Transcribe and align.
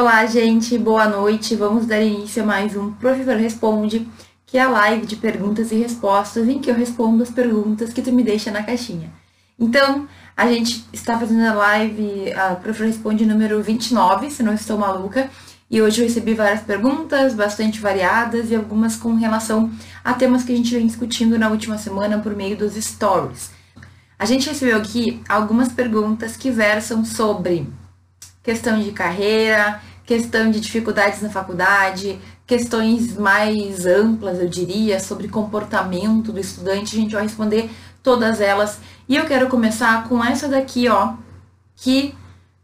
Olá, 0.00 0.24
gente, 0.26 0.78
boa 0.78 1.08
noite. 1.08 1.56
Vamos 1.56 1.84
dar 1.84 2.00
início 2.00 2.44
a 2.44 2.46
mais 2.46 2.76
um 2.76 2.92
Professor 2.92 3.34
Responde, 3.34 4.08
que 4.46 4.56
é 4.56 4.60
a 4.60 4.68
live 4.68 5.04
de 5.04 5.16
perguntas 5.16 5.72
e 5.72 5.74
respostas 5.74 6.48
em 6.48 6.60
que 6.60 6.70
eu 6.70 6.74
respondo 6.76 7.20
as 7.20 7.32
perguntas 7.32 7.92
que 7.92 8.00
tu 8.00 8.12
me 8.12 8.22
deixa 8.22 8.52
na 8.52 8.62
caixinha. 8.62 9.10
Então, 9.58 10.06
a 10.36 10.46
gente 10.46 10.84
está 10.92 11.18
fazendo 11.18 11.44
a 11.44 11.52
live, 11.52 12.32
a 12.32 12.54
Professor 12.54 12.86
Responde 12.86 13.26
número 13.26 13.60
29, 13.60 14.30
se 14.30 14.40
não 14.40 14.54
estou 14.54 14.78
maluca, 14.78 15.28
e 15.68 15.82
hoje 15.82 16.00
eu 16.00 16.06
recebi 16.06 16.32
várias 16.32 16.60
perguntas, 16.60 17.34
bastante 17.34 17.80
variadas 17.80 18.52
e 18.52 18.54
algumas 18.54 18.94
com 18.94 19.16
relação 19.16 19.68
a 20.04 20.14
temas 20.14 20.44
que 20.44 20.52
a 20.52 20.56
gente 20.56 20.72
vem 20.72 20.86
discutindo 20.86 21.36
na 21.36 21.50
última 21.50 21.76
semana 21.76 22.20
por 22.20 22.36
meio 22.36 22.56
dos 22.56 22.74
stories. 22.74 23.50
A 24.16 24.24
gente 24.24 24.48
recebeu 24.48 24.76
aqui 24.76 25.20
algumas 25.28 25.72
perguntas 25.72 26.36
que 26.36 26.52
versam 26.52 27.04
sobre 27.04 27.66
questão 28.48 28.80
de 28.80 28.92
carreira, 28.92 29.80
questão 30.08 30.50
de 30.50 30.58
dificuldades 30.58 31.20
na 31.20 31.28
faculdade, 31.28 32.18
questões 32.46 33.14
mais 33.18 33.84
amplas, 33.84 34.40
eu 34.40 34.48
diria, 34.48 34.98
sobre 34.98 35.28
comportamento 35.28 36.32
do 36.32 36.40
estudante. 36.40 36.96
A 36.96 37.00
gente 37.00 37.12
vai 37.12 37.24
responder 37.24 37.70
todas 38.02 38.40
elas. 38.40 38.78
E 39.06 39.16
eu 39.16 39.26
quero 39.26 39.48
começar 39.48 40.08
com 40.08 40.24
essa 40.24 40.48
daqui, 40.48 40.88
ó, 40.88 41.12
que 41.76 42.14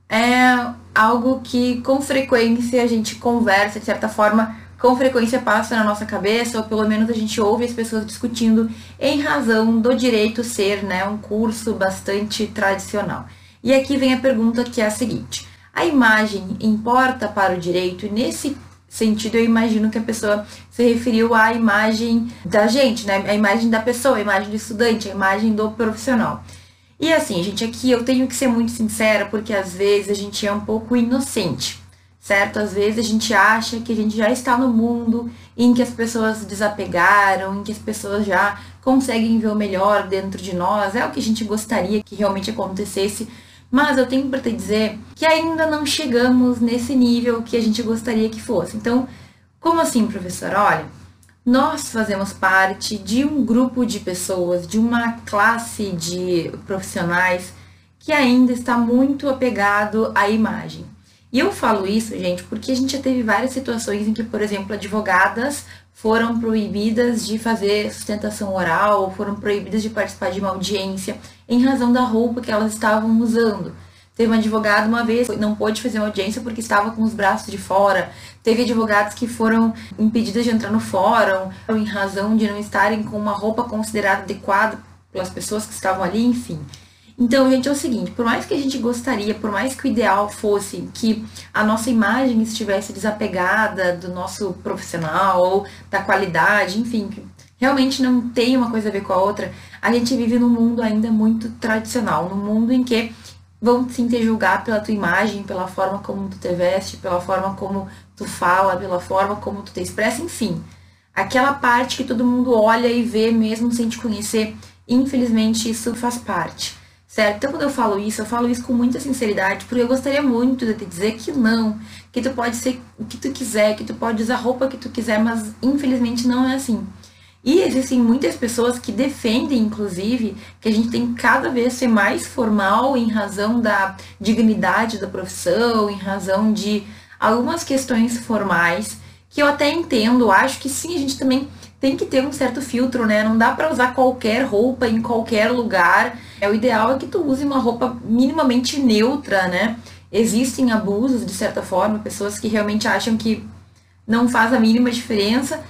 é 0.09 0.73
algo 0.95 1.43
que 1.45 1.83
com 1.83 2.01
frequência 2.01 2.83
a 2.83 2.87
gente 2.87 3.17
conversa, 3.17 3.79
de 3.79 3.85
certa 3.85 4.09
forma, 4.09 4.57
com 4.81 4.97
frequência 4.97 5.39
passa 5.39 5.77
na 5.77 5.85
nossa 5.85 6.07
cabeça, 6.07 6.57
ou 6.57 6.65
pelo 6.65 6.89
menos 6.89 7.11
a 7.11 7.15
gente 7.15 7.39
ouve 7.43 7.67
as 7.67 7.75
pessoas 7.75 8.07
discutindo 8.07 8.71
em 8.99 9.21
razão 9.21 9.79
do 9.83 9.95
direito 9.95 10.43
ser, 10.43 10.83
né, 10.83 11.05
um 11.05 11.19
curso 11.19 11.75
bastante 11.75 12.47
tradicional. 12.47 13.27
E 13.63 13.75
aqui 13.75 13.99
vem 13.99 14.15
a 14.15 14.19
pergunta 14.19 14.65
que 14.65 14.81
é 14.81 14.87
a 14.87 14.91
seguinte: 14.91 15.47
a 15.75 15.85
imagem 15.85 16.57
importa 16.61 17.27
para 17.27 17.55
o 17.55 17.59
direito 17.59 18.07
e 18.07 18.11
nesse 18.11 18.57
sentido 18.89 19.35
eu 19.35 19.45
imagino 19.45 19.91
que 19.91 19.99
a 19.99 20.03
pessoa 20.03 20.47
se 20.71 20.85
referiu 20.85 21.35
à 21.35 21.53
imagem 21.53 22.31
da 22.45 22.69
gente, 22.69 23.07
né? 23.07 23.25
A 23.27 23.35
imagem 23.35 23.69
da 23.69 23.81
pessoa, 23.81 24.19
a 24.19 24.21
imagem 24.21 24.51
do 24.51 24.57
estudante, 24.57 25.09
a 25.09 25.13
imagem 25.13 25.53
do 25.53 25.71
profissional. 25.73 26.45
E 27.01 27.13
assim, 27.13 27.43
gente, 27.43 27.65
aqui 27.65 27.91
eu 27.91 28.05
tenho 28.05 28.29
que 28.29 28.37
ser 28.37 28.47
muito 28.47 28.71
sincera 28.71 29.27
porque 29.27 29.53
às 29.53 29.75
vezes 29.75 30.11
a 30.11 30.15
gente 30.15 30.47
é 30.47 30.53
um 30.53 30.61
pouco 30.61 30.97
inocente, 30.97 31.83
certo? 32.21 32.61
Às 32.61 32.73
vezes 32.73 33.01
a 33.01 33.09
gente 33.09 33.35
acha 33.35 33.81
que 33.81 33.93
a 33.93 33.97
gente 33.97 34.17
já 34.17 34.31
está 34.31 34.57
no 34.57 34.69
mundo 34.69 35.29
em 35.57 35.75
que 35.75 35.83
as 35.83 35.91
pessoas 35.91 36.45
desapegaram, 36.45 37.61
em 37.61 37.65
que 37.65 37.73
as 37.73 37.79
pessoas 37.79 38.25
já 38.25 38.61
conseguem 38.81 39.41
ver 39.41 39.49
o 39.49 39.57
melhor 39.57 40.07
dentro 40.07 40.41
de 40.41 40.55
nós, 40.55 40.95
é 40.95 41.05
o 41.05 41.11
que 41.11 41.19
a 41.19 41.23
gente 41.23 41.43
gostaria 41.43 42.01
que 42.01 42.15
realmente 42.15 42.51
acontecesse 42.51 43.29
mas 43.75 43.99
eu 43.99 44.07
tenho 44.07 44.29
para 44.29 44.39
te 44.39 44.53
dizer 44.53 44.97
que 45.17 45.27
ainda 45.27 45.67
não 45.67 45.85
chegamos 45.85 46.61
nesse 46.61 46.95
nível 46.95 47.43
que 47.43 47.57
a 47.57 47.61
gente 47.61 47.83
gostaria 47.83 48.29
que 48.29 48.41
fosse. 48.41 48.77
Então, 48.77 49.09
como 49.59 49.81
assim, 49.81 50.07
professora? 50.07 50.63
Olha, 50.63 50.85
nós 51.45 51.89
fazemos 51.89 52.33
parte 52.33 52.97
de 52.97 53.25
um 53.25 53.45
grupo 53.45 53.85
de 53.85 53.99
pessoas, 53.99 54.65
de 54.65 54.79
uma 54.79 55.15
classe 55.27 55.91
de 55.91 56.53
profissionais 56.65 57.53
que 57.99 58.13
ainda 58.13 58.53
está 58.53 58.79
muito 58.79 59.29
apegado 59.29 60.13
à 60.15 60.31
imagem. 60.31 60.87
E 61.33 61.41
eu 61.41 61.51
falo 61.51 61.85
isso, 61.85 62.17
gente, 62.17 62.45
porque 62.45 62.71
a 62.71 62.77
gente 62.77 62.97
já 62.97 63.03
teve 63.03 63.25
várias 63.25 63.51
situações 63.51 64.07
em 64.07 64.15
que, 64.15 64.23
por 64.23 64.41
exemplo, 64.41 64.73
advogadas 64.73 65.65
foram 65.95 66.39
proibidas 66.39 67.27
de 67.27 67.39
fazer 67.39 67.91
sustentação 67.91 68.55
oral, 68.55 69.15
foram 69.17 69.37
proibidas 69.37 69.81
de 69.81 69.89
participar 69.89 70.31
de 70.31 70.41
uma 70.41 70.51
audiência 70.51 71.17
em 71.49 71.65
razão 71.65 71.93
da 71.93 72.03
roupa 72.03 72.43
que 72.43 72.51
elas 72.51 72.75
estavam 72.75 73.19
usando. 73.21 73.75
Teve 74.17 74.31
um 74.31 74.35
advogado 74.35 74.87
uma 74.87 75.03
vez 75.03 75.29
que 75.29 75.37
não 75.37 75.55
pôde 75.57 75.81
fazer 75.81 75.99
uma 75.99 76.07
audiência 76.07 76.43
porque 76.43 76.61
estava 76.61 76.91
com 76.91 77.03
os 77.03 77.15
braços 77.15 77.51
de 77.51 77.59
fora. 77.59 78.13
Teve 78.43 78.63
advogados 78.63 79.15
que 79.15 79.27
foram 79.27 79.73
impedidos 79.99 80.45
de 80.45 80.51
entrar 80.51 80.71
no 80.71 80.79
fórum 80.79 81.51
em 81.71 81.85
razão 81.85 82.37
de 82.37 82.47
não 82.47 82.59
estarem 82.59 83.03
com 83.03 83.17
uma 83.17 83.33
roupa 83.33 83.65
considerada 83.65 84.23
adequada 84.23 84.79
pelas 85.11 85.31
pessoas 85.31 85.67
que 85.67 85.73
estavam 85.73 86.05
ali, 86.05 86.25
enfim. 86.25 86.61
Então, 87.17 87.49
gente, 87.49 87.69
é 87.69 87.71
o 87.73 87.77
seguinte, 87.77 88.11
por 88.11 88.25
mais 88.25 88.45
que 88.45 88.55
a 88.55 88.57
gente 88.57 88.77
gostaria, 88.79 89.35
por 89.37 89.51
mais 89.51 89.75
que 89.75 89.87
o 89.87 89.91
ideal 89.91 90.29
fosse 90.29 90.89
que 90.93 91.25
a 91.53 91.63
nossa 91.63 91.89
imagem 91.89 92.43
estivesse 92.43 92.93
desapegada 92.93 93.97
do 93.97 94.09
nosso 94.09 94.53
profissional 94.65 95.41
ou 95.41 95.67
da 95.89 96.03
qualidade, 96.03 96.81
enfim, 96.81 97.09
que 97.09 97.25
realmente 97.57 98.03
não 98.03 98.29
tem 98.31 98.57
uma 98.57 98.69
coisa 98.69 98.89
a 98.89 98.93
ver 98.93 99.03
com 99.03 99.13
a 99.13 99.23
outra, 99.23 99.53
a 99.81 99.93
gente 99.93 100.17
vive 100.17 100.41
num 100.41 100.49
mundo 100.49 100.83
ainda 100.83 101.09
muito 101.09 101.51
tradicional, 101.53 102.29
num 102.29 102.45
mundo 102.45 102.73
em 102.73 102.83
que 102.83 103.15
vão 103.63 103.89
sim 103.89 104.09
te 104.09 104.21
julgar 104.21 104.65
pela 104.65 104.81
tua 104.81 104.93
imagem, 104.93 105.45
pela 105.45 105.69
forma 105.69 106.01
como 106.01 106.29
tu 106.29 106.37
te 106.37 106.53
veste, 106.53 106.97
pela 106.97 107.21
forma 107.21 107.55
como 107.55 107.87
tu 108.17 108.25
fala, 108.25 108.77
pela 108.77 108.99
forma 108.99 109.37
como 109.37 109.63
tu 109.63 109.73
te 109.73 109.81
expressa, 109.81 110.21
enfim. 110.21 110.61
Aquela 111.15 111.53
parte 111.53 111.99
que 111.99 112.05
todo 112.05 112.25
mundo 112.25 112.53
olha 112.53 112.89
e 112.89 113.05
vê 113.05 113.31
mesmo 113.31 113.71
sem 113.71 113.89
te 113.89 113.99
conhecer, 113.99 114.57
infelizmente 114.89 115.71
isso 115.71 115.95
faz 115.95 116.19
parte 116.19 116.83
certo? 117.15 117.37
Então, 117.37 117.53
quando 117.53 117.63
eu 117.63 117.71
falo 117.71 117.97
isso, 117.97 118.23
eu 118.23 118.27
falo 118.27 118.51
isso 118.51 118.65
com 118.65 118.73
muita 118.73 118.99
sinceridade, 118.99 119.67
porque 119.67 119.81
eu 119.81 119.87
gostaria 119.87 120.21
muito 120.21 120.67
de 120.67 120.75
te 120.75 120.85
dizer 120.85 121.13
que 121.13 121.31
não, 121.31 121.79
que 122.11 122.21
tu 122.21 122.31
pode 122.31 122.57
ser 122.57 122.83
o 122.99 123.05
que 123.05 123.17
tu 123.17 123.31
quiser, 123.31 123.77
que 123.77 123.85
tu 123.85 123.95
pode 123.95 124.21
usar 124.21 124.35
a 124.35 124.39
roupa 124.39 124.67
que 124.67 124.77
tu 124.77 124.89
quiser, 124.89 125.23
mas 125.23 125.55
infelizmente 125.63 126.27
não 126.27 126.45
é 126.49 126.57
assim. 126.57 126.85
E 127.45 127.61
existem 127.61 128.01
muitas 128.01 128.35
pessoas 128.35 128.81
que 128.81 128.91
defendem, 128.91 129.61
inclusive, 129.61 130.37
que 130.61 130.69
a 130.69 130.73
gente 130.73 130.89
tem 130.89 131.15
cada 131.15 131.51
vez 131.51 131.75
ser 131.75 131.87
mais 131.87 132.27
formal 132.27 132.97
em 132.97 133.09
razão 133.09 133.61
da 133.61 133.97
dignidade 134.21 134.99
da 134.99 135.07
profissão, 135.07 135.89
em 135.89 135.97
razão 135.97 136.53
de 136.53 136.83
algumas 137.21 137.63
questões 137.63 138.19
formais, 138.19 138.97
que 139.31 139.41
eu 139.41 139.47
até 139.47 139.71
entendo, 139.71 140.33
acho 140.33 140.59
que 140.59 140.69
sim, 140.69 140.97
a 140.97 140.99
gente 140.99 141.17
também 141.17 141.49
tem 141.85 141.99
que 141.99 142.07
ter 142.07 142.27
um 142.27 142.33
certo 142.33 142.63
filtro, 142.63 143.05
né? 143.05 143.23
Não 143.23 143.37
dá 143.37 143.53
para 143.53 143.71
usar 143.71 143.93
qualquer 143.93 144.47
roupa 144.47 144.89
em 144.89 145.03
qualquer 145.03 145.51
lugar. 145.51 146.19
É 146.41 146.49
o 146.49 146.55
ideal 146.55 146.95
é 146.95 146.99
que 146.99 147.07
tu 147.07 147.21
use 147.21 147.45
uma 147.45 147.59
roupa 147.59 147.99
minimamente 148.03 148.81
neutra, 148.81 149.49
né? 149.49 149.77
Existem 150.11 150.73
abusos 150.73 151.27
de 151.27 151.33
certa 151.33 151.61
forma, 151.61 151.99
pessoas 151.99 152.39
que 152.39 152.49
realmente 152.49 152.89
acham 152.89 153.19
que 153.19 153.47
não 154.07 154.27
faz 154.27 154.55
a 154.55 154.59
mínima 154.59 154.91
diferença. 154.91 155.63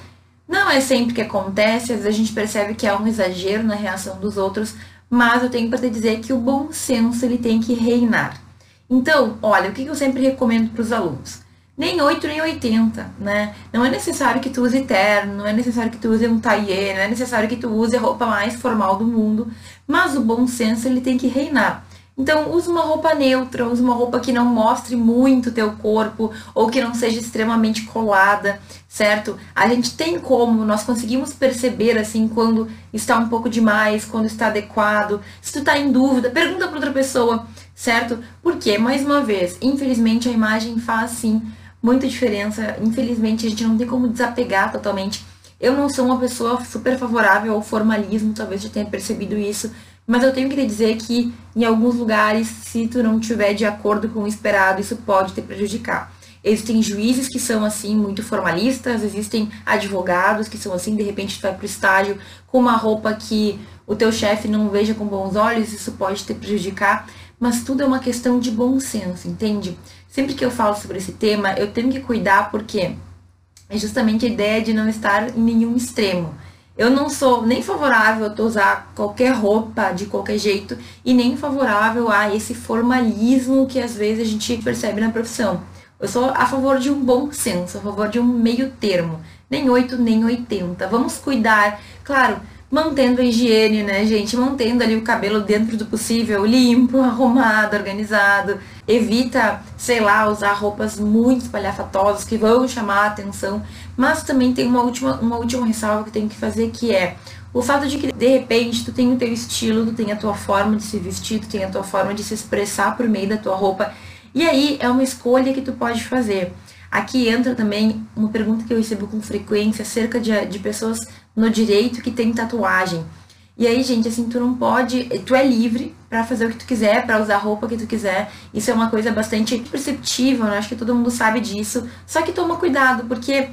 Não 0.46 0.70
é 0.70 0.80
sempre 0.80 1.14
que 1.14 1.20
acontece, 1.20 1.92
às 1.92 2.02
vezes 2.02 2.06
a 2.06 2.16
gente 2.16 2.32
percebe 2.32 2.76
que 2.76 2.86
há 2.86 2.96
um 2.96 3.08
exagero 3.08 3.64
na 3.64 3.74
reação 3.74 4.16
dos 4.20 4.36
outros, 4.36 4.76
mas 5.10 5.42
eu 5.42 5.50
tenho 5.50 5.68
para 5.68 5.80
te 5.80 5.90
dizer 5.90 6.20
que 6.20 6.32
o 6.32 6.38
bom 6.38 6.68
senso 6.70 7.24
ele 7.24 7.38
tem 7.38 7.58
que 7.58 7.74
reinar. 7.74 8.40
Então, 8.88 9.36
olha, 9.42 9.68
o 9.68 9.72
que 9.72 9.84
eu 9.84 9.96
sempre 9.96 10.22
recomendo 10.22 10.70
para 10.70 10.82
os 10.82 10.92
alunos? 10.92 11.43
Nem 11.76 12.00
8 12.00 12.26
nem 12.26 12.40
80, 12.40 13.14
né? 13.18 13.54
Não 13.72 13.84
é 13.84 13.90
necessário 13.90 14.40
que 14.40 14.50
tu 14.50 14.62
use 14.62 14.80
terno, 14.82 15.38
não 15.38 15.46
é 15.46 15.52
necessário 15.52 15.90
que 15.90 15.98
tu 15.98 16.08
use 16.08 16.26
um 16.28 16.38
taillé, 16.38 16.94
não 16.94 17.02
é 17.02 17.08
necessário 17.08 17.48
que 17.48 17.56
tu 17.56 17.68
use 17.68 17.96
a 17.96 18.00
roupa 18.00 18.26
mais 18.26 18.54
formal 18.54 18.96
do 18.96 19.04
mundo, 19.04 19.50
mas 19.86 20.16
o 20.16 20.20
bom 20.20 20.46
senso 20.46 20.86
ele 20.86 21.00
tem 21.00 21.18
que 21.18 21.26
reinar. 21.26 21.84
Então, 22.16 22.52
use 22.52 22.68
uma 22.68 22.82
roupa 22.82 23.12
neutra, 23.12 23.66
use 23.66 23.82
uma 23.82 23.92
roupa 23.92 24.20
que 24.20 24.30
não 24.30 24.44
mostre 24.44 24.94
muito 24.94 25.50
teu 25.50 25.72
corpo 25.72 26.30
ou 26.54 26.70
que 26.70 26.80
não 26.80 26.94
seja 26.94 27.18
extremamente 27.18 27.82
colada, 27.86 28.60
certo? 28.88 29.36
A 29.52 29.68
gente 29.68 29.96
tem 29.96 30.20
como, 30.20 30.64
nós 30.64 30.84
conseguimos 30.84 31.32
perceber 31.32 31.98
assim 31.98 32.28
quando 32.28 32.68
está 32.92 33.18
um 33.18 33.28
pouco 33.28 33.48
demais, 33.48 34.04
quando 34.04 34.26
está 34.26 34.46
adequado. 34.46 35.20
Se 35.42 35.52
tu 35.54 35.64
tá 35.64 35.76
em 35.76 35.90
dúvida, 35.90 36.30
pergunta 36.30 36.68
para 36.68 36.76
outra 36.76 36.92
pessoa, 36.92 37.48
certo? 37.74 38.20
Porque, 38.40 38.78
mais 38.78 39.04
uma 39.04 39.20
vez, 39.20 39.58
infelizmente 39.60 40.28
a 40.28 40.32
imagem 40.32 40.78
faz 40.78 41.10
sim 41.10 41.42
muita 41.84 42.08
diferença. 42.08 42.78
Infelizmente, 42.80 43.46
a 43.46 43.50
gente 43.50 43.62
não 43.62 43.76
tem 43.76 43.86
como 43.86 44.08
desapegar 44.08 44.72
totalmente. 44.72 45.22
Eu 45.60 45.74
não 45.74 45.90
sou 45.90 46.06
uma 46.06 46.18
pessoa 46.18 46.64
super 46.64 46.98
favorável 46.98 47.52
ao 47.52 47.60
formalismo, 47.60 48.32
talvez 48.32 48.62
já 48.62 48.70
tenha 48.70 48.86
percebido 48.86 49.36
isso, 49.36 49.70
mas 50.06 50.22
eu 50.22 50.32
tenho 50.32 50.48
que 50.48 50.56
te 50.56 50.66
dizer 50.66 50.96
que 50.96 51.32
em 51.54 51.62
alguns 51.62 51.94
lugares, 51.94 52.48
se 52.48 52.88
tu 52.88 53.02
não 53.02 53.20
tiver 53.20 53.52
de 53.52 53.66
acordo 53.66 54.08
com 54.08 54.20
o 54.20 54.26
esperado, 54.26 54.80
isso 54.80 54.96
pode 54.96 55.34
te 55.34 55.42
prejudicar. 55.42 56.10
Existem 56.42 56.82
juízes 56.82 57.28
que 57.28 57.38
são 57.38 57.62
assim 57.64 57.94
muito 57.94 58.22
formalistas, 58.22 59.02
existem 59.02 59.50
advogados 59.64 60.48
que 60.48 60.58
são 60.58 60.72
assim, 60.72 60.96
de 60.96 61.02
repente 61.02 61.38
tu 61.38 61.42
vai 61.42 61.54
pro 61.54 61.66
estágio 61.66 62.18
com 62.46 62.58
uma 62.58 62.76
roupa 62.76 63.12
que 63.12 63.58
o 63.86 63.94
teu 63.94 64.10
chefe 64.10 64.48
não 64.48 64.70
veja 64.70 64.94
com 64.94 65.06
bons 65.06 65.36
olhos, 65.36 65.72
isso 65.72 65.92
pode 65.92 66.24
te 66.24 66.32
prejudicar, 66.32 67.06
mas 67.38 67.62
tudo 67.62 67.82
é 67.82 67.86
uma 67.86 67.98
questão 67.98 68.38
de 68.38 68.50
bom 68.50 68.80
senso, 68.80 69.28
entende? 69.28 69.76
Sempre 70.14 70.34
que 70.34 70.44
eu 70.44 70.50
falo 70.50 70.76
sobre 70.76 70.98
esse 70.98 71.10
tema, 71.10 71.54
eu 71.54 71.72
tenho 71.72 71.90
que 71.90 71.98
cuidar 71.98 72.48
porque 72.48 72.94
é 73.68 73.76
justamente 73.76 74.24
a 74.24 74.28
ideia 74.28 74.62
de 74.62 74.72
não 74.72 74.88
estar 74.88 75.36
em 75.36 75.40
nenhum 75.40 75.74
extremo. 75.74 76.32
Eu 76.78 76.88
não 76.88 77.08
sou 77.08 77.44
nem 77.44 77.60
favorável 77.60 78.32
a 78.32 78.42
usar 78.42 78.92
qualquer 78.94 79.32
roupa 79.32 79.90
de 79.90 80.06
qualquer 80.06 80.38
jeito 80.38 80.78
e 81.04 81.12
nem 81.12 81.36
favorável 81.36 82.08
a 82.12 82.32
esse 82.32 82.54
formalismo 82.54 83.66
que 83.66 83.80
às 83.80 83.96
vezes 83.96 84.28
a 84.28 84.30
gente 84.30 84.62
percebe 84.62 85.00
na 85.00 85.10
profissão. 85.10 85.62
Eu 85.98 86.06
sou 86.06 86.26
a 86.26 86.46
favor 86.46 86.78
de 86.78 86.92
um 86.92 87.04
bom 87.04 87.32
senso, 87.32 87.78
a 87.78 87.80
favor 87.80 88.08
de 88.08 88.20
um 88.20 88.24
meio 88.24 88.70
termo, 88.70 89.20
nem 89.50 89.68
8 89.68 89.96
nem 89.98 90.24
80. 90.24 90.86
Vamos 90.86 91.18
cuidar, 91.18 91.80
claro, 92.04 92.40
mantendo 92.74 93.20
a 93.20 93.24
higiene, 93.24 93.84
né, 93.84 94.04
gente? 94.04 94.36
Mantendo 94.36 94.82
ali 94.82 94.96
o 94.96 95.02
cabelo 95.02 95.40
dentro 95.40 95.76
do 95.76 95.86
possível, 95.86 96.44
limpo, 96.44 96.98
arrumado, 96.98 97.76
organizado. 97.76 98.58
Evita, 98.86 99.62
sei 99.78 100.00
lá, 100.00 100.28
usar 100.28 100.54
roupas 100.54 100.98
muito 100.98 101.42
espalhafatosas 101.42 102.24
que 102.24 102.36
vão 102.36 102.66
chamar 102.66 103.04
a 103.04 103.06
atenção. 103.06 103.62
Mas 103.96 104.24
também 104.24 104.52
tem 104.52 104.66
uma 104.66 104.82
última, 104.82 105.14
uma 105.20 105.36
última 105.36 105.64
ressalva 105.64 106.02
que 106.02 106.10
tem 106.10 106.26
que 106.26 106.34
fazer 106.34 106.70
que 106.72 106.92
é 106.92 107.16
o 107.52 107.62
fato 107.62 107.86
de 107.86 107.96
que 107.96 108.12
de 108.12 108.26
repente 108.26 108.84
tu 108.84 108.90
tem 108.92 109.12
o 109.12 109.16
teu 109.16 109.32
estilo, 109.32 109.86
tu 109.86 109.92
tem 109.92 110.10
a 110.10 110.16
tua 110.16 110.34
forma 110.34 110.74
de 110.76 110.82
se 110.82 110.98
vestir, 110.98 111.38
tu 111.38 111.46
tem 111.46 111.62
a 111.62 111.70
tua 111.70 111.84
forma 111.84 112.12
de 112.12 112.24
se 112.24 112.34
expressar 112.34 112.96
por 112.96 113.08
meio 113.08 113.28
da 113.28 113.36
tua 113.36 113.54
roupa. 113.54 113.92
E 114.34 114.42
aí 114.42 114.78
é 114.80 114.88
uma 114.88 115.04
escolha 115.04 115.52
que 115.52 115.60
tu 115.60 115.72
pode 115.74 116.02
fazer. 116.02 116.52
Aqui 116.90 117.28
entra 117.28 117.54
também 117.54 118.04
uma 118.16 118.28
pergunta 118.28 118.64
que 118.64 118.72
eu 118.72 118.78
recebo 118.78 119.06
com 119.06 119.20
frequência 119.20 119.82
acerca 119.82 120.20
de, 120.20 120.46
de 120.46 120.58
pessoas 120.58 121.00
no 121.34 121.50
direito 121.50 122.02
que 122.02 122.10
têm 122.10 122.32
tatuagem. 122.32 123.04
E 123.56 123.66
aí, 123.66 123.82
gente, 123.82 124.08
assim, 124.08 124.28
tu 124.28 124.40
não 124.40 124.54
pode, 124.54 125.04
tu 125.24 125.34
é 125.34 125.46
livre 125.46 125.94
para 126.08 126.24
fazer 126.24 126.46
o 126.46 126.50
que 126.50 126.56
tu 126.56 126.66
quiser, 126.66 127.06
para 127.06 127.22
usar 127.22 127.36
a 127.36 127.38
roupa 127.38 127.68
que 127.68 127.76
tu 127.76 127.86
quiser. 127.86 128.30
Isso 128.52 128.70
é 128.70 128.74
uma 128.74 128.90
coisa 128.90 129.12
bastante 129.12 129.58
perceptível, 129.58 130.46
né? 130.46 130.58
Acho 130.58 130.70
que 130.70 130.76
todo 130.76 130.94
mundo 130.94 131.10
sabe 131.10 131.40
disso. 131.40 131.88
Só 132.06 132.22
que 132.22 132.32
toma 132.32 132.56
cuidado, 132.56 133.04
porque 133.04 133.50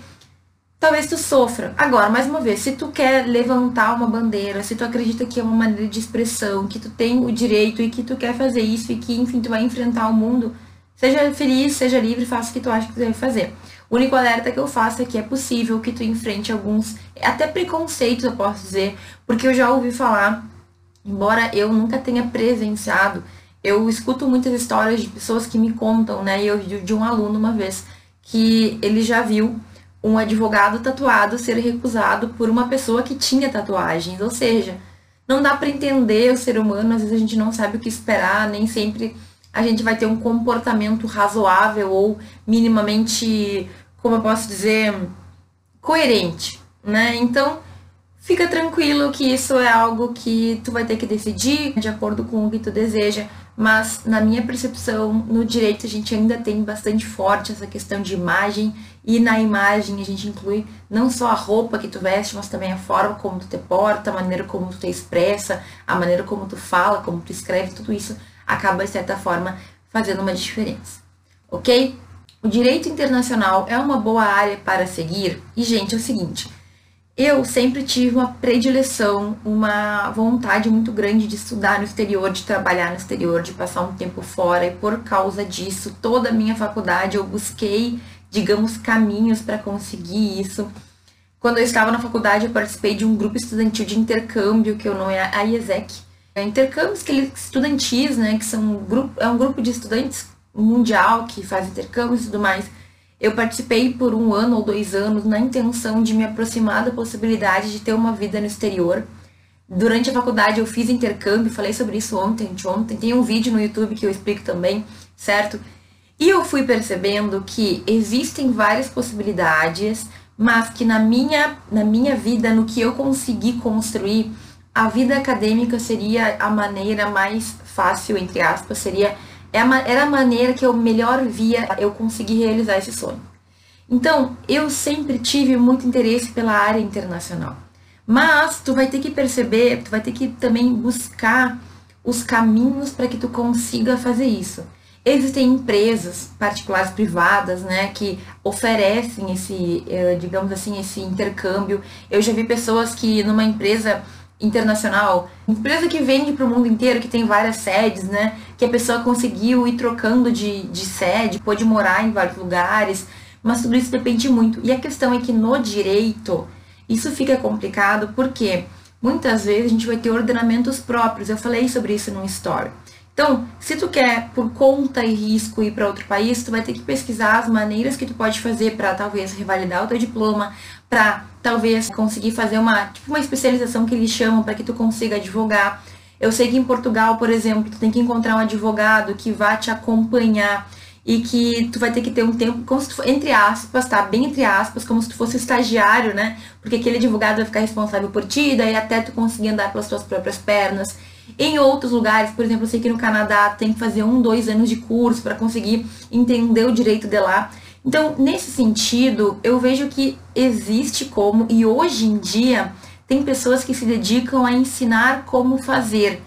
talvez 0.80 1.08
tu 1.08 1.18
sofra. 1.18 1.74
Agora, 1.78 2.10
mais 2.10 2.28
uma 2.28 2.42
vez, 2.42 2.60
se 2.62 2.72
tu 2.72 2.88
quer 2.88 3.28
levantar 3.28 3.94
uma 3.96 4.08
bandeira, 4.08 4.64
se 4.64 4.76
tu 4.76 4.84
acredita 4.84 5.26
que 5.26 5.40
é 5.40 5.44
uma 5.44 5.56
maneira 5.56 5.88
de 5.88 6.00
expressão, 6.00 6.68
que 6.68 6.80
tu 6.80 6.90
tem 6.90 7.24
o 7.24 7.32
direito 7.32 7.82
e 7.82 7.90
que 7.90 8.04
tu 8.04 8.16
quer 8.16 8.34
fazer 8.36 8.62
isso 8.62 8.92
e 8.92 8.98
que, 8.98 9.20
enfim, 9.20 9.40
tu 9.40 9.50
vai 9.50 9.64
enfrentar 9.64 10.08
o 10.10 10.14
mundo, 10.14 10.56
Seja 11.02 11.34
feliz, 11.34 11.74
seja 11.78 12.00
livre, 12.00 12.28
faça 12.28 12.52
o 12.52 12.54
que 12.54 12.60
tu 12.60 12.70
acha 12.70 12.86
que 12.86 12.94
tu 12.94 13.00
deve 13.00 13.14
fazer. 13.14 13.52
O 13.92 13.98
único 13.98 14.16
alerta 14.16 14.50
que 14.50 14.58
eu 14.58 14.70
faço 14.70 15.02
é 15.02 15.06
que 15.06 15.18
é 15.18 15.22
possível 15.22 15.82
que 15.82 15.92
tu 15.92 16.02
enfrente 16.02 16.50
alguns, 16.50 16.96
até 17.22 17.46
preconceitos, 17.46 18.24
eu 18.24 18.32
posso 18.32 18.64
dizer, 18.64 18.98
porque 19.28 19.46
eu 19.46 19.54
já 19.54 19.70
ouvi 19.70 19.92
falar, 19.92 20.46
embora 21.04 21.54
eu 21.54 21.74
nunca 21.74 21.98
tenha 21.98 22.24
presenciado, 22.24 23.22
eu 23.62 23.90
escuto 23.90 24.30
muitas 24.30 24.54
histórias 24.54 25.02
de 25.02 25.10
pessoas 25.10 25.46
que 25.46 25.58
me 25.58 25.74
contam, 25.74 26.24
né? 26.24 26.42
E 26.42 26.48
eu 26.48 26.58
de 26.58 26.94
um 26.94 27.04
aluno 27.04 27.38
uma 27.38 27.52
vez 27.52 27.84
que 28.22 28.80
ele 28.82 29.02
já 29.02 29.22
viu 29.22 29.60
um 30.02 30.18
advogado 30.18 30.80
tatuado 30.80 31.38
ser 31.38 31.58
recusado 31.58 32.30
por 32.30 32.50
uma 32.50 32.70
pessoa 32.70 33.04
que 33.04 33.16
tinha 33.16 33.50
tatuagens, 33.50 34.22
ou 34.22 34.32
seja, 34.32 34.78
não 35.28 35.42
dá 35.42 35.58
para 35.58 35.68
entender 35.68 36.32
o 36.32 36.38
ser 36.38 36.58
humano, 36.58 36.96
às 36.96 37.02
vezes 37.02 37.18
a 37.18 37.20
gente 37.20 37.38
não 37.38 37.52
sabe 37.52 37.76
o 37.76 37.80
que 37.82 37.90
esperar, 37.90 38.48
nem 38.50 38.66
sempre 38.68 39.18
a 39.54 39.62
gente 39.64 39.84
vai 39.84 39.98
ter 39.98 40.06
um 40.06 40.18
comportamento 40.18 41.06
razoável 41.08 41.92
ou 41.92 42.18
minimamente, 42.48 43.70
como 44.02 44.16
eu 44.16 44.22
posso 44.22 44.48
dizer, 44.48 44.94
coerente, 45.80 46.60
né? 46.84 47.16
Então, 47.16 47.60
fica 48.20 48.48
tranquilo 48.48 49.12
que 49.12 49.24
isso 49.24 49.58
é 49.58 49.68
algo 49.72 50.14
que 50.14 50.62
tu 50.64 50.72
vai 50.72 50.86
ter 50.86 50.98
que 50.98 51.06
decidir 51.06 51.74
de 51.80 51.88
acordo 51.88 52.24
com 52.24 52.46
o 52.46 52.52
que 52.52 52.60
tu 52.60 52.72
deseja, 52.72 53.28
mas 53.56 54.06
na 54.06 54.22
minha 54.22 54.42
percepção, 54.42 55.14
no 55.14 55.44
direito 55.44 55.86
a 55.86 55.90
gente 55.90 56.16
ainda 56.16 56.38
tem 56.38 56.64
bastante 56.64 57.06
forte 57.06 57.52
essa 57.52 57.68
questão 57.68 58.02
de 58.02 58.14
imagem 58.14 58.74
e 59.04 59.20
na 59.20 59.40
imagem 59.40 60.00
a 60.02 60.06
gente 60.06 60.28
inclui 60.28 60.66
não 60.90 61.10
só 61.10 61.28
a 61.28 61.34
roupa 61.34 61.78
que 61.78 61.88
tu 61.88 62.00
veste, 62.00 62.36
mas 62.36 62.48
também 62.48 62.72
a 62.72 62.78
forma 62.78 63.16
como 63.16 63.40
tu 63.40 63.48
te 63.48 63.58
porta, 63.58 64.12
a 64.12 64.14
maneira 64.14 64.44
como 64.46 64.68
tu 64.68 64.78
te 64.78 64.88
expressa, 64.88 65.64
a 65.86 65.96
maneira 65.96 66.24
como 66.24 66.46
tu 66.46 66.56
fala, 66.56 67.02
como 67.02 67.22
tu 67.22 67.32
escreve, 67.32 67.74
tudo 67.74 67.92
isso 67.92 68.16
acaba, 68.48 68.84
de 68.84 68.90
certa 68.90 69.18
forma, 69.18 69.58
fazendo 69.90 70.22
uma 70.22 70.34
diferença. 70.34 71.02
Ok? 71.50 71.98
O 72.44 72.48
direito 72.48 72.90
internacional 72.90 73.68
é 73.70 73.78
uma 73.78 73.98
boa 73.98 74.24
área 74.24 74.58
para 74.58 74.88
seguir. 74.88 75.40
E, 75.56 75.64
gente, 75.64 75.94
é 75.94 75.98
o 75.98 76.02
seguinte: 76.02 76.50
eu 77.16 77.46
sempre 77.46 77.84
tive 77.84 78.16
uma 78.16 78.30
predileção, 78.34 79.38
uma 79.46 80.10
vontade 80.10 80.68
muito 80.68 80.92
grande 80.92 81.28
de 81.28 81.36
estudar 81.36 81.78
no 81.78 81.84
exterior, 81.84 82.32
de 82.32 82.42
trabalhar 82.42 82.90
no 82.90 82.96
exterior, 82.96 83.44
de 83.44 83.52
passar 83.52 83.82
um 83.82 83.94
tempo 83.94 84.24
fora, 84.24 84.66
e 84.66 84.72
por 84.72 85.04
causa 85.04 85.46
disso, 85.46 85.96
toda 86.02 86.30
a 86.30 86.32
minha 86.32 86.56
faculdade 86.56 87.16
eu 87.16 87.24
busquei, 87.24 88.00
digamos, 88.32 88.76
caminhos 88.76 89.40
para 89.44 89.60
conseguir 89.60 90.42
isso. 90.42 90.68
Quando 91.40 91.60
eu 91.60 91.64
estava 91.64 91.92
na 91.92 92.00
faculdade, 92.00 92.48
eu 92.48 92.52
participei 92.52 92.96
de 92.96 93.06
um 93.06 93.16
grupo 93.16 93.38
estudantil 93.38 93.86
de 93.86 94.00
intercâmbio, 94.00 94.78
que 94.78 94.90
o 94.90 94.96
nome 94.96 95.14
é 95.14 95.30
a 95.32 95.44
IESEC, 95.44 95.94
é, 96.34 96.42
intercâmbios 96.42 97.04
que 97.04 97.32
estudantis, 97.36 98.18
né, 98.18 98.36
que 98.40 98.46
são 98.46 98.62
um 98.62 98.84
grupo, 98.84 99.22
é 99.22 99.30
um 99.30 99.38
grupo 99.38 99.62
de 99.62 99.70
estudantes 99.70 100.31
mundial 100.54 101.26
que 101.26 101.46
faz 101.46 101.68
intercâmbios 101.68 102.22
e 102.22 102.26
tudo 102.26 102.40
mais. 102.40 102.66
Eu 103.20 103.34
participei 103.34 103.94
por 103.94 104.14
um 104.14 104.34
ano 104.34 104.58
ou 104.58 104.64
dois 104.64 104.96
anos 104.96 105.26
na 105.26 105.40
intenção 105.40 106.02
de 106.02 106.14
me 106.14 106.24
aproximar 106.24 106.84
da 106.84 106.92
possibilidade 106.92 107.72
de 107.72 107.80
ter 107.80 107.94
uma 107.94 108.12
vida 108.14 108.40
no 108.40 108.48
exterior. 108.48 109.06
Durante 109.70 110.10
a 110.10 110.14
faculdade 110.14 110.60
eu 110.60 110.66
fiz 110.66 110.90
intercâmbio, 110.90 111.52
falei 111.52 111.72
sobre 111.72 111.98
isso 111.98 112.18
ontem, 112.18 112.50
ontem. 112.66 112.98
Tem 112.98 113.14
um 113.14 113.22
vídeo 113.22 113.54
no 113.54 113.62
YouTube 113.62 113.96
que 113.96 114.06
eu 114.06 114.10
explico 114.10 114.44
também, 114.44 114.84
certo? 115.16 115.60
E 116.20 116.28
eu 116.30 116.44
fui 116.44 116.64
percebendo 116.64 117.44
que 117.46 117.84
existem 117.88 118.52
várias 118.52 118.88
possibilidades, 118.88 120.08
mas 120.38 120.70
que 120.70 120.84
na 120.84 121.00
minha, 121.00 121.58
na 121.72 121.84
minha 121.84 122.16
vida, 122.16 122.54
no 122.54 122.66
que 122.66 122.82
eu 122.82 122.94
consegui 122.94 123.54
construir, 123.54 124.32
a 124.74 124.88
vida 124.88 125.18
acadêmica 125.18 125.80
seria 125.80 126.38
a 126.40 126.50
maneira 126.50 127.10
mais 127.10 127.56
fácil, 127.64 128.18
entre 128.18 128.42
aspas, 128.42 128.78
seria 128.78 129.16
era 129.54 130.04
a 130.04 130.06
maneira 130.06 130.54
que 130.54 130.66
eu 130.66 130.74
melhor 130.74 131.26
via 131.26 131.68
eu 131.78 131.92
conseguir 131.92 132.40
realizar 132.40 132.78
esse 132.78 132.92
sonho. 132.92 133.22
Então, 133.90 134.38
eu 134.48 134.70
sempre 134.70 135.20
tive 135.20 135.58
muito 135.58 135.86
interesse 135.86 136.32
pela 136.32 136.54
área 136.54 136.80
internacional. 136.80 137.58
Mas 138.08 138.62
tu 138.62 138.74
vai 138.74 138.88
ter 138.88 139.00
que 139.00 139.12
perceber, 139.12 139.84
tu 139.84 139.92
vai 139.92 140.02
ter 140.02 140.14
que 140.14 140.30
também 140.30 140.74
buscar 140.74 141.60
os 142.04 142.24
caminhos 142.24 142.92
para 142.92 143.08
que 143.08 143.18
tu 143.18 143.28
consiga 143.28 143.98
fazer 143.98 144.26
isso. 144.26 144.64
Existem 145.04 145.48
empresas 145.48 146.30
particulares 146.38 146.92
privadas, 146.92 147.62
né, 147.62 147.88
que 147.88 148.20
oferecem 148.44 149.32
esse, 149.32 149.84
eh, 149.88 150.16
digamos 150.20 150.52
assim, 150.52 150.80
esse 150.80 151.00
intercâmbio. 151.02 151.82
Eu 152.10 152.22
já 152.22 152.32
vi 152.34 152.44
pessoas 152.44 152.94
que 152.94 153.24
numa 153.24 153.44
empresa 153.44 154.04
internacional, 154.42 155.30
empresa 155.48 155.88
que 155.88 156.00
vende 156.00 156.34
para 156.34 156.46
o 156.46 156.50
mundo 156.50 156.68
inteiro, 156.68 157.00
que 157.00 157.08
tem 157.08 157.26
várias 157.26 157.58
sedes, 157.58 158.04
né? 158.04 158.36
Que 158.58 158.66
a 158.66 158.70
pessoa 158.70 159.00
conseguiu 159.00 159.68
ir 159.68 159.74
trocando 159.74 160.32
de, 160.32 160.64
de 160.64 160.86
sede, 160.86 161.40
pode 161.40 161.64
morar 161.64 162.04
em 162.06 162.12
vários 162.12 162.38
lugares, 162.38 163.08
mas 163.44 163.62
tudo 163.62 163.76
isso 163.76 163.92
depende 163.92 164.30
muito. 164.30 164.60
E 164.64 164.72
a 164.72 164.80
questão 164.80 165.14
é 165.14 165.20
que 165.20 165.32
no 165.32 165.58
direito 165.60 166.48
isso 166.88 167.12
fica 167.12 167.38
complicado 167.38 168.14
porque 168.16 168.66
muitas 169.02 169.46
vezes 169.46 169.66
a 169.66 169.70
gente 169.70 169.88
vai 169.88 169.98
ter 169.98 170.12
ordenamentos 170.12 170.80
próprios. 170.80 171.30
Eu 171.30 171.38
falei 171.38 171.70
sobre 171.70 171.94
isso 171.94 172.12
no 172.12 172.26
story. 172.26 172.70
Então, 173.14 173.46
se 173.60 173.76
tu 173.76 173.90
quer 173.90 174.30
por 174.34 174.52
conta 174.52 175.04
e 175.04 175.14
risco 175.14 175.62
ir 175.62 175.72
para 175.72 175.88
outro 175.88 176.06
país, 176.06 176.44
tu 176.44 176.52
vai 176.52 176.62
ter 176.62 176.74
que 176.74 176.82
pesquisar 176.82 177.40
as 177.40 177.50
maneiras 177.50 177.98
que 177.98 178.06
tu 178.06 178.14
pode 178.14 178.40
fazer 178.40 178.78
para 178.78 178.96
talvez 178.96 179.34
revalidar 179.34 179.84
o 179.84 179.88
teu 179.88 179.98
diploma, 179.98 180.54
para 180.92 181.24
talvez 181.42 181.90
conseguir 181.90 182.32
fazer 182.32 182.58
uma, 182.58 182.88
tipo 182.88 183.08
uma 183.08 183.20
especialização 183.20 183.86
que 183.86 183.96
eles 183.96 184.12
chamam 184.12 184.44
para 184.44 184.54
que 184.54 184.62
tu 184.62 184.74
consiga 184.74 185.16
advogar. 185.16 185.82
Eu 186.20 186.34
sei 186.34 186.50
que 186.50 186.58
em 186.58 186.64
Portugal, 186.66 187.16
por 187.16 187.30
exemplo, 187.30 187.72
tu 187.72 187.78
tem 187.78 187.90
que 187.90 187.98
encontrar 187.98 188.36
um 188.36 188.40
advogado 188.40 189.16
que 189.16 189.32
vá 189.32 189.56
te 189.56 189.72
acompanhar 189.72 190.70
e 191.06 191.22
que 191.22 191.70
tu 191.70 191.80
vai 191.80 191.94
ter 191.94 192.02
que 192.02 192.12
ter 192.12 192.24
um 192.24 192.34
tempo, 192.34 192.60
como 192.66 192.82
se 192.82 192.90
tu, 192.90 193.02
entre 193.08 193.32
aspas, 193.32 193.88
tá? 193.88 194.02
Bem 194.02 194.26
entre 194.26 194.44
aspas, 194.44 194.84
como 194.84 195.02
se 195.02 195.08
tu 195.08 195.16
fosse 195.16 195.38
estagiário, 195.38 196.14
né? 196.14 196.38
Porque 196.62 196.76
aquele 196.76 196.98
advogado 196.98 197.38
vai 197.38 197.46
ficar 197.46 197.62
responsável 197.62 198.10
por 198.10 198.26
ti, 198.26 198.56
daí 198.58 198.76
até 198.76 199.00
tu 199.00 199.14
conseguir 199.14 199.48
andar 199.48 199.72
pelas 199.72 199.88
tuas 199.88 200.04
próprias 200.04 200.38
pernas. 200.38 200.98
Em 201.40 201.58
outros 201.58 201.94
lugares, 201.94 202.32
por 202.32 202.44
exemplo, 202.44 202.66
eu 202.66 202.70
sei 202.70 202.82
que 202.82 202.90
no 202.90 202.98
Canadá 202.98 203.50
tem 203.52 203.72
que 203.72 203.80
fazer 203.80 204.04
um, 204.04 204.22
dois 204.22 204.50
anos 204.50 204.68
de 204.68 204.76
curso 204.76 205.22
para 205.22 205.36
conseguir 205.36 205.86
entender 206.12 206.66
o 206.66 206.72
direito 206.74 207.08
de 207.08 207.20
lá. 207.20 207.50
Então, 207.84 208.16
nesse 208.18 208.52
sentido, 208.52 209.40
eu 209.44 209.60
vejo 209.60 209.88
que 209.88 210.18
existe 210.36 211.06
como, 211.06 211.48
e 211.50 211.66
hoje 211.66 212.06
em 212.06 212.18
dia, 212.18 212.72
tem 213.08 213.24
pessoas 213.24 213.64
que 213.64 213.74
se 213.74 213.86
dedicam 213.86 214.46
a 214.46 214.52
ensinar 214.52 215.26
como 215.26 215.58
fazer. 215.58 216.22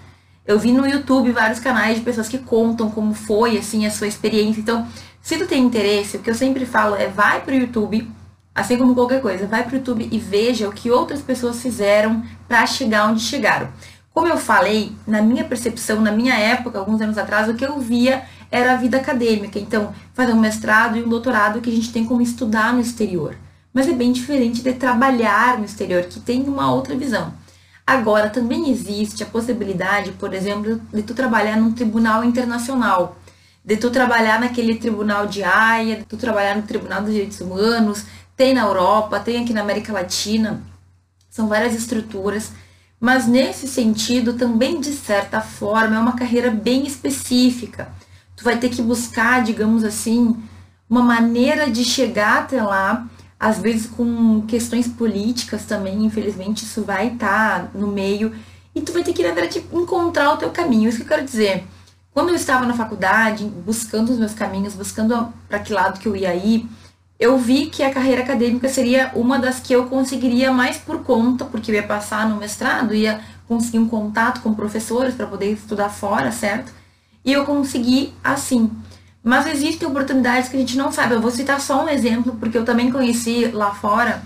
Eu 0.44 0.58
vi 0.58 0.72
no 0.72 0.86
YouTube 0.86 1.30
vários 1.32 1.60
canais 1.60 1.96
de 1.96 2.04
pessoas 2.04 2.28
que 2.28 2.38
contam 2.38 2.90
como 2.90 3.14
foi, 3.14 3.56
assim, 3.56 3.86
a 3.86 3.90
sua 3.90 4.08
experiência. 4.08 4.60
Então, 4.60 4.86
se 5.22 5.38
tu 5.38 5.46
tem 5.46 5.62
interesse, 5.62 6.16
o 6.16 6.20
que 6.20 6.28
eu 6.28 6.34
sempre 6.34 6.66
falo 6.66 6.96
é 6.96 7.06
vai 7.08 7.40
pro 7.40 7.54
YouTube, 7.54 8.10
assim 8.54 8.76
como 8.76 8.94
qualquer 8.94 9.22
coisa, 9.22 9.46
vai 9.46 9.62
pro 9.62 9.76
YouTube 9.76 10.08
e 10.10 10.18
veja 10.18 10.68
o 10.68 10.72
que 10.72 10.90
outras 10.90 11.22
pessoas 11.22 11.62
fizeram 11.62 12.22
para 12.46 12.66
chegar 12.66 13.08
onde 13.08 13.22
chegaram. 13.22 13.68
Como 14.12 14.28
eu 14.28 14.36
falei, 14.36 14.92
na 15.06 15.22
minha 15.22 15.44
percepção, 15.44 16.00
na 16.00 16.12
minha 16.12 16.34
época, 16.34 16.78
alguns 16.78 17.00
anos 17.00 17.16
atrás, 17.16 17.48
o 17.48 17.54
que 17.54 17.64
eu 17.64 17.78
via 17.78 18.24
era 18.50 18.72
a 18.72 18.76
vida 18.76 18.96
acadêmica. 18.96 19.58
Então, 19.58 19.94
fazer 20.12 20.32
um 20.32 20.40
mestrado 20.40 20.96
e 20.96 21.02
um 21.02 21.08
doutorado 21.08 21.60
que 21.60 21.70
a 21.70 21.72
gente 21.72 21.92
tem 21.92 22.04
como 22.04 22.22
estudar 22.22 22.72
no 22.72 22.80
exterior. 22.80 23.36
Mas 23.72 23.88
é 23.88 23.92
bem 23.92 24.12
diferente 24.12 24.62
de 24.62 24.72
trabalhar 24.72 25.58
no 25.58 25.64
exterior, 25.64 26.04
que 26.04 26.20
tem 26.20 26.42
uma 26.44 26.72
outra 26.72 26.94
visão. 26.94 27.34
Agora, 27.86 28.30
também 28.30 28.70
existe 28.70 29.22
a 29.22 29.26
possibilidade, 29.26 30.12
por 30.12 30.32
exemplo, 30.32 30.80
de 30.92 31.02
tu 31.02 31.12
trabalhar 31.12 31.56
num 31.56 31.72
tribunal 31.72 32.24
internacional, 32.24 33.16
de 33.64 33.76
tu 33.76 33.90
trabalhar 33.90 34.40
naquele 34.40 34.76
tribunal 34.76 35.26
de 35.26 35.42
Haia, 35.42 35.96
de 35.96 36.04
tu 36.04 36.16
trabalhar 36.16 36.54
no 36.54 36.62
Tribunal 36.62 37.02
dos 37.02 37.12
Direitos 37.12 37.40
Humanos, 37.40 38.04
tem 38.36 38.54
na 38.54 38.62
Europa, 38.62 39.20
tem 39.20 39.42
aqui 39.42 39.52
na 39.52 39.60
América 39.60 39.92
Latina, 39.92 40.62
são 41.30 41.48
várias 41.48 41.74
estruturas 41.74 42.52
Mas 43.00 43.26
nesse 43.26 43.68
sentido, 43.68 44.34
também 44.34 44.80
de 44.80 44.92
certa 44.92 45.40
forma, 45.40 45.96
é 45.96 45.98
uma 45.98 46.16
carreira 46.16 46.50
bem 46.50 46.86
específica. 46.86 47.88
Tu 48.36 48.44
vai 48.44 48.58
ter 48.58 48.68
que 48.68 48.82
buscar, 48.82 49.42
digamos 49.42 49.84
assim, 49.84 50.36
uma 50.88 51.02
maneira 51.02 51.70
de 51.70 51.84
chegar 51.84 52.40
até 52.40 52.62
lá, 52.62 53.06
às 53.38 53.58
vezes 53.58 53.86
com 53.86 54.42
questões 54.46 54.88
políticas 54.88 55.64
também, 55.64 56.04
infelizmente 56.04 56.64
isso 56.64 56.82
vai 56.82 57.08
estar 57.08 57.62
tá 57.62 57.68
no 57.74 57.88
meio, 57.88 58.34
e 58.74 58.80
tu 58.80 58.92
vai 58.92 59.04
ter 59.04 59.12
que, 59.12 59.22
na 59.22 59.32
verdade, 59.32 59.64
encontrar 59.72 60.32
o 60.32 60.36
teu 60.36 60.50
caminho. 60.50 60.88
Isso 60.88 60.98
que 60.98 61.04
eu 61.04 61.08
quero 61.08 61.24
dizer. 61.24 61.64
Quando 62.12 62.30
eu 62.30 62.34
estava 62.34 62.66
na 62.66 62.74
faculdade, 62.74 63.44
buscando 63.44 64.10
os 64.10 64.18
meus 64.18 64.34
caminhos, 64.34 64.74
buscando 64.74 65.32
para 65.48 65.58
que 65.58 65.72
lado 65.72 65.98
que 66.00 66.06
eu 66.06 66.16
ia 66.16 66.34
ir, 66.34 66.68
eu 67.18 67.38
vi 67.38 67.66
que 67.66 67.82
a 67.82 67.92
carreira 67.92 68.22
acadêmica 68.22 68.68
seria 68.68 69.10
uma 69.14 69.38
das 69.38 69.60
que 69.60 69.72
eu 69.72 69.86
conseguiria 69.86 70.52
mais 70.52 70.76
por 70.76 71.02
conta, 71.02 71.44
porque 71.44 71.70
eu 71.70 71.74
ia 71.74 71.82
passar 71.82 72.28
no 72.28 72.36
mestrado, 72.36 72.94
ia 72.94 73.20
conseguir 73.46 73.78
um 73.78 73.88
contato 73.88 74.40
com 74.40 74.54
professores 74.54 75.14
para 75.14 75.26
poder 75.26 75.52
estudar 75.52 75.88
fora, 75.88 76.32
certo? 76.32 76.72
E 77.24 77.32
eu 77.32 77.44
consegui 77.44 78.12
assim. 78.22 78.70
Mas 79.22 79.46
existem 79.46 79.88
oportunidades 79.88 80.50
que 80.50 80.56
a 80.56 80.60
gente 80.60 80.76
não 80.76 80.92
sabe. 80.92 81.14
Eu 81.14 81.20
vou 81.20 81.30
citar 81.30 81.58
só 81.58 81.84
um 81.84 81.88
exemplo, 81.88 82.36
porque 82.38 82.58
eu 82.58 82.64
também 82.64 82.92
conheci 82.92 83.46
lá 83.46 83.74
fora 83.74 84.22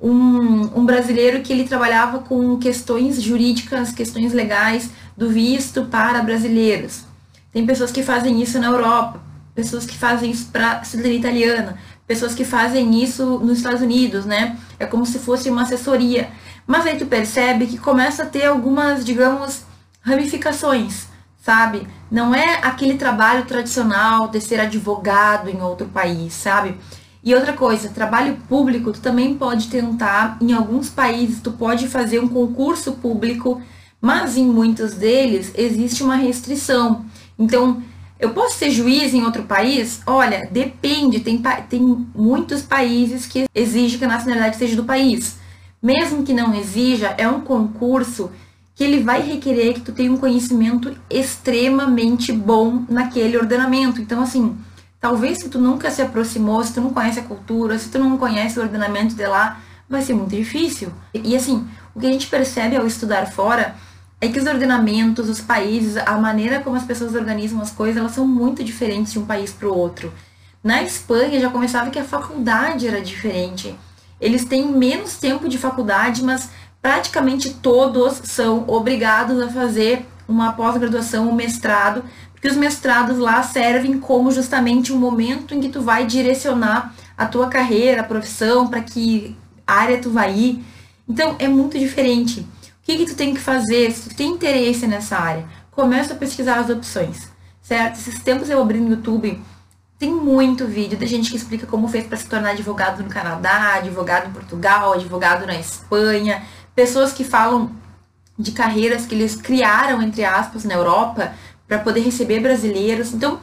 um, 0.00 0.80
um 0.80 0.86
brasileiro 0.86 1.42
que 1.42 1.52
ele 1.52 1.64
trabalhava 1.64 2.20
com 2.20 2.56
questões 2.58 3.20
jurídicas, 3.20 3.92
questões 3.92 4.32
legais 4.32 4.90
do 5.16 5.28
visto 5.28 5.86
para 5.86 6.22
brasileiros. 6.22 7.04
Tem 7.52 7.66
pessoas 7.66 7.90
que 7.90 8.02
fazem 8.02 8.40
isso 8.40 8.60
na 8.60 8.68
Europa, 8.68 9.20
pessoas 9.52 9.84
que 9.84 9.96
fazem 9.96 10.30
isso 10.30 10.50
para 10.52 10.84
cidadania 10.84 11.18
italiana, 11.18 11.78
pessoas 12.06 12.34
que 12.34 12.44
fazem 12.44 13.02
isso 13.02 13.40
nos 13.40 13.58
Estados 13.58 13.80
Unidos, 13.80 14.24
né? 14.24 14.56
É 14.78 14.86
como 14.86 15.04
se 15.04 15.18
fosse 15.18 15.50
uma 15.50 15.62
assessoria. 15.62 16.30
Mas 16.66 16.86
aí 16.86 16.96
tu 16.98 17.06
percebe 17.06 17.66
que 17.66 17.78
começa 17.78 18.22
a 18.22 18.26
ter 18.26 18.44
algumas, 18.44 19.04
digamos, 19.04 19.64
ramificações 20.02 21.06
sabe? 21.46 21.86
Não 22.10 22.34
é 22.34 22.58
aquele 22.60 22.94
trabalho 22.94 23.44
tradicional 23.44 24.26
de 24.26 24.40
ser 24.40 24.58
advogado 24.58 25.48
em 25.48 25.62
outro 25.62 25.86
país, 25.86 26.32
sabe? 26.32 26.76
E 27.22 27.32
outra 27.32 27.52
coisa, 27.52 27.88
trabalho 27.88 28.36
público, 28.48 28.92
tu 28.92 29.00
também 29.00 29.32
pode 29.34 29.68
tentar, 29.68 30.38
em 30.40 30.52
alguns 30.52 30.90
países, 30.90 31.40
tu 31.40 31.52
pode 31.52 31.86
fazer 31.86 32.18
um 32.18 32.26
concurso 32.26 32.94
público, 32.94 33.62
mas 34.00 34.36
em 34.36 34.44
muitos 34.44 34.94
deles 34.94 35.52
existe 35.56 36.02
uma 36.02 36.16
restrição. 36.16 37.04
Então, 37.38 37.80
eu 38.18 38.30
posso 38.30 38.58
ser 38.58 38.70
juiz 38.72 39.14
em 39.14 39.22
outro 39.22 39.44
país? 39.44 40.00
Olha, 40.04 40.48
depende, 40.50 41.20
tem, 41.20 41.40
tem 41.68 42.06
muitos 42.12 42.62
países 42.62 43.24
que 43.24 43.46
exigem 43.54 44.00
que 44.00 44.04
a 44.04 44.08
nacionalidade 44.08 44.56
seja 44.56 44.74
do 44.74 44.84
país. 44.84 45.38
Mesmo 45.80 46.24
que 46.24 46.32
não 46.32 46.52
exija, 46.52 47.14
é 47.16 47.28
um 47.28 47.40
concurso 47.40 48.32
que 48.76 48.84
ele 48.84 49.02
vai 49.02 49.22
requerer 49.22 49.72
que 49.72 49.80
tu 49.80 49.90
tenha 49.90 50.12
um 50.12 50.18
conhecimento 50.18 50.94
extremamente 51.08 52.30
bom 52.30 52.84
naquele 52.90 53.38
ordenamento. 53.38 54.02
Então, 54.02 54.22
assim, 54.22 54.54
talvez 55.00 55.38
se 55.38 55.48
tu 55.48 55.58
nunca 55.58 55.90
se 55.90 56.02
aproximou, 56.02 56.62
se 56.62 56.74
tu 56.74 56.82
não 56.82 56.90
conhece 56.90 57.18
a 57.18 57.22
cultura, 57.22 57.78
se 57.78 57.88
tu 57.88 57.98
não 57.98 58.18
conhece 58.18 58.58
o 58.58 58.62
ordenamento 58.62 59.14
de 59.14 59.26
lá, 59.26 59.62
vai 59.88 60.02
ser 60.02 60.12
muito 60.12 60.36
difícil. 60.36 60.92
E, 61.14 61.34
assim, 61.34 61.66
o 61.94 62.00
que 62.00 62.06
a 62.06 62.12
gente 62.12 62.26
percebe 62.26 62.76
ao 62.76 62.86
estudar 62.86 63.24
fora 63.32 63.74
é 64.20 64.28
que 64.28 64.38
os 64.38 64.46
ordenamentos, 64.46 65.26
os 65.30 65.40
países, 65.40 65.96
a 65.96 66.18
maneira 66.18 66.60
como 66.60 66.76
as 66.76 66.84
pessoas 66.84 67.14
organizam 67.14 67.58
as 67.62 67.70
coisas, 67.70 67.96
elas 67.96 68.12
são 68.12 68.26
muito 68.26 68.62
diferentes 68.62 69.10
de 69.10 69.18
um 69.18 69.24
país 69.24 69.54
para 69.54 69.68
o 69.68 69.74
outro. 69.74 70.12
Na 70.62 70.82
Espanha 70.82 71.40
já 71.40 71.48
começava 71.48 71.88
que 71.88 71.98
a 71.98 72.04
faculdade 72.04 72.86
era 72.86 73.00
diferente. 73.00 73.74
Eles 74.20 74.44
têm 74.44 74.70
menos 74.70 75.16
tempo 75.16 75.48
de 75.48 75.56
faculdade, 75.56 76.22
mas 76.22 76.50
praticamente 76.80 77.54
todos 77.54 78.20
são 78.24 78.64
obrigados 78.66 79.40
a 79.40 79.48
fazer 79.48 80.06
uma 80.28 80.52
pós-graduação, 80.52 81.28
um 81.28 81.34
mestrado, 81.34 82.04
porque 82.32 82.48
os 82.48 82.56
mestrados 82.56 83.18
lá 83.18 83.42
servem 83.42 83.98
como 83.98 84.30
justamente 84.30 84.92
um 84.92 84.98
momento 84.98 85.54
em 85.54 85.60
que 85.60 85.68
tu 85.68 85.80
vai 85.80 86.06
direcionar 86.06 86.94
a 87.16 87.26
tua 87.26 87.48
carreira, 87.48 88.02
a 88.02 88.04
profissão, 88.04 88.68
para 88.68 88.80
que 88.80 89.36
área 89.66 89.98
tu 89.98 90.10
vai 90.10 90.34
ir. 90.34 90.64
Então 91.08 91.36
é 91.38 91.48
muito 91.48 91.78
diferente. 91.78 92.40
O 92.40 92.46
que, 92.82 92.98
que 92.98 93.06
tu 93.06 93.16
tem 93.16 93.34
que 93.34 93.40
fazer? 93.40 93.90
Se 93.90 94.08
tu 94.08 94.14
tem 94.14 94.30
interesse 94.30 94.86
nessa 94.86 95.16
área, 95.16 95.44
começa 95.70 96.14
a 96.14 96.16
pesquisar 96.16 96.58
as 96.58 96.70
opções, 96.70 97.28
certo? 97.60 97.96
Esses 97.98 98.20
tempos 98.20 98.48
eu 98.48 98.60
abri 98.60 98.78
no 98.78 98.90
YouTube, 98.90 99.40
tem 99.98 100.10
muito 100.10 100.66
vídeo 100.66 100.98
de 100.98 101.06
gente 101.06 101.30
que 101.30 101.36
explica 101.36 101.66
como 101.66 101.88
fez 101.88 102.06
para 102.06 102.18
se 102.18 102.28
tornar 102.28 102.50
advogado 102.50 103.02
no 103.02 103.08
Canadá, 103.08 103.74
advogado 103.74 104.28
em 104.28 104.32
Portugal, 104.32 104.92
advogado 104.92 105.46
na 105.46 105.58
Espanha, 105.58 106.42
pessoas 106.76 107.12
que 107.12 107.24
falam 107.24 107.72
de 108.38 108.52
carreiras 108.52 109.06
que 109.06 109.14
eles 109.14 109.34
criaram, 109.34 110.02
entre 110.02 110.24
aspas, 110.24 110.62
na 110.62 110.74
Europa 110.74 111.32
para 111.66 111.78
poder 111.78 112.00
receber 112.00 112.38
brasileiros. 112.38 113.12
Então, 113.12 113.40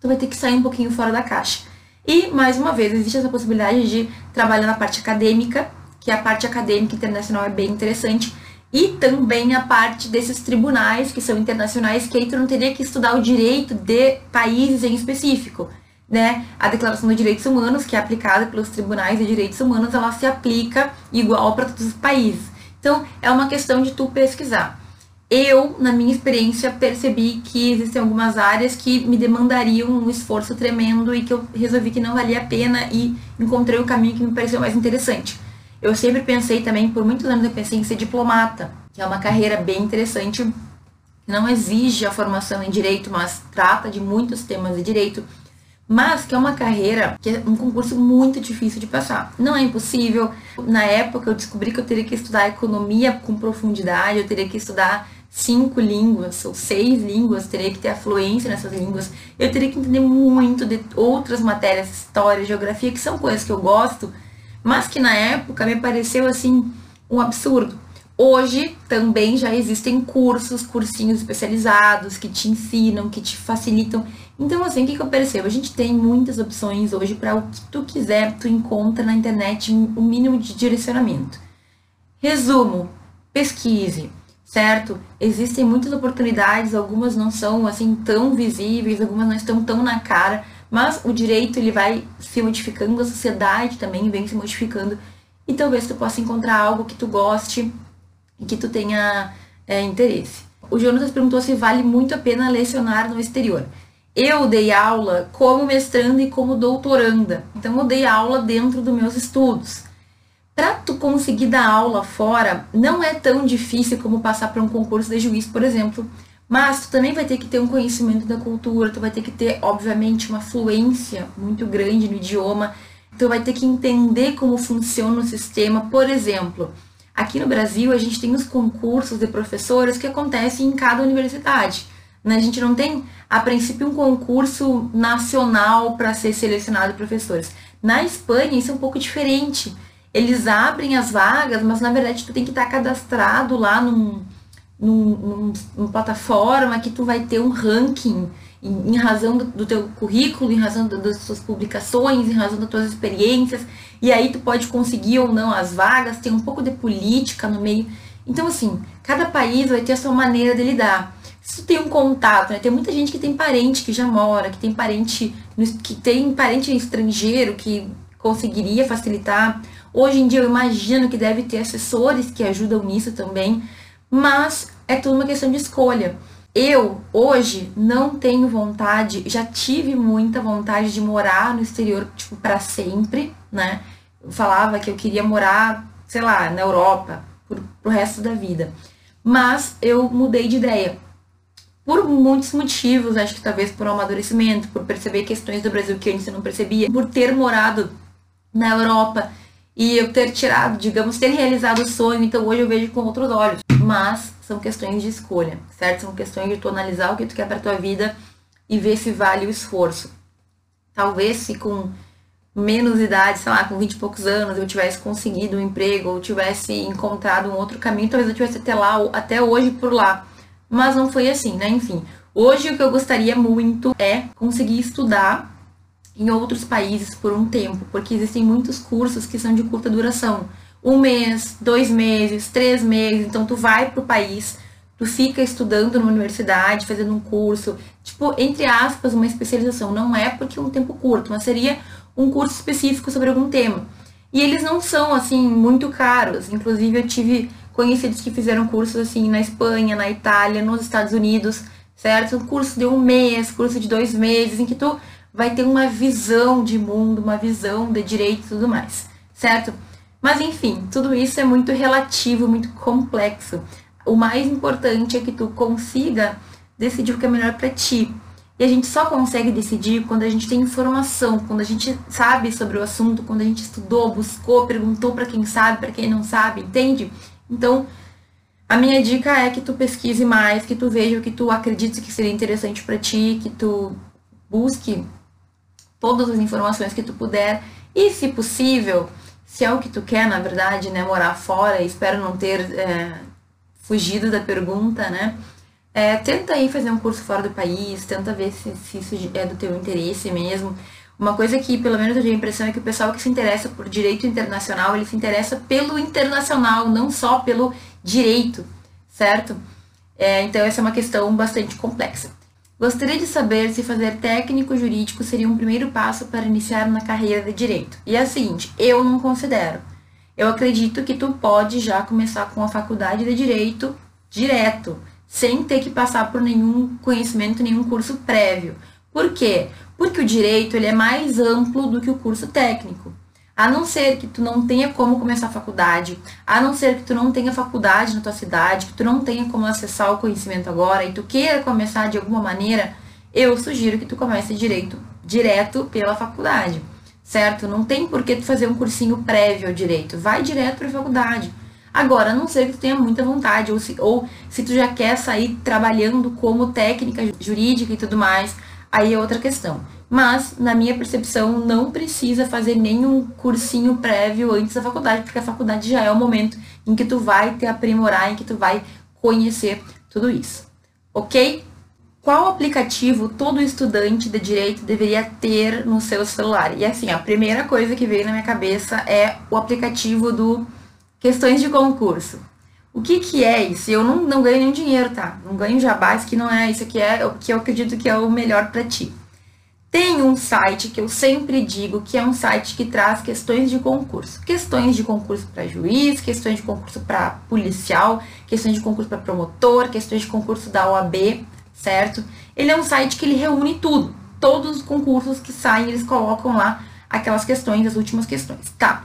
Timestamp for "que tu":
77.42-77.84, 96.84-97.06, 98.44-98.68, 146.78-147.04, 207.16-207.34, 254.66-254.98, 265.20-265.48, 279.50-279.74, 280.64-280.90, 281.22-281.50, 283.42-283.94, 286.92-287.12, 289.78-290.02, 321.04-321.32, 334.16-334.42, 336.96-337.14, 338.86-339.04, 343.98-344.16, 348.22-348.42, 352.66-352.78, 366.94-367.18, 368.36-368.56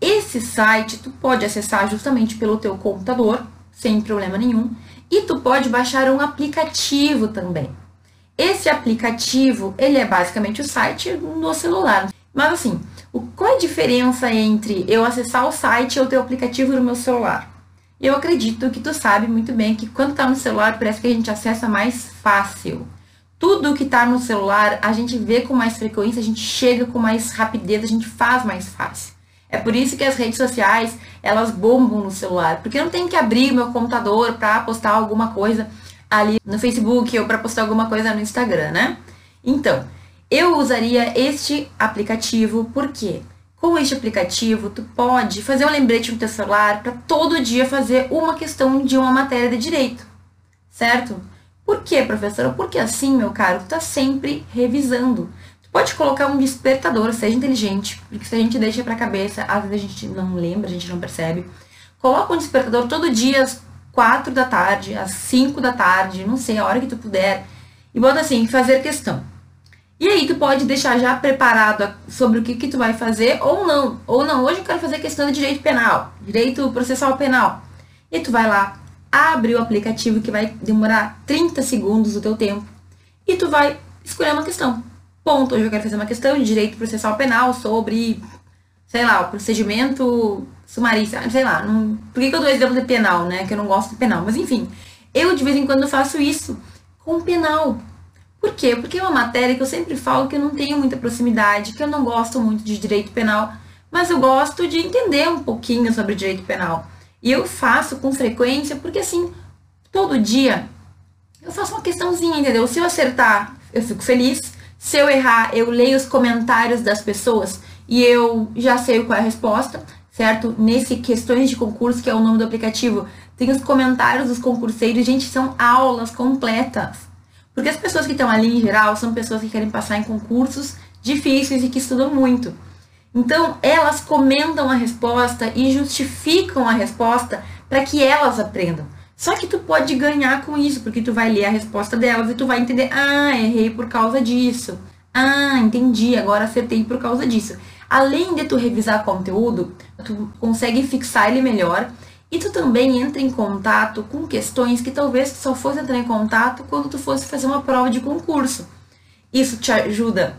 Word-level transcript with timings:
Esse 0.00 0.40
site 0.40 0.98
tu 0.98 1.10
pode 1.10 1.44
acessar 1.44 1.88
justamente 1.90 2.36
pelo 2.36 2.58
teu 2.58 2.76
computador, 2.76 3.46
sem 3.72 4.00
problema 4.00 4.36
nenhum, 4.36 4.70
e 5.10 5.22
tu 5.22 5.40
pode 5.40 5.68
baixar 5.68 6.10
um 6.10 6.20
aplicativo 6.20 7.28
também. 7.28 7.70
Esse 8.36 8.68
aplicativo, 8.68 9.74
ele 9.78 9.96
é 9.96 10.04
basicamente 10.04 10.60
o 10.60 10.68
site 10.68 11.12
no 11.12 11.54
celular. 11.54 12.10
Mas 12.34 12.52
assim, 12.52 12.78
qual 13.34 13.52
é 13.52 13.54
a 13.54 13.58
diferença 13.58 14.30
entre 14.30 14.84
eu 14.86 15.04
acessar 15.04 15.46
o 15.46 15.52
site 15.52 15.98
ou 15.98 16.06
ter 16.06 16.18
o 16.18 16.20
aplicativo 16.20 16.72
no 16.72 16.82
meu 16.82 16.94
celular? 16.94 17.50
Eu 17.98 18.14
acredito 18.14 18.68
que 18.68 18.80
tu 18.80 18.92
sabe 18.92 19.26
muito 19.26 19.54
bem 19.54 19.74
que 19.74 19.86
quando 19.86 20.14
tá 20.14 20.28
no 20.28 20.36
celular 20.36 20.78
parece 20.78 21.00
que 21.00 21.06
a 21.06 21.10
gente 21.10 21.30
acessa 21.30 21.66
mais 21.66 22.10
fácil. 22.22 22.86
Tudo 23.38 23.74
que 23.74 23.86
tá 23.86 24.04
no 24.04 24.18
celular 24.18 24.78
a 24.82 24.92
gente 24.92 25.16
vê 25.16 25.40
com 25.40 25.54
mais 25.54 25.78
frequência, 25.78 26.20
a 26.20 26.24
gente 26.24 26.40
chega 26.40 26.84
com 26.84 26.98
mais 26.98 27.32
rapidez, 27.32 27.82
a 27.82 27.86
gente 27.86 28.06
faz 28.06 28.44
mais 28.44 28.68
fácil. 28.68 29.15
É 29.56 29.58
por 29.58 29.74
isso 29.74 29.96
que 29.96 30.04
as 30.04 30.16
redes 30.16 30.36
sociais, 30.36 30.98
elas 31.22 31.50
bombam 31.50 32.00
no 32.00 32.10
celular, 32.10 32.60
porque 32.62 32.78
eu 32.78 32.84
não 32.84 32.90
tenho 32.90 33.08
que 33.08 33.16
abrir 33.16 33.52
meu 33.52 33.72
computador 33.72 34.34
para 34.34 34.60
postar 34.60 34.90
alguma 34.90 35.32
coisa 35.32 35.68
ali 36.10 36.38
no 36.44 36.58
Facebook 36.58 37.18
ou 37.18 37.26
para 37.26 37.38
postar 37.38 37.62
alguma 37.62 37.88
coisa 37.88 38.12
no 38.12 38.20
Instagram, 38.20 38.70
né? 38.70 38.98
Então, 39.42 39.86
eu 40.30 40.58
usaria 40.58 41.18
este 41.18 41.68
aplicativo 41.78 42.70
porque 42.74 43.22
com 43.56 43.78
este 43.78 43.94
aplicativo 43.94 44.68
tu 44.68 44.82
pode 44.94 45.42
fazer 45.42 45.64
um 45.64 45.70
lembrete 45.70 46.12
no 46.12 46.18
teu 46.18 46.28
celular 46.28 46.82
para 46.82 46.92
todo 47.08 47.42
dia 47.42 47.64
fazer 47.64 48.08
uma 48.10 48.34
questão 48.34 48.84
de 48.84 48.98
uma 48.98 49.10
matéria 49.10 49.48
de 49.48 49.56
direito, 49.56 50.06
certo? 50.68 51.18
Por 51.64 51.82
quê, 51.82 52.02
professora? 52.02 52.50
Porque 52.50 52.78
assim, 52.78 53.16
meu 53.16 53.30
caro, 53.30 53.60
tu 53.60 53.66
tá 53.66 53.80
sempre 53.80 54.44
revisando. 54.52 55.30
Pode 55.76 55.94
colocar 55.94 56.28
um 56.28 56.38
despertador, 56.38 57.12
seja 57.12 57.36
inteligente, 57.36 58.02
porque 58.08 58.24
se 58.24 58.34
a 58.34 58.38
gente 58.38 58.58
deixa 58.58 58.82
pra 58.82 58.94
cabeça, 58.94 59.42
às 59.42 59.62
vezes 59.66 59.84
a 59.84 59.88
gente 59.88 60.06
não 60.06 60.34
lembra, 60.34 60.70
a 60.70 60.72
gente 60.72 60.88
não 60.88 60.98
percebe. 60.98 61.44
Coloca 62.00 62.32
um 62.32 62.38
despertador 62.38 62.88
todo 62.88 63.12
dia 63.12 63.42
às 63.42 63.60
4 63.92 64.32
da 64.32 64.46
tarde, 64.46 64.96
às 64.96 65.10
5 65.10 65.60
da 65.60 65.74
tarde, 65.74 66.26
não 66.26 66.38
sei, 66.38 66.56
a 66.56 66.64
hora 66.64 66.80
que 66.80 66.86
tu 66.86 66.96
puder. 66.96 67.44
E 67.94 68.00
bota 68.00 68.20
assim, 68.20 68.46
fazer 68.46 68.82
questão. 68.82 69.22
E 70.00 70.08
aí 70.08 70.26
tu 70.26 70.36
pode 70.36 70.64
deixar 70.64 70.98
já 70.98 71.14
preparado 71.14 71.94
sobre 72.08 72.38
o 72.38 72.42
que, 72.42 72.54
que 72.54 72.68
tu 72.68 72.78
vai 72.78 72.94
fazer 72.94 73.38
ou 73.42 73.66
não. 73.66 74.00
Ou 74.06 74.24
não, 74.24 74.46
hoje 74.46 74.60
eu 74.60 74.64
quero 74.64 74.80
fazer 74.80 74.98
questão 74.98 75.26
de 75.26 75.34
direito 75.34 75.62
penal, 75.62 76.14
direito 76.22 76.72
processual 76.72 77.18
penal. 77.18 77.62
E 78.10 78.20
tu 78.20 78.30
vai 78.30 78.48
lá, 78.48 78.78
abre 79.12 79.54
o 79.54 79.60
aplicativo 79.60 80.22
que 80.22 80.30
vai 80.30 80.46
demorar 80.62 81.20
30 81.26 81.60
segundos 81.60 82.14
do 82.14 82.22
teu 82.22 82.34
tempo. 82.34 82.64
E 83.28 83.36
tu 83.36 83.50
vai 83.50 83.78
escolher 84.02 84.32
uma 84.32 84.42
questão. 84.42 84.82
Ponto, 85.26 85.56
hoje 85.56 85.64
eu 85.64 85.70
quero 85.70 85.82
fazer 85.82 85.96
uma 85.96 86.06
questão 86.06 86.38
de 86.38 86.44
direito 86.44 86.76
processual 86.76 87.16
penal 87.16 87.52
sobre, 87.52 88.22
sei 88.86 89.04
lá, 89.04 89.22
o 89.22 89.30
procedimento 89.30 90.46
sumarista, 90.64 91.28
sei 91.30 91.42
lá. 91.42 91.64
Não, 91.64 91.96
por 92.14 92.20
que, 92.20 92.30
que 92.30 92.36
eu 92.36 92.40
dou 92.40 92.48
exemplo 92.48 92.76
de 92.76 92.86
penal, 92.86 93.24
né? 93.24 93.44
Que 93.44 93.52
eu 93.52 93.58
não 93.58 93.66
gosto 93.66 93.90
de 93.90 93.96
penal. 93.96 94.22
Mas 94.24 94.36
enfim, 94.36 94.68
eu 95.12 95.34
de 95.34 95.42
vez 95.42 95.56
em 95.56 95.66
quando 95.66 95.88
faço 95.88 96.18
isso 96.18 96.56
com 97.00 97.20
penal. 97.20 97.76
Por 98.40 98.54
quê? 98.54 98.76
Porque 98.76 99.00
é 99.00 99.02
uma 99.02 99.10
matéria 99.10 99.56
que 99.56 99.60
eu 99.60 99.66
sempre 99.66 99.96
falo 99.96 100.28
que 100.28 100.36
eu 100.36 100.40
não 100.40 100.50
tenho 100.50 100.78
muita 100.78 100.96
proximidade, 100.96 101.72
que 101.72 101.82
eu 101.82 101.88
não 101.88 102.04
gosto 102.04 102.38
muito 102.38 102.62
de 102.62 102.78
direito 102.78 103.10
penal, 103.10 103.52
mas 103.90 104.10
eu 104.10 104.20
gosto 104.20 104.68
de 104.68 104.78
entender 104.78 105.28
um 105.28 105.42
pouquinho 105.42 105.92
sobre 105.92 106.14
direito 106.14 106.44
penal. 106.44 106.86
E 107.20 107.32
eu 107.32 107.44
faço 107.48 107.96
com 107.96 108.12
frequência 108.12 108.76
porque 108.76 109.00
assim, 109.00 109.32
todo 109.90 110.20
dia 110.20 110.68
eu 111.42 111.50
faço 111.50 111.74
uma 111.74 111.82
questãozinha, 111.82 112.38
entendeu? 112.38 112.64
Se 112.68 112.78
eu 112.78 112.84
acertar, 112.84 113.56
eu 113.72 113.82
fico 113.82 114.04
feliz. 114.04 114.54
Se 114.78 114.98
eu 114.98 115.08
errar, 115.08 115.50
eu 115.54 115.70
leio 115.70 115.96
os 115.96 116.06
comentários 116.06 116.80
das 116.80 117.00
pessoas 117.00 117.60
e 117.88 118.02
eu 118.02 118.50
já 118.54 118.78
sei 118.78 119.04
qual 119.04 119.18
é 119.18 119.20
a 119.20 119.24
resposta, 119.24 119.82
certo? 120.10 120.54
Nesse 120.58 120.96
questões 120.96 121.50
de 121.50 121.56
concurso, 121.56 122.02
que 122.02 122.10
é 122.10 122.14
o 122.14 122.20
nome 122.20 122.38
do 122.38 122.44
aplicativo, 122.44 123.06
tem 123.36 123.50
os 123.50 123.62
comentários 123.62 124.28
dos 124.28 124.38
concurseiros, 124.38 125.04
gente, 125.04 125.24
são 125.24 125.54
aulas 125.58 126.10
completas. 126.10 126.98
Porque 127.54 127.68
as 127.68 127.76
pessoas 127.76 128.06
que 128.06 128.12
estão 128.12 128.28
ali 128.28 128.58
em 128.58 128.60
geral 128.60 128.96
são 128.96 129.14
pessoas 129.14 129.40
que 129.40 129.48
querem 129.48 129.70
passar 129.70 129.98
em 129.98 130.02
concursos 130.02 130.76
difíceis 131.02 131.64
e 131.64 131.68
que 131.68 131.78
estudam 131.78 132.14
muito. 132.14 132.54
Então, 133.14 133.56
elas 133.62 134.00
comentam 134.00 134.70
a 134.70 134.74
resposta 134.74 135.50
e 135.54 135.72
justificam 135.72 136.68
a 136.68 136.72
resposta 136.72 137.42
para 137.68 137.82
que 137.82 138.02
elas 138.02 138.38
aprendam. 138.38 138.86
Só 139.16 139.34
que 139.34 139.46
tu 139.46 139.58
pode 139.60 139.94
ganhar 139.94 140.44
com 140.44 140.58
isso, 140.58 140.80
porque 140.80 141.00
tu 141.00 141.12
vai 141.12 141.30
ler 141.30 141.46
a 141.46 141.50
resposta 141.50 141.96
delas 141.96 142.30
e 142.30 142.34
tu 142.34 142.46
vai 142.46 142.60
entender, 142.60 142.90
ah, 142.92 143.34
errei 143.34 143.70
por 143.70 143.88
causa 143.88 144.20
disso. 144.20 144.78
Ah, 145.12 145.58
entendi, 145.58 146.14
agora 146.16 146.44
acertei 146.44 146.84
por 146.84 146.98
causa 146.98 147.26
disso. 147.26 147.56
Além 147.88 148.34
de 148.34 148.44
tu 148.44 148.56
revisar 148.56 149.04
conteúdo, 149.04 149.74
tu 150.04 150.30
consegue 150.38 150.86
fixar 150.86 151.30
ele 151.30 151.40
melhor 151.40 151.90
e 152.30 152.38
tu 152.38 152.52
também 152.52 153.00
entra 153.00 153.22
em 153.22 153.30
contato 153.30 154.02
com 154.02 154.26
questões 154.26 154.82
que 154.82 154.90
talvez 154.90 155.32
tu 155.32 155.36
só 155.36 155.54
fosse 155.54 155.80
entrar 155.80 155.96
em 155.96 156.04
contato 156.04 156.64
quando 156.68 156.90
tu 156.90 156.98
fosse 156.98 157.24
fazer 157.24 157.46
uma 157.46 157.62
prova 157.62 157.88
de 157.88 158.00
concurso. 158.00 158.68
Isso 159.32 159.56
te 159.56 159.72
ajuda 159.72 160.38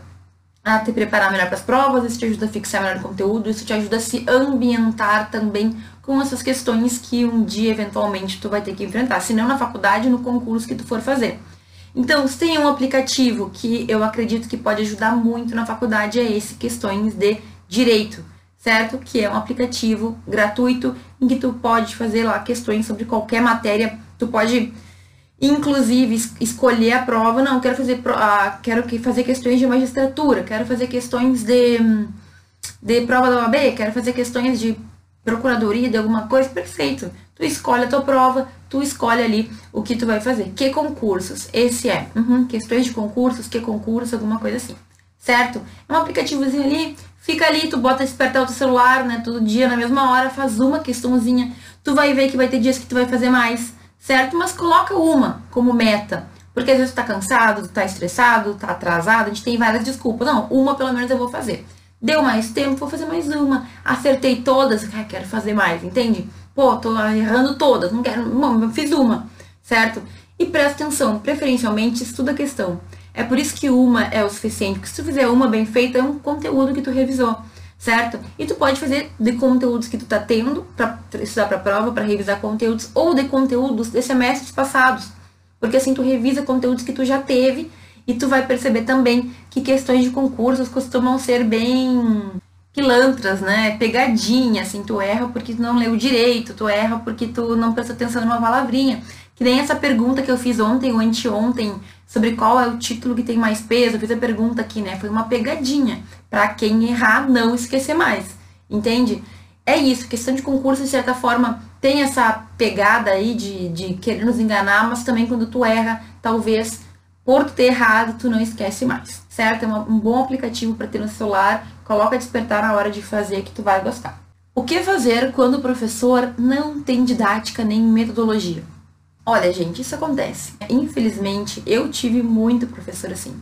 a 0.76 0.84
te 0.84 0.92
preparar 0.92 1.30
melhor 1.30 1.46
para 1.46 1.56
as 1.56 1.62
provas, 1.62 2.04
isso 2.04 2.18
te 2.18 2.26
ajuda 2.26 2.46
a 2.46 2.48
fixar 2.48 2.82
melhor 2.82 2.98
o 2.98 3.02
conteúdo, 3.08 3.50
isso 3.50 3.64
te 3.64 3.72
ajuda 3.72 3.96
a 3.96 4.00
se 4.00 4.24
ambientar 4.28 5.30
também 5.30 5.76
com 6.02 6.20
essas 6.20 6.42
questões 6.42 6.98
que 6.98 7.24
um 7.24 7.44
dia 7.44 7.70
eventualmente 7.70 8.40
tu 8.40 8.48
vai 8.48 8.60
ter 8.60 8.74
que 8.74 8.84
enfrentar, 8.84 9.20
se 9.20 9.32
não 9.32 9.46
na 9.46 9.58
faculdade, 9.58 10.08
no 10.08 10.20
concurso 10.20 10.66
que 10.66 10.74
tu 10.74 10.84
for 10.84 11.00
fazer. 11.00 11.38
Então, 11.94 12.26
se 12.28 12.38
tem 12.38 12.58
um 12.58 12.68
aplicativo 12.68 13.50
que 13.52 13.84
eu 13.88 14.04
acredito 14.04 14.48
que 14.48 14.56
pode 14.56 14.82
ajudar 14.82 15.16
muito 15.16 15.54
na 15.54 15.66
faculdade, 15.66 16.20
é 16.20 16.30
esse 16.30 16.54
Questões 16.54 17.14
de 17.14 17.38
Direito 17.68 18.24
certo? 18.58 18.98
Que 18.98 19.24
é 19.24 19.30
um 19.30 19.36
aplicativo 19.36 20.18
gratuito 20.26 20.94
em 21.20 21.28
que 21.28 21.36
tu 21.36 21.52
pode 21.54 21.94
fazer 21.96 22.24
lá 22.24 22.38
questões 22.40 22.84
sobre 22.84 23.04
qualquer 23.04 23.40
matéria. 23.40 23.98
Tu 24.18 24.26
pode, 24.26 24.74
inclusive, 25.40 26.14
escolher 26.40 26.92
a 26.92 27.02
prova. 27.02 27.42
Não, 27.42 27.60
quero 27.60 27.76
fazer, 27.76 28.00
ah, 28.06 28.58
quero 28.62 28.82
fazer 29.00 29.24
questões 29.24 29.58
de 29.58 29.66
magistratura, 29.66 30.42
quero 30.42 30.66
fazer 30.66 30.86
questões 30.86 31.44
de, 31.44 31.78
de 32.82 33.00
prova 33.02 33.30
da 33.30 33.42
OAB, 33.42 33.74
quero 33.76 33.92
fazer 33.92 34.12
questões 34.12 34.58
de 34.58 34.76
procuradoria 35.24 35.90
de 35.90 35.96
alguma 35.96 36.26
coisa, 36.26 36.48
perfeito. 36.48 37.10
Tu 37.34 37.44
escolhe 37.44 37.84
a 37.84 37.88
tua 37.88 38.02
prova, 38.02 38.48
tu 38.68 38.82
escolhe 38.82 39.22
ali 39.22 39.50
o 39.72 39.82
que 39.82 39.94
tu 39.94 40.06
vai 40.06 40.20
fazer. 40.20 40.52
Que 40.56 40.70
concursos? 40.70 41.48
Esse 41.52 41.88
é. 41.88 42.08
Uhum, 42.16 42.46
questões 42.46 42.84
de 42.84 42.92
concursos, 42.92 43.46
que 43.46 43.60
concurso, 43.60 44.14
alguma 44.14 44.38
coisa 44.38 44.56
assim. 44.56 44.76
Certo? 45.18 45.60
É 45.88 45.92
um 45.92 45.96
aplicativozinho 45.96 46.64
ali 46.64 46.96
Fica 47.28 47.46
ali, 47.46 47.68
tu 47.68 47.76
bota 47.76 48.04
despertar 48.04 48.42
o 48.42 48.46
teu 48.46 48.54
celular, 48.54 49.04
né? 49.04 49.20
Todo 49.22 49.38
dia, 49.38 49.68
na 49.68 49.76
mesma 49.76 50.12
hora, 50.12 50.30
faz 50.30 50.58
uma 50.58 50.78
questãozinha. 50.78 51.52
Tu 51.84 51.94
vai 51.94 52.14
ver 52.14 52.30
que 52.30 52.38
vai 52.38 52.48
ter 52.48 52.58
dias 52.58 52.78
que 52.78 52.86
tu 52.86 52.94
vai 52.94 53.04
fazer 53.06 53.28
mais, 53.28 53.74
certo? 54.08 54.38
Mas 54.38 54.52
coloca 54.52 54.94
uma 54.94 55.42
como 55.50 55.74
meta. 55.74 56.26
Porque 56.54 56.70
às 56.70 56.78
vezes 56.78 56.92
tu 56.92 56.96
tá 56.96 57.04
cansado, 57.04 57.62
tu 57.62 57.68
tá 57.68 57.84
estressado, 57.84 58.54
tá 58.54 58.68
atrasado, 58.68 59.26
a 59.26 59.28
gente 59.28 59.44
tem 59.44 59.58
várias 59.58 59.84
desculpas. 59.84 60.26
Não, 60.26 60.46
uma 60.46 60.74
pelo 60.74 60.94
menos 60.94 61.10
eu 61.10 61.18
vou 61.18 61.28
fazer. 61.28 61.66
Deu 62.00 62.22
mais 62.22 62.50
tempo, 62.50 62.76
vou 62.76 62.88
fazer 62.88 63.04
mais 63.04 63.28
uma. 63.28 63.66
Acertei 63.84 64.36
todas, 64.36 64.82
ah, 64.94 65.04
quero 65.04 65.26
fazer 65.26 65.52
mais, 65.52 65.84
entende? 65.84 66.26
Pô, 66.54 66.74
tô 66.76 66.98
errando 66.98 67.56
todas, 67.56 67.92
não 67.92 68.02
quero. 68.02 68.24
Bom, 68.30 68.70
fiz 68.70 68.92
uma, 68.92 69.28
certo? 69.62 70.02
E 70.38 70.46
presta 70.46 70.84
atenção, 70.84 71.18
preferencialmente 71.18 72.02
estuda 72.02 72.30
a 72.30 72.34
questão. 72.34 72.80
É 73.12 73.22
por 73.22 73.38
isso 73.38 73.54
que 73.54 73.68
uma 73.68 74.04
é 74.04 74.24
o 74.24 74.30
suficiente, 74.30 74.78
porque 74.78 74.88
se 74.88 74.96
tu 74.96 75.04
fizer 75.04 75.28
uma 75.28 75.48
bem 75.48 75.66
feita, 75.66 75.98
é 75.98 76.02
um 76.02 76.18
conteúdo 76.18 76.72
que 76.72 76.80
tu 76.80 76.90
revisou, 76.90 77.36
certo? 77.78 78.18
E 78.36 78.44
tu 78.44 78.56
pode 78.56 78.80
fazer 78.80 79.10
de 79.18 79.32
conteúdos 79.34 79.86
que 79.86 79.96
tu 79.96 80.04
tá 80.04 80.18
tendo 80.18 80.66
para 80.76 80.98
estudar 81.22 81.46
para 81.46 81.58
prova, 81.58 81.92
para 81.92 82.04
revisar 82.04 82.40
conteúdos, 82.40 82.90
ou 82.92 83.14
de 83.14 83.24
conteúdos 83.24 83.88
de 83.88 84.02
semestres 84.02 84.50
passados. 84.50 85.08
Porque 85.60 85.76
assim 85.76 85.94
tu 85.94 86.02
revisa 86.02 86.42
conteúdos 86.42 86.84
que 86.84 86.92
tu 86.92 87.04
já 87.04 87.18
teve 87.18 87.70
e 88.06 88.14
tu 88.14 88.26
vai 88.26 88.44
perceber 88.46 88.82
também 88.82 89.32
que 89.48 89.60
questões 89.60 90.02
de 90.02 90.10
concursos 90.10 90.68
costumam 90.68 91.18
ser 91.18 91.44
bem 91.44 92.32
pilantras, 92.72 93.40
né? 93.40 93.76
Pegadinha, 93.76 94.62
assim, 94.62 94.82
tu 94.82 95.00
erra 95.00 95.28
porque 95.28 95.54
tu 95.54 95.62
não 95.62 95.76
leu 95.76 95.96
direito, 95.96 96.54
tu 96.54 96.68
erra 96.68 96.98
porque 96.98 97.26
tu 97.26 97.56
não 97.56 97.72
presta 97.72 97.92
atenção 97.92 98.22
numa 98.22 98.40
palavrinha. 98.40 99.02
Que 99.38 99.44
nem 99.44 99.60
essa 99.60 99.76
pergunta 99.76 100.20
que 100.20 100.30
eu 100.30 100.36
fiz 100.36 100.58
ontem 100.58 100.92
ou 100.92 100.98
anteontem 100.98 101.72
sobre 102.04 102.32
qual 102.32 102.58
é 102.58 102.66
o 102.66 102.76
título 102.76 103.14
que 103.14 103.22
tem 103.22 103.38
mais 103.38 103.60
peso. 103.60 103.94
Eu 103.94 104.00
fiz 104.00 104.10
a 104.10 104.16
pergunta 104.16 104.60
aqui, 104.60 104.82
né? 104.82 104.98
Foi 104.98 105.08
uma 105.08 105.28
pegadinha 105.28 106.02
para 106.28 106.48
quem 106.48 106.90
errar 106.90 107.30
não 107.30 107.54
esquecer 107.54 107.94
mais. 107.94 108.36
Entende? 108.68 109.22
É 109.64 109.76
isso, 109.76 110.08
questão 110.08 110.34
de 110.34 110.42
concurso, 110.42 110.82
de 110.82 110.88
certa 110.88 111.14
forma, 111.14 111.62
tem 111.80 112.02
essa 112.02 112.46
pegada 112.56 113.12
aí 113.12 113.32
de, 113.32 113.68
de 113.68 113.94
querer 113.94 114.24
nos 114.24 114.40
enganar, 114.40 114.88
mas 114.88 115.04
também 115.04 115.26
quando 115.26 115.46
tu 115.46 115.64
erra, 115.64 116.02
talvez 116.20 116.80
por 117.24 117.48
ter 117.48 117.66
errado, 117.66 118.18
tu 118.18 118.28
não 118.28 118.40
esquece 118.40 118.84
mais, 118.84 119.22
certo? 119.28 119.66
É 119.66 119.68
um 119.68 120.00
bom 120.00 120.20
aplicativo 120.20 120.74
para 120.74 120.88
ter 120.88 120.98
no 120.98 121.08
celular, 121.08 121.64
coloca 121.84 122.18
despertar 122.18 122.62
na 122.62 122.72
hora 122.72 122.90
de 122.90 123.02
fazer 123.02 123.42
que 123.42 123.52
tu 123.52 123.62
vai 123.62 123.80
gostar. 123.80 124.20
O 124.52 124.64
que 124.64 124.82
fazer 124.82 125.30
quando 125.30 125.54
o 125.54 125.60
professor 125.60 126.34
não 126.36 126.80
tem 126.80 127.04
didática 127.04 127.62
nem 127.62 127.80
metodologia? 127.80 128.64
Olha, 129.30 129.52
gente, 129.52 129.82
isso 129.82 129.94
acontece. 129.94 130.54
Infelizmente, 130.70 131.62
eu 131.66 131.90
tive 131.90 132.22
muito 132.22 132.66
professor 132.66 133.12
assim. 133.12 133.38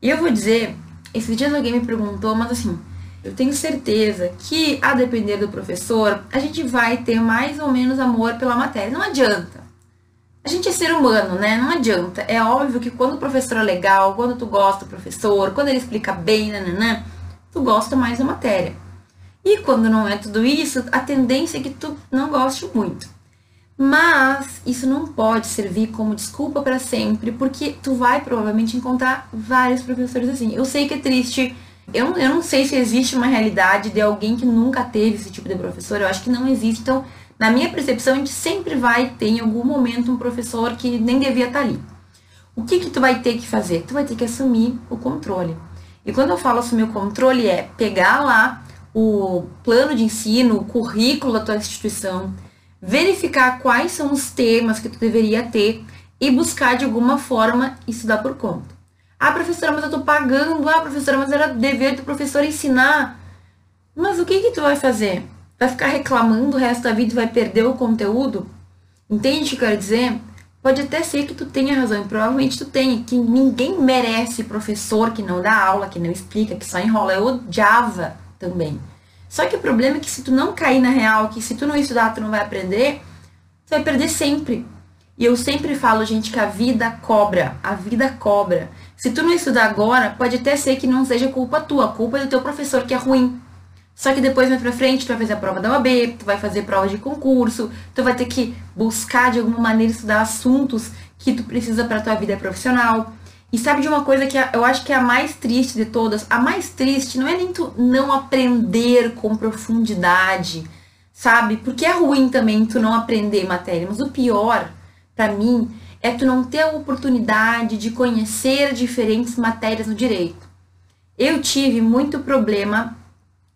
E 0.00 0.08
eu 0.08 0.18
vou 0.18 0.30
dizer, 0.30 0.76
esses 1.12 1.36
dias 1.36 1.52
alguém 1.52 1.72
me 1.72 1.84
perguntou, 1.84 2.32
mas 2.36 2.52
assim, 2.52 2.78
eu 3.24 3.34
tenho 3.34 3.52
certeza 3.52 4.30
que, 4.38 4.78
a 4.80 4.94
depender 4.94 5.36
do 5.36 5.48
professor, 5.48 6.22
a 6.32 6.38
gente 6.38 6.62
vai 6.62 6.98
ter 6.98 7.20
mais 7.20 7.58
ou 7.58 7.72
menos 7.72 7.98
amor 7.98 8.34
pela 8.34 8.54
matéria. 8.54 8.96
Não 8.96 9.02
adianta. 9.02 9.64
A 10.44 10.48
gente 10.48 10.68
é 10.68 10.72
ser 10.72 10.92
humano, 10.92 11.34
né? 11.40 11.56
Não 11.56 11.70
adianta. 11.70 12.22
É 12.22 12.40
óbvio 12.40 12.78
que 12.78 12.92
quando 12.92 13.14
o 13.14 13.18
professor 13.18 13.58
é 13.58 13.64
legal, 13.64 14.14
quando 14.14 14.38
tu 14.38 14.46
gosta 14.46 14.84
do 14.84 14.88
professor, 14.88 15.50
quando 15.50 15.66
ele 15.66 15.78
explica 15.78 16.12
bem, 16.12 16.52
nananã, 16.52 17.02
tu 17.50 17.62
gosta 17.62 17.96
mais 17.96 18.20
da 18.20 18.24
matéria. 18.24 18.76
E 19.44 19.58
quando 19.58 19.90
não 19.90 20.06
é 20.06 20.16
tudo 20.16 20.44
isso, 20.46 20.84
a 20.92 21.00
tendência 21.00 21.58
é 21.58 21.62
que 21.62 21.70
tu 21.70 21.96
não 22.12 22.30
goste 22.30 22.70
muito. 22.72 23.15
Mas 23.78 24.62
isso 24.66 24.86
não 24.86 25.06
pode 25.06 25.46
servir 25.46 25.88
como 25.88 26.14
desculpa 26.14 26.62
para 26.62 26.78
sempre, 26.78 27.30
porque 27.30 27.74
tu 27.82 27.94
vai 27.94 28.22
provavelmente 28.22 28.76
encontrar 28.76 29.28
vários 29.32 29.82
professores 29.82 30.28
assim. 30.30 30.54
Eu 30.54 30.64
sei 30.64 30.88
que 30.88 30.94
é 30.94 30.98
triste, 30.98 31.54
Eu, 31.94 32.16
eu 32.16 32.30
não 32.30 32.42
sei 32.42 32.64
se 32.66 32.74
existe 32.74 33.14
uma 33.14 33.26
realidade 33.26 33.90
de 33.90 34.00
alguém 34.00 34.34
que 34.36 34.44
nunca 34.44 34.82
teve 34.82 35.16
esse 35.16 35.30
tipo 35.30 35.48
de 35.48 35.54
professor, 35.54 36.00
eu 36.00 36.08
acho 36.08 36.22
que 36.24 36.30
não 36.30 36.48
existe. 36.48 36.80
Então, 36.82 37.04
na 37.38 37.50
minha 37.50 37.68
percepção, 37.68 38.14
a 38.14 38.16
gente 38.16 38.30
sempre 38.30 38.74
vai 38.76 39.10
ter 39.18 39.28
em 39.28 39.40
algum 39.40 39.64
momento 39.64 40.10
um 40.10 40.16
professor 40.16 40.74
que 40.76 40.98
nem 40.98 41.18
devia 41.20 41.46
estar 41.46 41.60
ali. 41.60 41.80
O 42.56 42.64
que 42.64 42.80
que 42.80 42.90
tu 42.90 43.00
vai 43.00 43.20
ter 43.20 43.34
que 43.34 43.46
fazer? 43.46 43.84
Tu 43.86 43.94
vai 43.94 44.04
ter 44.04 44.16
que 44.16 44.24
assumir 44.24 44.78
o 44.90 44.96
controle. 44.96 45.56
E 46.04 46.12
quando 46.12 46.30
eu 46.30 46.38
falo 46.38 46.60
assumir 46.60 46.84
o 46.84 46.92
controle 46.92 47.46
é 47.46 47.68
pegar 47.76 48.20
lá 48.24 48.64
o 48.94 49.44
plano 49.62 49.94
de 49.94 50.02
ensino, 50.02 50.56
o 50.56 50.64
currículo 50.64 51.34
da 51.34 51.40
tua 51.40 51.56
instituição, 51.56 52.32
verificar 52.86 53.58
quais 53.58 53.90
são 53.90 54.12
os 54.12 54.30
temas 54.30 54.78
que 54.78 54.88
tu 54.88 54.98
deveria 54.98 55.42
ter 55.42 55.84
e 56.20 56.30
buscar 56.30 56.76
de 56.76 56.84
alguma 56.84 57.18
forma 57.18 57.76
estudar 57.86 58.18
por 58.18 58.36
conta. 58.36 58.76
Ah, 59.18 59.32
professora, 59.32 59.72
mas 59.72 59.82
eu 59.82 59.90
tô 59.90 60.00
pagando. 60.00 60.68
Ah, 60.68 60.80
professora, 60.80 61.18
mas 61.18 61.32
era 61.32 61.48
dever 61.48 61.96
do 61.96 62.02
professor 62.02 62.44
ensinar. 62.44 63.18
Mas 63.94 64.20
o 64.20 64.24
que 64.24 64.40
que 64.40 64.52
tu 64.52 64.60
vai 64.60 64.76
fazer? 64.76 65.24
Vai 65.58 65.68
ficar 65.68 65.88
reclamando 65.88 66.56
o 66.56 66.60
resto 66.60 66.82
da 66.82 66.92
vida 66.92 67.12
e 67.12 67.16
vai 67.16 67.26
perder 67.26 67.64
o 67.66 67.74
conteúdo? 67.74 68.46
Entende 69.10 69.54
o 69.54 69.58
que 69.58 69.64
eu 69.64 69.68
quero 69.68 69.78
dizer? 69.78 70.20
Pode 70.62 70.82
até 70.82 71.02
ser 71.02 71.26
que 71.26 71.34
tu 71.34 71.46
tenha 71.46 71.78
razão, 71.78 72.02
e 72.02 72.08
provavelmente 72.08 72.58
tu 72.58 72.64
tenha, 72.64 73.02
que 73.04 73.16
ninguém 73.16 73.80
merece 73.80 74.44
professor 74.44 75.12
que 75.12 75.22
não 75.22 75.40
dá 75.40 75.56
aula, 75.56 75.88
que 75.88 75.98
não 75.98 76.10
explica, 76.10 76.56
que 76.56 76.66
só 76.66 76.78
enrola. 76.78 77.14
Eu 77.14 77.26
odiava 77.26 78.16
também. 78.38 78.78
Só 79.28 79.46
que 79.46 79.56
o 79.56 79.60
problema 79.60 79.96
é 79.96 80.00
que 80.00 80.10
se 80.10 80.22
tu 80.22 80.30
não 80.30 80.54
cair 80.54 80.80
na 80.80 80.90
real, 80.90 81.28
que 81.28 81.42
se 81.42 81.54
tu 81.54 81.66
não 81.66 81.76
estudar, 81.76 82.14
tu 82.14 82.20
não 82.20 82.30
vai 82.30 82.40
aprender, 82.40 83.00
tu 83.66 83.70
vai 83.70 83.82
perder 83.82 84.08
sempre. 84.08 84.66
E 85.18 85.24
eu 85.24 85.36
sempre 85.36 85.74
falo, 85.74 86.04
gente, 86.04 86.30
que 86.30 86.38
a 86.38 86.46
vida 86.46 86.90
cobra, 87.02 87.56
a 87.62 87.74
vida 87.74 88.10
cobra. 88.18 88.70
Se 88.96 89.10
tu 89.10 89.22
não 89.22 89.32
estudar 89.32 89.64
agora, 89.64 90.10
pode 90.10 90.36
até 90.36 90.56
ser 90.56 90.76
que 90.76 90.86
não 90.86 91.04
seja 91.06 91.28
culpa 91.28 91.60
tua, 91.60 91.88
culpa 91.88 92.18
do 92.18 92.26
teu 92.26 92.42
professor 92.42 92.84
que 92.84 92.92
é 92.92 92.98
ruim. 92.98 93.40
Só 93.94 94.12
que 94.12 94.20
depois 94.20 94.50
mais 94.50 94.60
pra 94.60 94.72
frente 94.72 95.06
tu 95.06 95.08
vai 95.08 95.16
fazer 95.16 95.32
a 95.32 95.36
prova 95.38 95.58
da 95.58 95.72
OAB, 95.72 95.86
tu 96.18 96.26
vai 96.26 96.36
fazer 96.36 96.64
prova 96.64 96.86
de 96.86 96.98
concurso, 96.98 97.70
tu 97.94 98.04
vai 98.04 98.14
ter 98.14 98.26
que 98.26 98.54
buscar 98.76 99.30
de 99.30 99.38
alguma 99.38 99.58
maneira 99.58 99.90
estudar 99.90 100.20
assuntos 100.20 100.90
que 101.18 101.32
tu 101.32 101.44
precisa 101.44 101.82
para 101.86 102.02
tua 102.02 102.14
vida 102.14 102.36
profissional. 102.36 103.14
E 103.52 103.58
sabe 103.58 103.80
de 103.80 103.88
uma 103.88 104.04
coisa 104.04 104.26
que 104.26 104.36
eu 104.52 104.64
acho 104.64 104.84
que 104.84 104.92
é 104.92 104.96
a 104.96 105.00
mais 105.00 105.34
triste 105.34 105.74
de 105.74 105.86
todas? 105.86 106.26
A 106.28 106.40
mais 106.40 106.70
triste 106.70 107.18
não 107.18 107.28
é 107.28 107.36
nem 107.36 107.52
tu 107.52 107.72
não 107.76 108.12
aprender 108.12 109.14
com 109.14 109.36
profundidade, 109.36 110.68
sabe? 111.12 111.56
Porque 111.58 111.86
é 111.86 111.92
ruim 111.92 112.28
também 112.28 112.66
tu 112.66 112.80
não 112.80 112.92
aprender 112.92 113.46
matéria, 113.46 113.86
mas 113.88 114.00
o 114.00 114.10
pior 114.10 114.70
para 115.14 115.32
mim 115.32 115.70
é 116.02 116.10
tu 116.12 116.26
não 116.26 116.44
ter 116.44 116.60
a 116.60 116.70
oportunidade 116.70 117.78
de 117.78 117.90
conhecer 117.90 118.74
diferentes 118.74 119.36
matérias 119.36 119.86
no 119.86 119.94
direito. 119.94 120.46
Eu 121.16 121.40
tive 121.40 121.80
muito 121.80 122.18
problema 122.18 122.96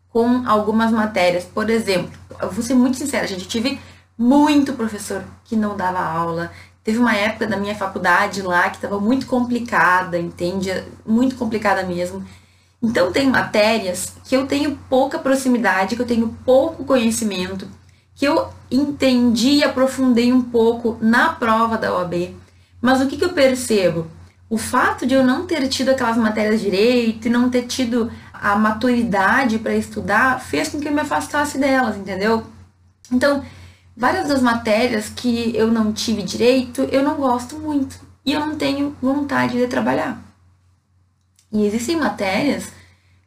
com 0.09 0.45
algumas 0.47 0.91
matérias. 0.91 1.45
Por 1.45 1.69
exemplo, 1.69 2.11
eu 2.41 2.51
vou 2.51 2.63
ser 2.63 2.75
muito 2.75 2.97
sincera, 2.97 3.27
gente, 3.27 3.43
eu 3.43 3.49
tive 3.49 3.79
muito 4.17 4.73
professor 4.73 5.25
que 5.45 5.57
não 5.57 5.77
dava 5.77 6.01
aula. 6.01 6.51
Teve 6.83 6.99
uma 6.99 7.15
época 7.15 7.47
da 7.47 7.57
minha 7.57 7.75
faculdade 7.75 8.43
lá 8.43 8.71
que 8.71 8.77
estava 8.77 8.99
muito 8.99 9.27
complicada, 9.27 10.19
entende? 10.19 10.71
Muito 11.07 11.37
complicada 11.37 11.83
mesmo. 11.83 12.25
Então 12.83 13.13
tem 13.13 13.29
matérias 13.29 14.15
que 14.25 14.35
eu 14.35 14.47
tenho 14.47 14.79
pouca 14.89 15.19
proximidade, 15.19 15.95
que 15.95 16.03
eu 16.03 16.07
tenho 16.07 16.35
pouco 16.45 16.85
conhecimento, 16.85 17.69
que 18.15 18.27
eu 18.27 18.49
entendi 18.71 19.57
e 19.57 19.65
aprofundei 19.65 20.33
um 20.33 20.41
pouco 20.41 20.97
na 21.01 21.31
prova 21.31 21.77
da 21.77 21.95
OAB. 21.95 22.35
Mas 22.81 23.01
o 23.03 23.07
que, 23.07 23.19
que 23.19 23.25
eu 23.25 23.35
percebo? 23.35 24.07
O 24.49 24.57
fato 24.57 25.07
de 25.07 25.15
eu 25.15 25.23
não 25.23 25.47
ter 25.47 25.69
tido 25.69 25.91
aquelas 25.91 26.17
matérias 26.17 26.61
direito 26.61 27.27
e 27.27 27.31
não 27.31 27.51
ter 27.51 27.63
tido 27.63 28.11
a 28.33 28.57
maturidade 28.57 29.59
para 29.59 29.75
estudar 29.75 30.41
fez 30.41 30.71
com 30.71 30.81
que 30.81 30.89
eu 30.89 30.93
me 30.93 31.01
afastasse 31.01 31.59
delas, 31.59 31.97
entendeu? 31.97 32.45
Então, 33.13 33.45
várias 34.01 34.29
das 34.29 34.41
matérias 34.41 35.11
que 35.11 35.55
eu 35.55 35.71
não 35.71 35.93
tive 35.93 36.23
direito, 36.23 36.89
eu 36.91 37.03
não 37.03 37.17
gosto 37.17 37.59
muito 37.59 38.01
e 38.25 38.33
eu 38.33 38.41
não 38.41 38.57
tenho 38.57 38.97
vontade 39.03 39.59
de 39.59 39.67
trabalhar. 39.67 40.19
E 41.53 41.67
existem 41.67 41.97
matérias 41.97 42.73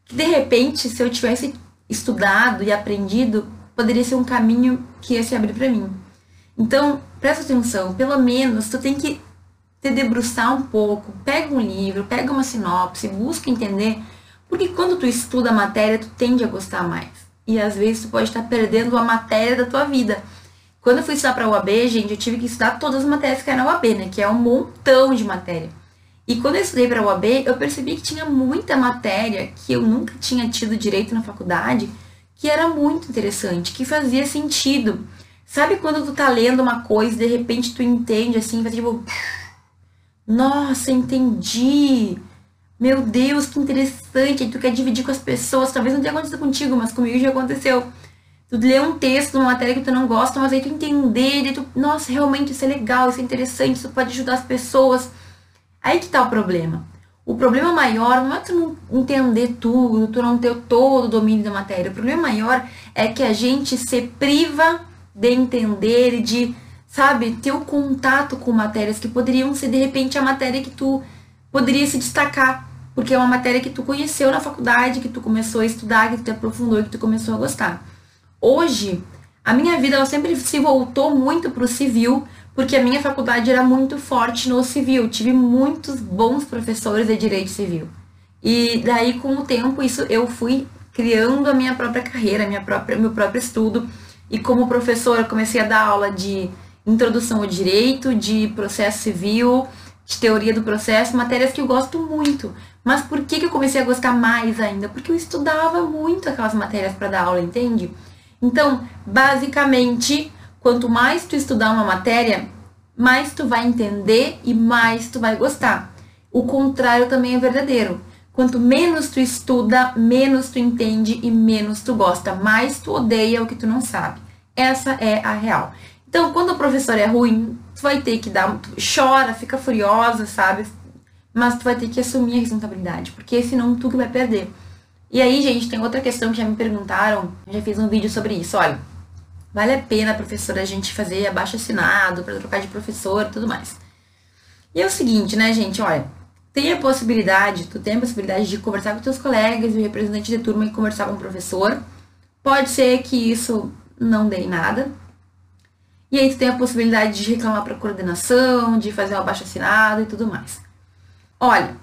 que 0.06 0.16
de 0.16 0.24
repente, 0.24 0.90
se 0.90 1.04
eu 1.04 1.12
tivesse 1.12 1.54
estudado 1.88 2.64
e 2.64 2.72
aprendido, 2.72 3.48
poderia 3.76 4.04
ser 4.04 4.16
um 4.16 4.24
caminho 4.24 4.84
que 5.00 5.14
ia 5.14 5.22
se 5.22 5.36
abrir 5.36 5.54
para 5.54 5.70
mim. 5.70 5.88
Então, 6.58 7.00
presta 7.22 7.44
atenção, 7.44 7.94
pelo 7.94 8.18
menos 8.18 8.68
tu 8.68 8.80
tem 8.80 8.96
que 8.96 9.22
te 9.80 9.92
debruçar 9.92 10.56
um 10.56 10.64
pouco, 10.64 11.12
pega 11.24 11.54
um 11.54 11.62
livro, 11.62 12.06
pega 12.06 12.32
uma 12.32 12.44
sinopse, 12.44 13.08
busca 13.08 13.48
entender 13.48 14.02
porque 14.50 14.70
quando 14.70 14.98
tu 14.98 15.06
estuda 15.06 15.50
a 15.50 15.54
matéria, 15.54 16.00
tu 16.00 16.08
tende 16.18 16.44
a 16.44 16.48
gostar 16.48 16.84
mais. 16.84 17.10
E 17.46 17.60
às 17.60 17.76
vezes 17.76 18.04
tu 18.04 18.10
pode 18.10 18.30
estar 18.30 18.44
perdendo 18.44 18.98
a 18.98 19.04
matéria 19.04 19.56
da 19.56 19.66
tua 19.66 19.84
vida. 19.84 20.24
Quando 20.84 20.98
eu 20.98 21.04
fui 21.04 21.14
estudar 21.14 21.34
para 21.34 21.46
a 21.46 21.50
UAB, 21.50 21.88
gente, 21.88 22.12
eu 22.12 22.18
tive 22.18 22.38
que 22.38 22.46
estudar 22.46 22.78
todas 22.78 23.04
as 23.04 23.10
matérias 23.10 23.42
que 23.42 23.50
era 23.50 23.64
na 23.64 23.72
UAB, 23.72 23.96
né? 23.96 24.10
Que 24.12 24.22
é 24.22 24.28
um 24.28 24.34
montão 24.34 25.16
de 25.16 25.24
matéria. 25.24 25.70
E 26.28 26.36
quando 26.36 26.56
eu 26.56 26.62
estudei 26.62 26.90
para 26.90 27.00
a 27.00 27.06
UAB, 27.06 27.46
eu 27.46 27.56
percebi 27.56 27.96
que 27.96 28.02
tinha 28.02 28.26
muita 28.26 28.76
matéria 28.76 29.48
que 29.56 29.72
eu 29.72 29.82
nunca 29.82 30.14
tinha 30.20 30.50
tido 30.50 30.76
direito 30.76 31.16
na 31.16 31.24
faculdade, 31.24 31.90
que 32.36 32.50
era 32.50 32.68
muito 32.68 33.10
interessante, 33.10 33.72
que 33.72 33.86
fazia 33.86 34.26
sentido. 34.26 35.08
Sabe 35.46 35.78
quando 35.78 36.06
tu 36.06 36.12
tá 36.12 36.28
lendo 36.28 36.62
uma 36.62 36.82
coisa 36.82 37.16
e 37.16 37.18
de 37.18 37.28
repente 37.28 37.74
tu 37.74 37.82
entende 37.82 38.38
assim, 38.38 38.62
vai 38.62 38.72
tipo, 38.72 39.06
nossa, 40.28 40.92
entendi. 40.92 42.18
Meu 42.78 43.02
Deus, 43.02 43.46
que 43.46 43.60
interessante. 43.60 44.50
Tu 44.50 44.60
quer 44.60 44.74
dividir 44.74 45.06
com 45.06 45.12
as 45.12 45.18
pessoas. 45.18 45.72
Talvez 45.72 45.94
não 45.94 46.02
tenha 46.02 46.12
acontecido 46.12 46.40
contigo, 46.40 46.76
mas 46.76 46.92
comigo 46.92 47.18
já 47.20 47.30
aconteceu. 47.30 47.88
Tu 48.54 48.60
lê 48.60 48.80
um 48.80 49.00
texto, 49.00 49.34
uma 49.34 49.46
matéria 49.46 49.74
que 49.74 49.82
tu 49.82 49.92
não 49.92 50.06
gosta, 50.06 50.40
mas 50.40 50.54
aí 50.54 50.62
tu 50.62 50.70
entender, 50.70 51.54
tu, 51.54 51.66
nossa, 51.76 52.12
realmente 52.12 52.52
isso 52.52 52.64
é 52.64 52.68
legal, 52.68 53.10
isso 53.10 53.20
é 53.20 53.24
interessante, 53.24 53.78
isso 53.78 53.90
pode 53.90 54.12
ajudar 54.12 54.36
as 54.36 54.44
pessoas. 54.44 55.10
Aí 55.82 55.98
que 55.98 56.08
tá 56.08 56.22
o 56.22 56.30
problema. 56.30 56.86
O 57.26 57.34
problema 57.34 57.74
maior 57.74 58.22
não 58.22 58.36
é 58.36 58.40
tu 58.42 58.54
não 58.54 59.00
entender 59.02 59.58
tudo, 59.60 60.06
tu 60.06 60.22
não 60.22 60.38
ter 60.38 60.54
todo 60.70 61.06
o 61.06 61.08
domínio 61.08 61.44
da 61.44 61.50
matéria. 61.50 61.90
O 61.90 61.94
problema 61.96 62.22
maior 62.22 62.64
é 62.94 63.08
que 63.08 63.24
a 63.24 63.34
gente 63.34 63.76
se 63.76 64.04
priva 64.20 64.82
de 65.16 65.32
entender 65.32 66.14
e 66.14 66.22
de, 66.22 66.56
sabe, 66.86 67.32
ter 67.42 67.54
o 67.54 67.62
contato 67.62 68.36
com 68.36 68.52
matérias 68.52 69.00
que 69.00 69.08
poderiam 69.08 69.56
ser 69.56 69.70
de 69.70 69.78
repente 69.78 70.16
a 70.16 70.22
matéria 70.22 70.62
que 70.62 70.70
tu 70.70 71.02
poderia 71.52 71.88
se 71.88 71.98
destacar 71.98 72.70
porque 72.94 73.16
é 73.16 73.18
uma 73.18 73.26
matéria 73.26 73.60
que 73.60 73.72
tu 73.72 73.82
conheceu 73.82 74.30
na 74.30 74.40
faculdade, 74.40 75.00
que 75.00 75.10
tu 75.10 75.22
começou 75.22 75.62
a 75.62 75.66
estudar, 75.66 76.12
que 76.12 76.18
tu 76.18 76.24
te 76.26 76.30
aprofundou 76.30 76.80
e 76.80 76.84
que 76.84 76.90
tu 76.90 77.00
começou 77.00 77.34
a 77.34 77.38
gostar. 77.38 77.93
Hoje, 78.46 79.02
a 79.42 79.54
minha 79.54 79.80
vida 79.80 79.96
ela 79.96 80.06
sempre 80.06 80.36
se 80.36 80.60
voltou 80.60 81.16
muito 81.16 81.50
para 81.50 81.64
o 81.64 81.68
civil, 81.68 82.28
porque 82.54 82.76
a 82.76 82.84
minha 82.84 83.02
faculdade 83.02 83.50
era 83.50 83.64
muito 83.64 83.98
forte 83.98 84.50
no 84.50 84.62
civil. 84.66 85.08
Tive 85.08 85.32
muitos 85.32 86.02
bons 86.02 86.44
professores 86.44 87.08
de 87.08 87.16
direito 87.16 87.50
civil. 87.50 87.88
E 88.44 88.82
daí, 88.84 89.18
com 89.18 89.34
o 89.38 89.46
tempo, 89.46 89.82
isso 89.82 90.02
eu 90.10 90.28
fui 90.28 90.68
criando 90.92 91.50
a 91.50 91.54
minha 91.54 91.74
própria 91.74 92.04
carreira, 92.04 92.46
minha 92.46 92.60
própria, 92.60 92.98
meu 92.98 93.12
próprio 93.12 93.40
estudo. 93.40 93.88
E 94.30 94.38
como 94.38 94.68
professora, 94.68 95.24
comecei 95.24 95.62
a 95.62 95.66
dar 95.66 95.88
aula 95.88 96.12
de 96.12 96.50
introdução 96.86 97.40
ao 97.40 97.48
direito, 97.48 98.14
de 98.14 98.50
processo 98.50 99.04
civil, 99.04 99.66
de 100.06 100.18
teoria 100.18 100.54
do 100.54 100.64
processo, 100.64 101.16
matérias 101.16 101.54
que 101.54 101.62
eu 101.62 101.66
gosto 101.66 101.98
muito. 101.98 102.54
Mas 102.84 103.04
por 103.04 103.22
que, 103.22 103.40
que 103.40 103.46
eu 103.46 103.50
comecei 103.50 103.80
a 103.80 103.86
gostar 103.86 104.12
mais 104.12 104.60
ainda? 104.60 104.90
Porque 104.90 105.14
eu 105.14 105.16
estudava 105.16 105.82
muito 105.84 106.28
aquelas 106.28 106.54
matérias 106.54 106.92
para 106.92 107.08
dar 107.08 107.24
aula, 107.24 107.40
entende? 107.40 107.90
Então, 108.44 108.86
basicamente, 109.08 110.32
quanto 110.60 110.90
mais 110.90 111.24
tu 111.24 111.36
estudar 111.36 111.72
uma 111.72 111.86
matéria, 111.86 112.50
mais 112.96 113.34
tu 113.34 113.48
vai 113.48 113.66
entender 113.66 114.40
e 114.44 114.54
mais 114.54 115.08
tu 115.08 115.20
vai 115.20 115.38
gostar. 115.38 115.96
O 116.30 116.44
contrário 116.44 117.08
também 117.08 117.36
é 117.36 117.40
verdadeiro. 117.40 118.02
Quanto 118.34 118.60
menos 118.60 119.10
tu 119.10 119.20
estuda, 119.20 119.94
menos 119.96 120.50
tu 120.50 120.60
entende 120.60 121.22
e 121.24 121.32
menos 121.32 121.82
tu 121.82 121.96
gosta, 121.96 122.36
mais 122.36 122.80
tu 122.80 122.92
odeia 122.92 123.42
o 123.42 123.48
que 123.48 123.56
tu 123.56 123.66
não 123.66 123.80
sabe. 123.80 124.20
Essa 124.56 124.96
é 124.96 125.26
a 125.26 125.34
real. 125.34 125.74
Então, 126.10 126.34
quando 126.34 126.52
o 126.52 126.58
professor 126.58 126.98
é 126.98 127.06
ruim, 127.06 127.58
tu 127.74 127.82
vai 127.82 128.02
ter 128.02 128.18
que 128.18 128.30
dar, 128.30 128.60
chora, 128.78 129.34
fica 129.34 129.58
furiosa, 129.58 130.26
sabe? 130.26 130.66
mas 131.34 131.58
tu 131.58 131.64
vai 131.64 131.76
ter 131.76 131.90
que 131.90 132.00
assumir 132.00 132.38
a 132.38 132.40
responsabilidade, 132.42 133.12
porque 133.12 133.42
senão 133.42 133.76
tu 133.76 133.90
que 133.90 133.98
vai 133.98 134.08
perder. 134.08 134.50
E 135.14 135.22
aí, 135.22 135.44
gente, 135.44 135.70
tem 135.70 135.80
outra 135.80 136.02
questão 136.02 136.32
que 136.32 136.38
já 136.38 136.44
me 136.44 136.56
perguntaram, 136.56 137.32
já 137.48 137.62
fiz 137.62 137.78
um 137.78 137.88
vídeo 137.88 138.10
sobre 138.10 138.34
isso, 138.34 138.58
olha. 138.58 138.80
Vale 139.54 139.76
a 139.76 139.78
pena, 139.78 140.16
professora, 140.16 140.64
a 140.64 140.66
gente 140.66 140.92
fazer 140.92 141.28
abaixo 141.28 141.56
assinado 141.56 142.24
para 142.24 142.40
trocar 142.40 142.60
de 142.60 142.68
professor 142.68 143.28
e 143.28 143.30
tudo 143.30 143.48
mais. 143.48 143.78
E 144.74 144.82
é 144.82 144.86
o 144.88 144.90
seguinte, 144.90 145.36
né, 145.36 145.54
gente, 145.54 145.80
olha, 145.84 146.08
tem 146.52 146.74
a 146.74 146.78
possibilidade, 146.78 147.68
tu 147.68 147.80
tem 147.80 147.98
a 147.98 148.00
possibilidade 148.00 148.50
de 148.50 148.58
conversar 148.58 148.96
com 148.96 149.02
teus 149.02 149.20
colegas 149.20 149.76
o 149.76 149.80
representante 149.80 150.32
de 150.36 150.40
turma 150.40 150.66
e 150.66 150.72
conversar 150.72 151.06
com 151.06 151.14
o 151.14 151.20
professor. 151.20 151.80
Pode 152.42 152.72
ser 152.72 153.04
que 153.04 153.16
isso 153.16 153.72
não 154.00 154.28
dê 154.28 154.38
em 154.38 154.50
nada. 154.50 154.92
E 156.12 156.20
aí 156.20 156.32
tu 156.32 156.40
tem 156.40 156.50
a 156.50 156.58
possibilidade 156.58 157.24
de 157.24 157.36
reclamar 157.36 157.64
para 157.64 157.76
coordenação, 157.76 158.80
de 158.80 158.92
fazer 158.92 159.14
um 159.14 159.20
abaixo 159.20 159.44
assinado 159.44 160.02
e 160.02 160.06
tudo 160.08 160.26
mais. 160.26 160.60
Olha, 161.40 161.83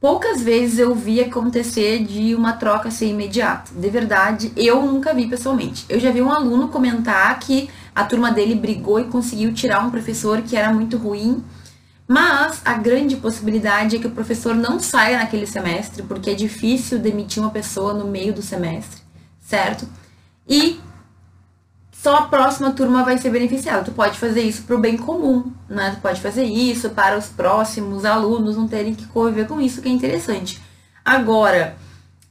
poucas 0.00 0.42
vezes 0.42 0.78
eu 0.78 0.94
vi 0.94 1.20
acontecer 1.20 2.04
de 2.04 2.34
uma 2.34 2.52
troca 2.52 2.90
ser 2.90 3.06
imediata. 3.06 3.72
De 3.74 3.90
verdade, 3.90 4.52
eu 4.56 4.82
nunca 4.82 5.12
vi 5.12 5.26
pessoalmente. 5.26 5.84
Eu 5.88 5.98
já 5.98 6.10
vi 6.10 6.22
um 6.22 6.30
aluno 6.30 6.68
comentar 6.68 7.38
que 7.38 7.68
a 7.94 8.04
turma 8.04 8.30
dele 8.30 8.54
brigou 8.54 9.00
e 9.00 9.04
conseguiu 9.04 9.52
tirar 9.52 9.84
um 9.84 9.90
professor 9.90 10.42
que 10.42 10.56
era 10.56 10.72
muito 10.72 10.96
ruim. 10.96 11.42
Mas 12.06 12.62
a 12.64 12.74
grande 12.74 13.16
possibilidade 13.16 13.96
é 13.96 13.98
que 13.98 14.06
o 14.06 14.12
professor 14.12 14.54
não 14.54 14.80
saia 14.80 15.18
naquele 15.18 15.46
semestre, 15.46 16.02
porque 16.02 16.30
é 16.30 16.34
difícil 16.34 16.98
demitir 16.98 17.42
uma 17.42 17.50
pessoa 17.50 17.92
no 17.92 18.06
meio 18.06 18.32
do 18.32 18.40
semestre, 18.40 19.02
certo? 19.40 19.86
E 20.48 20.80
só 22.00 22.14
a 22.14 22.22
próxima 22.22 22.70
turma 22.70 23.02
vai 23.02 23.18
ser 23.18 23.28
beneficiada. 23.28 23.82
Tu 23.82 23.90
pode 23.90 24.16
fazer 24.16 24.42
isso 24.42 24.62
para 24.62 24.76
o 24.76 24.78
bem 24.78 24.96
comum, 24.96 25.52
né? 25.68 25.90
Tu 25.96 26.00
pode 26.00 26.20
fazer 26.20 26.44
isso 26.44 26.90
para 26.90 27.18
os 27.18 27.26
próximos 27.26 28.04
alunos 28.04 28.56
não 28.56 28.68
terem 28.68 28.94
que 28.94 29.04
conviver 29.06 29.48
com 29.48 29.60
isso, 29.60 29.82
que 29.82 29.88
é 29.88 29.90
interessante. 29.90 30.62
Agora, 31.04 31.76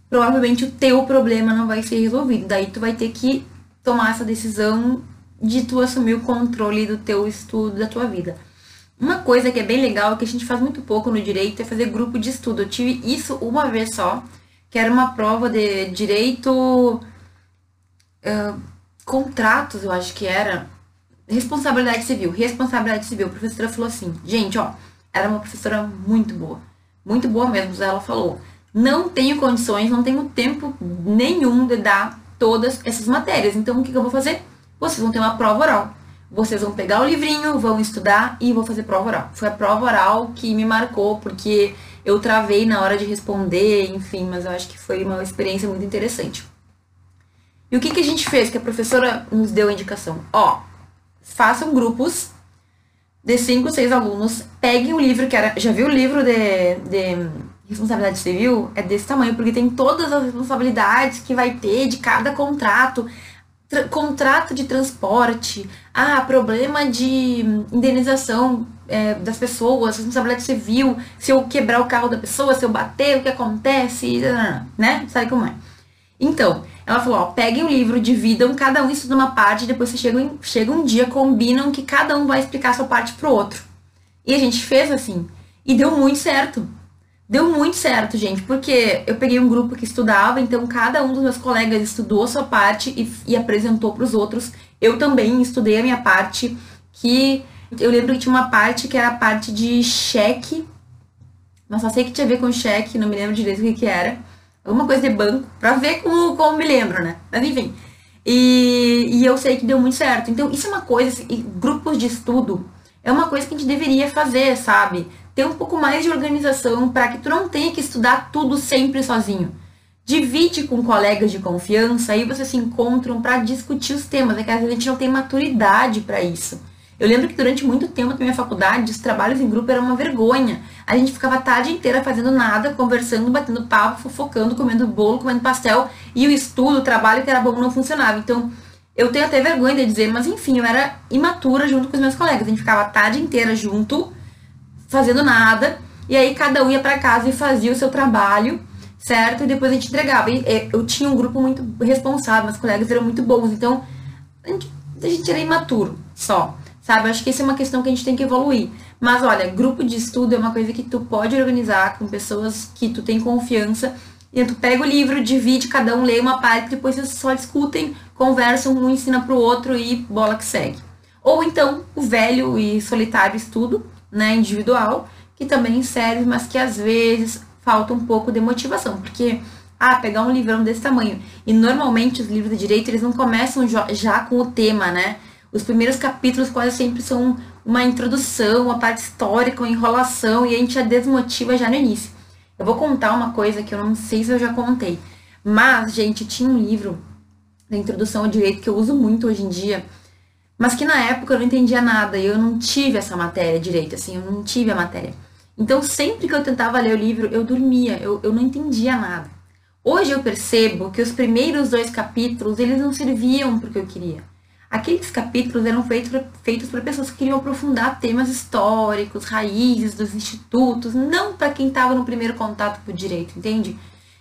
provavelmente 0.10 0.64
o 0.64 0.72
teu 0.72 1.04
problema 1.04 1.54
não 1.54 1.68
vai 1.68 1.84
ser 1.84 2.00
resolvido. 2.00 2.48
Daí 2.48 2.68
tu 2.68 2.80
vai 2.80 2.94
ter 2.94 3.10
que 3.10 3.46
tomar 3.84 4.12
essa 4.12 4.24
decisão 4.24 5.04
de 5.42 5.64
tu 5.66 5.82
assumir 5.82 6.14
o 6.14 6.22
controle 6.22 6.86
do 6.86 6.98
teu 6.98 7.28
estudo, 7.28 7.78
da 7.78 7.88
tua 7.88 8.06
vida. 8.06 8.38
Uma 8.98 9.18
coisa 9.18 9.52
que 9.52 9.60
é 9.60 9.64
bem 9.64 9.82
legal, 9.82 10.16
que 10.16 10.24
a 10.24 10.28
gente 10.28 10.46
faz 10.46 10.62
muito 10.62 10.82
pouco 10.82 11.12
no 11.12 11.22
direito, 11.22 11.62
é 11.62 11.66
fazer 11.66 11.88
grupo 11.88 12.18
de 12.18 12.30
estudo. 12.30 12.62
Eu 12.62 12.70
tive 12.70 13.02
isso 13.04 13.36
uma 13.42 13.66
vez 13.66 13.94
só, 13.94 14.24
que 14.70 14.80
era 14.80 14.90
uma 14.90 15.14
prova 15.14 15.50
de 15.50 15.90
direito. 15.90 17.02
Uh, 18.24 18.77
contratos, 19.08 19.86
eu 19.86 19.92
acho 19.92 20.14
que 20.14 20.28
era. 20.28 20.68
Responsabilidade 21.28 22.04
civil. 22.04 22.30
Responsabilidade 22.30 23.06
civil. 23.06 23.28
A 23.28 23.30
professora 23.30 23.70
falou 23.70 23.88
assim, 23.88 24.14
gente, 24.26 24.58
ó, 24.60 24.72
era 25.12 25.28
uma 25.30 25.40
professora 25.40 25.84
muito 25.84 26.34
boa. 26.36 26.60
Muito 27.04 27.28
boa 27.28 27.48
mesmo. 27.48 27.82
Ela 27.84 28.02
falou: 28.02 28.40
não 28.74 29.10
tenho 29.10 29.38
condições, 29.38 29.90
não 29.90 30.04
tenho 30.04 30.26
tempo 30.26 30.74
nenhum 30.80 31.66
de 31.66 31.78
dar 31.78 32.20
todas 32.38 32.82
essas 32.86 33.08
matérias. 33.08 33.56
Então, 33.56 33.80
o 33.80 33.84
que, 33.84 33.92
que 33.92 33.98
eu 33.98 34.02
vou 34.02 34.12
fazer? 34.12 34.42
Vocês 34.80 35.00
vão 35.00 35.12
ter 35.12 35.20
uma 35.20 35.38
prova 35.38 35.64
oral. 35.64 35.94
Vocês 36.30 36.62
vão 36.62 36.72
pegar 36.72 37.02
o 37.02 37.06
livrinho, 37.06 37.58
vão 37.58 37.80
estudar 37.80 38.38
e 38.42 38.52
vou 38.52 38.66
fazer 38.66 38.84
prova 38.84 39.08
oral. 39.08 39.30
Foi 39.34 39.48
a 39.48 39.52
prova 39.52 39.86
oral 39.86 40.32
que 40.36 40.54
me 40.54 40.66
marcou, 40.66 41.18
porque 41.20 41.74
eu 42.04 42.20
travei 42.20 42.66
na 42.66 42.82
hora 42.82 42.98
de 42.98 43.06
responder, 43.06 43.90
enfim, 43.90 44.28
mas 44.30 44.46
eu 44.46 44.52
acho 44.52 44.68
que 44.68 44.78
foi 44.78 45.04
uma 45.04 45.24
experiência 45.24 45.70
muito 45.70 45.86
interessante. 45.86 46.46
E 47.72 47.78
o 47.78 47.80
que, 47.80 47.92
que 47.92 48.00
a 48.00 48.04
gente 48.04 48.30
fez? 48.30 48.50
Que 48.50 48.58
a 48.58 48.62
professora 48.62 49.28
nos 49.32 49.52
deu 49.52 49.68
a 49.68 49.74
indicação. 49.74 50.20
Ó, 50.32 50.62
façam 51.22 51.74
grupos 51.74 52.32
de 53.24 53.38
cinco, 53.38 53.70
seis 53.70 53.92
alunos, 53.92 54.44
peguem 54.62 54.94
o 54.94 55.00
livro 55.00 55.28
que 55.28 55.36
era. 55.36 55.54
Já 55.60 55.72
viu 55.72 55.88
o 55.88 55.90
livro 55.90 56.24
de, 56.24 56.76
de 56.76 57.30
responsabilidade 57.68 58.20
civil? 58.20 58.72
É 58.74 58.82
desse 58.82 59.06
tamanho, 59.06 59.36
porque 59.36 59.52
tem 59.52 59.70
todas 59.70 60.14
as 60.14 60.24
responsabilidades 60.24 61.20
que 61.20 61.36
vai 61.36 61.56
ter 61.56 61.88
de 61.88 61.98
cada 61.98 62.32
contrato. 62.32 63.06
contrato 63.90 64.54
de 64.54 64.64
transporte, 64.64 65.70
ah, 65.94 66.22
problema 66.22 66.86
de 66.90 67.42
indenização 67.70 68.66
é, 68.88 69.16
das 69.16 69.38
pessoas, 69.38 69.98
responsabilidade 69.98 70.44
civil, 70.44 70.98
se 71.20 71.32
eu 71.32 71.44
quebrar 71.44 71.82
o 71.82 71.86
carro 71.86 72.08
da 72.08 72.18
pessoa, 72.18 72.54
se 72.54 72.64
eu 72.64 72.70
bater, 72.70 73.18
o 73.18 73.24
que 73.24 73.30
acontece, 73.30 74.22
né? 74.78 75.06
Sabe 75.10 75.30
como 75.30 75.46
é? 75.46 75.54
Então, 76.18 76.64
ela 76.88 77.02
falou, 77.02 77.20
ó, 77.20 77.26
peguem 77.26 77.66
o 77.66 77.68
livro, 77.68 78.00
dividam, 78.00 78.56
cada 78.56 78.82
um 78.82 78.90
estuda 78.90 79.14
uma 79.14 79.32
parte, 79.32 79.66
depois 79.66 79.90
você 79.90 79.98
chega, 79.98 80.32
chega 80.42 80.72
um 80.72 80.86
dia, 80.86 81.06
combinam 81.06 81.70
que 81.70 81.82
cada 81.82 82.18
um 82.18 82.26
vai 82.26 82.40
explicar 82.40 82.70
a 82.70 82.74
sua 82.74 82.86
parte 82.86 83.12
pro 83.12 83.30
outro. 83.30 83.62
E 84.26 84.34
a 84.34 84.40
gente 84.40 84.64
fez 84.64 84.90
assim. 84.90 85.28
E 85.66 85.76
deu 85.76 85.98
muito 85.98 86.18
certo. 86.18 86.66
Deu 87.28 87.52
muito 87.52 87.76
certo, 87.76 88.18
gente, 88.18 88.42
porque 88.44 89.04
eu 89.06 89.16
peguei 89.16 89.38
um 89.38 89.50
grupo 89.50 89.76
que 89.76 89.84
estudava, 89.84 90.40
então 90.40 90.66
cada 90.66 91.04
um 91.04 91.12
dos 91.12 91.22
meus 91.22 91.38
colegas 91.38 91.84
estudou 91.84 92.24
a 92.24 92.28
sua 92.28 92.44
parte 92.44 92.90
e, 92.92 93.34
e 93.34 93.36
apresentou 93.36 93.92
para 93.92 94.06
os 94.06 94.14
outros. 94.14 94.54
Eu 94.80 94.98
também 94.98 95.42
estudei 95.42 95.78
a 95.78 95.84
minha 95.84 95.98
parte, 95.98 96.58
que 96.94 97.44
eu 97.78 97.92
lembro 97.92 98.14
que 98.14 98.20
tinha 98.20 98.34
uma 98.34 98.50
parte 98.50 98.88
que 98.88 98.98
era 98.98 99.10
a 99.10 99.16
parte 99.16 99.52
de 99.52 99.84
cheque, 99.84 100.66
mas 101.68 101.82
só 101.82 101.90
sei 101.90 102.06
que 102.06 102.12
tinha 102.12 102.24
a 102.24 102.30
ver 102.30 102.40
com 102.40 102.50
cheque, 102.50 102.98
não 102.98 103.10
me 103.10 103.18
lembro 103.18 103.36
direito 103.36 103.60
o 103.60 103.64
que, 103.64 103.74
que 103.74 103.86
era 103.86 104.20
alguma 104.68 104.86
coisa 104.86 105.02
de 105.02 105.10
banco, 105.10 105.48
pra 105.60 105.74
ver 105.76 106.02
como, 106.02 106.36
como 106.36 106.58
me 106.58 106.68
lembro, 106.68 107.02
né? 107.02 107.16
Mas 107.32 107.44
enfim. 107.44 107.74
E, 108.26 109.08
e 109.14 109.26
eu 109.26 109.38
sei 109.38 109.56
que 109.56 109.66
deu 109.66 109.80
muito 109.80 109.96
certo. 109.96 110.30
Então, 110.30 110.52
isso 110.52 110.68
é 110.68 110.70
uma 110.70 110.82
coisa, 110.82 111.10
assim, 111.10 111.46
grupos 111.56 111.98
de 111.98 112.08
estudo, 112.08 112.70
é 113.02 113.12
uma 113.12 113.28
coisa 113.28 113.48
que 113.48 113.56
a 113.56 113.58
gente 113.58 113.68
deveria 113.68 114.10
fazer, 114.10 114.58
sabe? 114.58 115.08
Ter 115.34 115.46
um 115.46 115.54
pouco 115.54 115.78
mais 115.78 116.04
de 116.04 116.12
organização 116.12 116.90
para 116.90 117.08
que 117.08 117.20
tu 117.20 117.30
não 117.30 117.48
tenha 117.48 117.72
que 117.72 117.80
estudar 117.80 118.32
tudo 118.32 118.58
sempre 118.58 119.02
sozinho. 119.02 119.56
Divide 120.04 120.64
com 120.64 120.84
colegas 120.84 121.32
de 121.32 121.40
confiança, 121.40 122.14
aí 122.14 122.26
vocês 122.26 122.50
se 122.50 122.58
encontram 122.58 123.22
para 123.22 123.38
discutir 123.38 123.94
os 123.94 124.06
temas. 124.06 124.38
É 124.38 124.44
que 124.44 124.52
às 124.52 124.60
vezes 124.60 124.72
a 124.72 124.76
gente 124.76 124.88
não 124.90 124.96
tem 124.98 125.08
maturidade 125.08 126.02
para 126.02 126.22
isso. 126.22 126.60
Eu 127.00 127.08
lembro 127.08 127.28
que 127.28 127.36
durante 127.36 127.64
muito 127.64 127.88
tempo 127.88 128.10
na 128.10 128.16
minha 128.16 128.34
faculdade, 128.34 128.92
os 128.92 128.98
trabalhos 128.98 129.40
em 129.40 129.48
grupo 129.48 129.72
eram 129.72 129.84
uma 129.84 129.96
vergonha. 129.96 130.62
A 130.86 130.98
gente 130.98 131.12
ficava 131.12 131.36
a 131.36 131.42
tarde 131.42 131.72
inteira 131.72 132.04
fazendo 132.04 132.32
nada, 132.32 132.74
conversando, 132.74 133.30
batendo 133.30 133.68
papo, 133.68 134.02
fofocando, 134.02 134.56
comendo 134.56 134.88
bolo, 134.88 135.20
comendo 135.20 135.40
pastel, 135.42 135.90
e 136.16 136.26
o 136.26 136.32
estudo, 136.32 136.80
o 136.80 136.82
trabalho 136.82 137.24
que 137.24 137.30
era 137.30 137.40
bom 137.40 137.52
não 137.52 137.70
funcionava. 137.70 138.18
Então, 138.18 138.52
eu 138.96 139.12
tenho 139.12 139.26
até 139.26 139.40
vergonha 139.42 139.76
de 139.76 139.86
dizer, 139.86 140.12
mas 140.12 140.26
enfim, 140.26 140.58
eu 140.58 140.66
era 140.66 140.96
imatura 141.12 141.68
junto 141.68 141.88
com 141.88 141.98
os 141.98 142.02
meus 142.02 142.16
colegas. 142.16 142.42
A 142.42 142.50
gente 142.50 142.60
ficava 142.60 142.82
a 142.82 142.86
tarde 142.86 143.22
inteira 143.22 143.56
junto, 143.56 144.12
fazendo 144.88 145.24
nada, 145.24 145.78
e 146.10 146.18
aí 146.18 146.34
cada 146.34 146.64
um 146.64 146.72
ia 146.72 146.80
para 146.80 146.98
casa 146.98 147.30
e 147.30 147.32
fazia 147.32 147.72
o 147.72 147.76
seu 147.76 147.90
trabalho, 147.90 148.60
certo? 148.98 149.44
E 149.44 149.48
depois 149.48 149.72
a 149.72 149.76
gente 149.76 149.88
entregava. 149.88 150.32
E 150.32 150.70
eu 150.74 150.84
tinha 150.84 151.12
um 151.12 151.16
grupo 151.16 151.40
muito 151.40 151.64
responsável, 151.80 152.46
meus 152.46 152.58
colegas 152.58 152.90
eram 152.90 153.04
muito 153.04 153.22
bons, 153.22 153.52
então 153.52 153.84
a 154.44 154.50
gente, 154.50 154.72
a 155.04 155.08
gente 155.08 155.30
era 155.30 155.40
imaturo 155.40 156.00
só 156.16 156.58
sabe? 156.88 157.10
Acho 157.10 157.22
que 157.22 157.32
isso 157.32 157.42
é 157.42 157.46
uma 157.46 157.54
questão 157.54 157.84
que 157.84 157.90
a 157.90 157.92
gente 157.92 158.06
tem 158.06 158.16
que 158.16 158.24
evoluir. 158.24 158.70
Mas 158.98 159.22
olha, 159.22 159.46
grupo 159.48 159.84
de 159.84 159.98
estudo 159.98 160.34
é 160.34 160.38
uma 160.38 160.54
coisa 160.54 160.72
que 160.72 160.84
tu 160.84 161.02
pode 161.02 161.36
organizar 161.36 162.00
com 162.00 162.08
pessoas 162.08 162.72
que 162.74 162.88
tu 162.88 163.02
tem 163.02 163.20
confiança. 163.20 163.94
E 164.32 164.46
tu 164.46 164.56
pega 164.56 164.82
o 164.82 164.86
livro, 164.86 165.22
divide, 165.22 165.68
cada 165.68 165.98
um 165.98 166.04
lê 166.04 166.18
uma 166.22 166.40
parte, 166.40 166.70
depois 166.70 166.96
vocês 166.96 167.10
só 167.10 167.34
discutem, 167.34 167.94
conversam, 168.16 168.74
um 168.74 168.90
ensina 168.90 169.20
pro 169.20 169.36
outro 169.36 169.78
e 169.78 169.98
bola 169.98 170.36
que 170.36 170.46
segue. 170.46 170.78
Ou 171.22 171.44
então, 171.44 171.84
o 171.94 172.02
velho 172.02 172.58
e 172.58 172.82
solitário 172.82 173.36
estudo, 173.36 173.86
né, 174.10 174.34
individual, 174.36 175.10
que 175.36 175.46
também 175.46 175.84
serve, 175.84 176.26
mas 176.26 176.48
que 176.48 176.58
às 176.58 176.78
vezes 176.78 177.42
falta 177.62 177.94
um 177.94 178.06
pouco 178.06 178.32
de 178.32 178.40
motivação, 178.40 179.02
porque 179.02 179.42
ah, 179.78 179.96
pegar 179.96 180.24
um 180.24 180.32
livrão 180.32 180.64
desse 180.64 180.80
tamanho. 180.80 181.22
E 181.46 181.52
normalmente 181.52 182.22
os 182.22 182.30
livros 182.30 182.52
de 182.52 182.66
direito, 182.66 182.90
eles 182.90 183.02
não 183.02 183.12
começam 183.12 183.68
já 183.68 184.20
com 184.22 184.40
o 184.40 184.46
tema, 184.46 184.90
né? 184.90 185.18
Os 185.58 185.64
primeiros 185.64 185.96
capítulos 185.96 186.52
quase 186.52 186.78
sempre 186.78 187.02
são 187.02 187.36
uma 187.66 187.84
introdução, 187.84 188.66
uma 188.66 188.78
parte 188.78 189.00
histórica, 189.00 189.64
uma 189.64 189.68
enrolação, 189.68 190.46
e 190.46 190.54
a 190.54 190.58
gente 190.60 190.76
já 190.76 190.84
desmotiva 190.84 191.58
já 191.58 191.68
no 191.68 191.74
início. 191.74 192.12
Eu 192.60 192.64
vou 192.64 192.76
contar 192.76 193.12
uma 193.14 193.34
coisa 193.34 193.64
que 193.64 193.74
eu 193.74 193.84
não 193.84 193.96
sei 193.96 194.24
se 194.24 194.30
eu 194.30 194.38
já 194.38 194.54
contei. 194.54 195.00
Mas, 195.44 195.96
gente, 195.96 196.26
tinha 196.26 196.48
um 196.48 196.60
livro 196.60 197.00
da 197.68 197.76
introdução 197.76 198.26
ao 198.26 198.30
direito 198.30 198.62
que 198.62 198.70
eu 198.70 198.76
uso 198.76 198.94
muito 198.94 199.26
hoje 199.26 199.42
em 199.42 199.50
dia, 199.50 199.84
mas 200.60 200.76
que 200.76 200.86
na 200.86 201.06
época 201.06 201.34
eu 201.34 201.40
não 201.40 201.48
entendia 201.48 201.82
nada 201.82 202.20
e 202.20 202.28
eu 202.28 202.38
não 202.38 202.60
tive 202.60 203.00
essa 203.00 203.18
matéria 203.18 203.60
direito, 203.60 203.96
assim, 203.96 204.16
eu 204.16 204.32
não 204.32 204.44
tive 204.44 204.70
a 204.70 204.76
matéria. 204.76 205.14
Então, 205.58 205.82
sempre 205.82 206.28
que 206.28 206.36
eu 206.36 206.44
tentava 206.44 206.80
ler 206.80 206.94
o 206.94 207.00
livro, 207.00 207.30
eu 207.32 207.44
dormia, 207.44 207.98
eu, 207.98 208.20
eu 208.22 208.32
não 208.32 208.44
entendia 208.44 208.96
nada. 208.96 209.28
Hoje 209.84 210.12
eu 210.12 210.22
percebo 210.22 210.92
que 210.92 211.02
os 211.02 211.12
primeiros 211.12 211.70
dois 211.72 211.90
capítulos, 211.90 212.60
eles 212.60 212.80
não 212.80 212.94
serviam 212.94 213.58
para 213.58 213.70
o 213.70 213.72
que 213.72 213.80
eu 213.80 213.88
queria. 213.88 214.37
Aqueles 214.70 215.10
capítulos 215.10 215.66
eram 215.66 215.82
feitos, 215.84 216.70
para 216.70 216.82
pessoas 216.82 217.10
que 217.10 217.18
queriam 217.18 217.38
aprofundar 217.38 218.00
temas 218.00 218.30
históricos, 218.30 219.24
raízes 219.24 219.96
dos 219.96 220.14
institutos, 220.14 220.94
não 220.94 221.34
para 221.34 221.52
quem 221.52 221.70
estava 221.70 221.96
no 221.96 222.04
primeiro 222.04 222.34
contato 222.34 222.84
com 222.84 222.92
o 222.92 222.94
direito, 222.94 223.38
entende? 223.38 223.80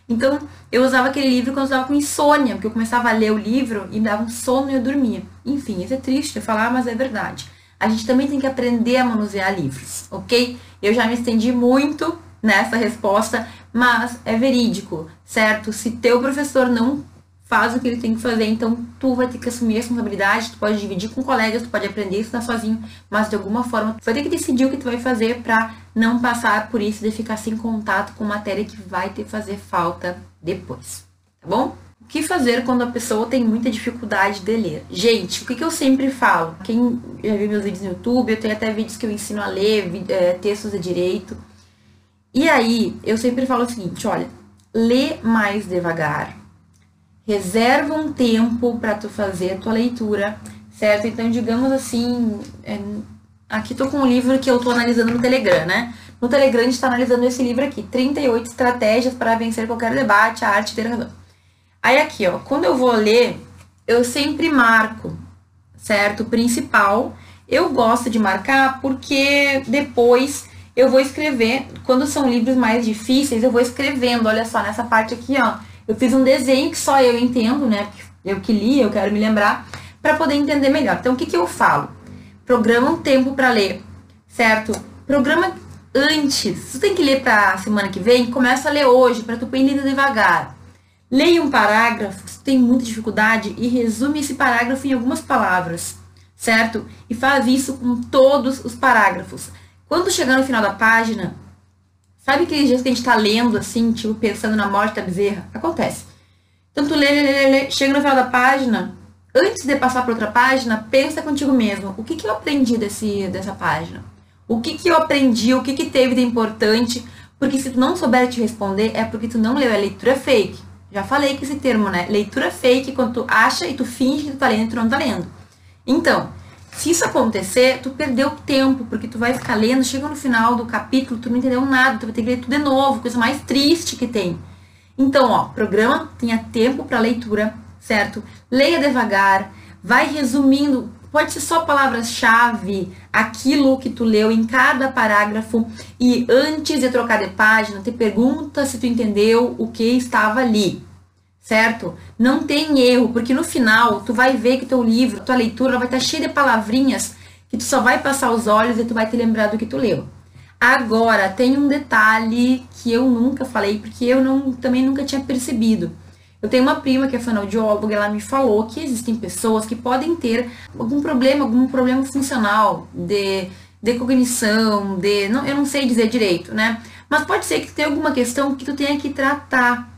Então, 0.08 0.38
eu 0.70 0.84
usava 0.84 1.08
aquele 1.08 1.28
livro 1.28 1.52
quando 1.52 1.62
eu 1.62 1.64
estava 1.64 1.84
com 1.84 1.94
insônia, 1.94 2.54
porque 2.54 2.68
eu 2.68 2.70
começava 2.70 3.08
a 3.08 3.12
ler 3.12 3.32
o 3.32 3.38
livro 3.38 3.88
e 3.90 3.98
me 3.98 4.04
dava 4.04 4.22
um 4.22 4.28
sono 4.28 4.70
e 4.70 4.74
eu 4.74 4.80
dormia. 4.80 5.24
Enfim, 5.44 5.82
isso 5.82 5.94
é 5.94 5.96
triste 5.96 6.40
falar, 6.40 6.70
mas 6.70 6.86
é 6.86 6.94
verdade. 6.94 7.50
A 7.78 7.88
gente 7.88 8.06
também 8.06 8.28
tem 8.28 8.38
que 8.38 8.46
aprender 8.46 8.98
a 8.98 9.04
manusear 9.04 9.52
livros, 9.52 10.04
ok? 10.12 10.56
Eu 10.80 10.94
já 10.94 11.08
me 11.08 11.14
estendi 11.14 11.50
muito 11.50 12.16
nessa 12.40 12.76
resposta, 12.76 13.48
mas 13.72 14.20
é 14.24 14.36
verídico, 14.36 15.10
certo? 15.24 15.72
Se 15.72 15.90
teu 15.90 16.20
professor 16.20 16.68
não 16.68 17.04
faz 17.46 17.74
o 17.74 17.80
que 17.80 17.88
ele 17.88 18.00
tem 18.00 18.14
que 18.14 18.20
fazer. 18.20 18.44
Então, 18.44 18.84
tu 18.98 19.14
vai 19.14 19.28
ter 19.28 19.38
que 19.38 19.48
assumir 19.48 19.74
a 19.74 19.76
responsabilidade, 19.78 20.50
tu 20.50 20.58
pode 20.58 20.78
dividir 20.78 21.08
com 21.10 21.22
colegas, 21.22 21.62
tu 21.62 21.68
pode 21.68 21.86
aprender 21.86 22.20
isso 22.20 22.40
sozinho, 22.42 22.82
mas 23.08 23.30
de 23.30 23.36
alguma 23.36 23.64
forma 23.64 23.94
tu 23.94 24.04
vai 24.04 24.12
ter 24.12 24.22
que 24.22 24.28
decidir 24.28 24.66
o 24.66 24.70
que 24.70 24.76
tu 24.76 24.84
vai 24.84 24.98
fazer 24.98 25.42
para 25.42 25.74
não 25.94 26.20
passar 26.20 26.68
por 26.68 26.82
isso 26.82 27.02
de 27.02 27.10
ficar 27.10 27.36
sem 27.36 27.56
contato 27.56 28.14
com 28.14 28.24
matéria 28.24 28.64
que 28.64 28.76
vai 28.76 29.10
te 29.10 29.24
fazer 29.24 29.56
falta 29.56 30.18
depois, 30.42 31.04
tá 31.40 31.48
bom? 31.48 31.76
O 32.00 32.08
que 32.08 32.22
fazer 32.22 32.64
quando 32.64 32.82
a 32.82 32.86
pessoa 32.86 33.26
tem 33.26 33.44
muita 33.44 33.68
dificuldade 33.70 34.40
de 34.40 34.56
ler? 34.56 34.84
Gente, 34.90 35.42
o 35.42 35.46
que, 35.46 35.56
que 35.56 35.64
eu 35.64 35.72
sempre 35.72 36.10
falo? 36.10 36.56
Quem 36.62 37.00
já 37.22 37.34
viu 37.34 37.48
meus 37.48 37.64
vídeos 37.64 37.82
no 37.82 37.90
YouTube, 37.90 38.30
eu 38.30 38.40
tenho 38.40 38.54
até 38.54 38.72
vídeos 38.72 38.96
que 38.96 39.06
eu 39.06 39.10
ensino 39.10 39.42
a 39.42 39.46
ler, 39.46 39.90
é, 40.08 40.34
textos 40.34 40.70
de 40.70 40.78
direito. 40.78 41.36
E 42.32 42.48
aí, 42.48 42.96
eu 43.02 43.18
sempre 43.18 43.44
falo 43.44 43.64
o 43.64 43.68
seguinte, 43.68 44.06
olha, 44.06 44.28
lê 44.72 45.16
mais 45.22 45.66
devagar. 45.66 46.45
Reserva 47.26 47.94
um 47.94 48.12
tempo 48.12 48.78
para 48.78 48.94
tu 48.94 49.08
fazer 49.08 49.54
a 49.54 49.56
tua 49.56 49.72
leitura, 49.72 50.38
certo? 50.70 51.06
Então, 51.08 51.28
digamos 51.28 51.72
assim, 51.72 52.40
é, 52.62 52.78
aqui 53.48 53.74
tô 53.74 53.88
com 53.88 53.98
um 53.98 54.06
livro 54.06 54.38
que 54.38 54.48
eu 54.48 54.60
tô 54.60 54.70
analisando 54.70 55.12
no 55.12 55.20
Telegram, 55.20 55.66
né? 55.66 55.92
No 56.20 56.28
Telegram 56.28 56.60
a 56.60 56.64
gente 56.64 56.80
tá 56.80 56.86
analisando 56.86 57.24
esse 57.26 57.42
livro 57.42 57.64
aqui, 57.64 57.82
38 57.82 58.46
estratégias 58.46 59.12
para 59.12 59.34
vencer 59.34 59.66
qualquer 59.66 59.94
debate, 59.94 60.44
a 60.44 60.50
arte 60.50 60.74
ter 60.74 60.86
razão. 60.86 61.10
Aí 61.82 61.98
aqui, 61.98 62.26
ó, 62.26 62.38
quando 62.38 62.64
eu 62.64 62.76
vou 62.76 62.92
ler, 62.92 63.36
eu 63.86 64.04
sempre 64.04 64.48
marco, 64.48 65.16
certo? 65.76 66.22
O 66.22 66.26
principal, 66.26 67.16
eu 67.48 67.70
gosto 67.70 68.08
de 68.08 68.18
marcar 68.18 68.80
porque 68.80 69.62
depois 69.66 70.48
eu 70.74 70.88
vou 70.90 71.00
escrever, 71.00 71.66
quando 71.84 72.06
são 72.06 72.28
livros 72.28 72.56
mais 72.56 72.84
difíceis, 72.84 73.42
eu 73.42 73.50
vou 73.50 73.60
escrevendo, 73.60 74.28
olha 74.28 74.44
só, 74.44 74.62
nessa 74.62 74.84
parte 74.84 75.14
aqui, 75.14 75.34
ó, 75.40 75.54
eu 75.86 75.94
fiz 75.94 76.12
um 76.12 76.24
desenho 76.24 76.70
que 76.70 76.78
só 76.78 77.00
eu 77.00 77.18
entendo, 77.18 77.66
né, 77.66 77.88
eu 78.24 78.40
que 78.40 78.52
li, 78.52 78.80
eu 78.80 78.90
quero 78.90 79.12
me 79.12 79.20
lembrar, 79.20 79.66
para 80.02 80.16
poder 80.16 80.34
entender 80.34 80.68
melhor. 80.68 80.96
Então, 81.00 81.14
o 81.14 81.16
que 81.16 81.26
que 81.26 81.36
eu 81.36 81.46
falo? 81.46 81.90
Programa 82.44 82.90
um 82.90 82.98
tempo 82.98 83.34
para 83.34 83.50
ler, 83.50 83.82
certo? 84.28 84.72
Programa 85.06 85.52
antes. 85.94 86.58
Se 86.58 86.72
tu 86.72 86.80
tem 86.80 86.94
que 86.94 87.02
ler 87.02 87.22
para 87.22 87.56
semana 87.58 87.88
que 87.88 87.98
vem, 87.98 88.30
começa 88.30 88.68
a 88.68 88.72
ler 88.72 88.86
hoje, 88.86 89.22
para 89.22 89.36
tu 89.36 89.48
ir 89.54 89.64
lendo 89.64 89.82
devagar. 89.82 90.56
Leia 91.10 91.42
um 91.42 91.50
parágrafo, 91.50 92.28
se 92.28 92.40
tem 92.40 92.58
muita 92.58 92.84
dificuldade, 92.84 93.54
e 93.56 93.68
resume 93.68 94.20
esse 94.20 94.34
parágrafo 94.34 94.86
em 94.86 94.92
algumas 94.92 95.20
palavras, 95.20 95.96
certo? 96.34 96.84
E 97.08 97.14
faz 97.14 97.46
isso 97.46 97.74
com 97.74 98.00
todos 98.00 98.64
os 98.64 98.74
parágrafos. 98.74 99.50
Quando 99.88 100.10
chegar 100.10 100.36
no 100.36 100.44
final 100.44 100.60
da 100.60 100.72
página, 100.72 101.36
sabe 102.26 102.42
aqueles 102.42 102.66
dias 102.66 102.82
que 102.82 102.88
a 102.88 102.92
gente 102.92 103.04
tá 103.04 103.14
lendo 103.14 103.56
assim, 103.56 103.92
tipo, 103.92 104.12
pensando 104.14 104.56
na 104.56 104.66
morte 104.68 104.96
da 104.96 105.02
bezerra? 105.02 105.48
Acontece. 105.54 106.06
Então 106.72 106.84
tu 106.84 106.96
lê, 106.96 107.08
lê, 107.08 107.22
lê, 107.22 107.48
lê, 107.48 107.70
chega 107.70 107.92
no 107.92 108.00
final 108.00 108.16
da 108.16 108.24
página, 108.24 108.96
antes 109.32 109.64
de 109.64 109.76
passar 109.76 110.02
para 110.02 110.10
outra 110.10 110.26
página, 110.26 110.88
pensa 110.90 111.22
contigo 111.22 111.52
mesmo. 111.52 111.94
O 111.96 112.02
que, 112.02 112.16
que 112.16 112.26
eu 112.26 112.32
aprendi 112.32 112.76
desse, 112.76 113.28
dessa 113.28 113.52
página? 113.52 114.04
O 114.48 114.60
que, 114.60 114.76
que 114.76 114.88
eu 114.88 114.96
aprendi? 114.96 115.54
O 115.54 115.62
que, 115.62 115.72
que 115.72 115.86
teve 115.86 116.16
de 116.16 116.20
importante? 116.20 117.06
Porque 117.38 117.60
se 117.60 117.70
tu 117.70 117.78
não 117.78 117.96
souber 117.96 118.28
te 118.28 118.40
responder, 118.40 118.90
é 118.94 119.04
porque 119.04 119.28
tu 119.28 119.38
não 119.38 119.54
leu. 119.54 119.72
É 119.72 119.76
leitura 119.76 120.16
fake. 120.16 120.58
Já 120.90 121.04
falei 121.04 121.36
que 121.36 121.44
esse 121.44 121.56
termo, 121.56 121.88
né? 121.88 122.06
Leitura 122.10 122.50
fake, 122.50 122.92
quando 122.92 123.14
tu 123.14 123.24
acha 123.28 123.66
e 123.66 123.74
tu 123.74 123.84
finge 123.84 124.24
que 124.24 124.30
tu 124.32 124.36
tá 124.36 124.48
lendo 124.48 124.64
e 124.64 124.70
tu 124.70 124.76
não 124.76 124.88
tá 124.88 124.98
lendo. 124.98 125.26
Então, 125.86 126.32
se 126.76 126.90
isso 126.90 127.04
acontecer, 127.04 127.80
tu 127.82 127.90
perdeu 127.90 128.30
tempo, 128.30 128.84
porque 128.84 129.08
tu 129.08 129.18
vai 129.18 129.32
ficar 129.32 129.54
lendo, 129.54 129.82
chega 129.82 130.08
no 130.08 130.14
final 130.14 130.54
do 130.54 130.66
capítulo, 130.66 131.18
tu 131.18 131.30
não 131.30 131.38
entendeu 131.38 131.64
nada, 131.64 131.98
tu 131.98 132.06
vai 132.06 132.14
ter 132.14 132.22
que 132.22 132.28
ler 132.28 132.36
tudo 132.36 132.50
de 132.50 132.58
novo, 132.58 133.00
coisa 133.00 133.18
mais 133.18 133.40
triste 133.42 133.96
que 133.96 134.06
tem. 134.06 134.38
Então, 134.96 135.30
ó, 135.30 135.44
programa, 135.46 136.10
tenha 136.18 136.38
tempo 136.38 136.84
para 136.84 137.00
leitura, 137.00 137.54
certo? 137.80 138.22
Leia 138.50 138.78
devagar, 138.78 139.52
vai 139.82 140.06
resumindo, 140.06 140.90
pode 141.10 141.32
ser 141.32 141.40
só 141.40 141.60
palavras-chave, 141.60 142.92
aquilo 143.10 143.78
que 143.78 143.88
tu 143.88 144.04
leu 144.04 144.30
em 144.30 144.44
cada 144.44 144.88
parágrafo 144.88 145.66
e 145.98 146.26
antes 146.28 146.78
de 146.78 146.90
trocar 146.90 147.18
de 147.20 147.30
página, 147.30 147.80
te 147.80 147.90
pergunta 147.90 148.66
se 148.66 148.78
tu 148.78 148.86
entendeu 148.86 149.54
o 149.58 149.68
que 149.68 149.96
estava 149.96 150.40
ali 150.40 150.85
certo? 151.46 151.94
Não 152.18 152.42
tem 152.42 152.80
erro, 152.80 153.10
porque 153.10 153.32
no 153.32 153.44
final 153.44 154.00
tu 154.00 154.12
vai 154.12 154.36
ver 154.36 154.58
que 154.58 154.66
teu 154.66 154.82
livro, 154.82 155.20
tua 155.20 155.36
leitura 155.36 155.78
vai 155.78 155.86
estar 155.86 156.00
cheia 156.00 156.26
de 156.26 156.34
palavrinhas 156.34 157.14
que 157.48 157.56
tu 157.56 157.62
só 157.62 157.80
vai 157.80 158.02
passar 158.02 158.32
os 158.32 158.48
olhos 158.48 158.80
e 158.80 158.84
tu 158.84 158.92
vai 158.92 159.08
te 159.08 159.16
lembrar 159.16 159.46
do 159.46 159.56
que 159.56 159.64
tu 159.64 159.76
leu. 159.76 160.08
Agora, 160.60 161.28
tem 161.28 161.56
um 161.56 161.68
detalhe 161.68 162.66
que 162.72 162.90
eu 162.90 163.08
nunca 163.08 163.44
falei, 163.44 163.78
porque 163.78 164.04
eu 164.06 164.20
não, 164.24 164.52
também 164.54 164.84
nunca 164.84 165.04
tinha 165.04 165.20
percebido. 165.20 165.92
Eu 166.42 166.48
tenho 166.48 166.64
uma 166.64 166.80
prima 166.80 167.06
que 167.06 167.14
é 167.14 167.20
fonoaudióloga, 167.20 167.94
ela 167.94 168.08
me 168.08 168.20
falou 168.20 168.66
que 168.66 168.82
existem 168.82 169.14
pessoas 169.14 169.64
que 169.66 169.76
podem 169.76 170.16
ter 170.16 170.50
algum 170.76 171.00
problema, 171.00 171.44
algum 171.44 171.68
problema 171.68 172.04
funcional 172.04 172.88
de, 172.92 173.46
de 173.80 173.94
cognição, 173.94 174.98
de. 174.98 175.28
Não, 175.28 175.46
eu 175.46 175.54
não 175.54 175.64
sei 175.64 175.86
dizer 175.86 176.08
direito, 176.08 176.52
né? 176.52 176.82
Mas 177.08 177.24
pode 177.24 177.44
ser 177.46 177.60
que 177.60 177.70
tenha 177.70 177.86
alguma 177.86 178.10
questão 178.10 178.56
que 178.56 178.64
tu 178.64 178.74
tenha 178.74 178.98
que 178.98 179.10
tratar, 179.10 179.88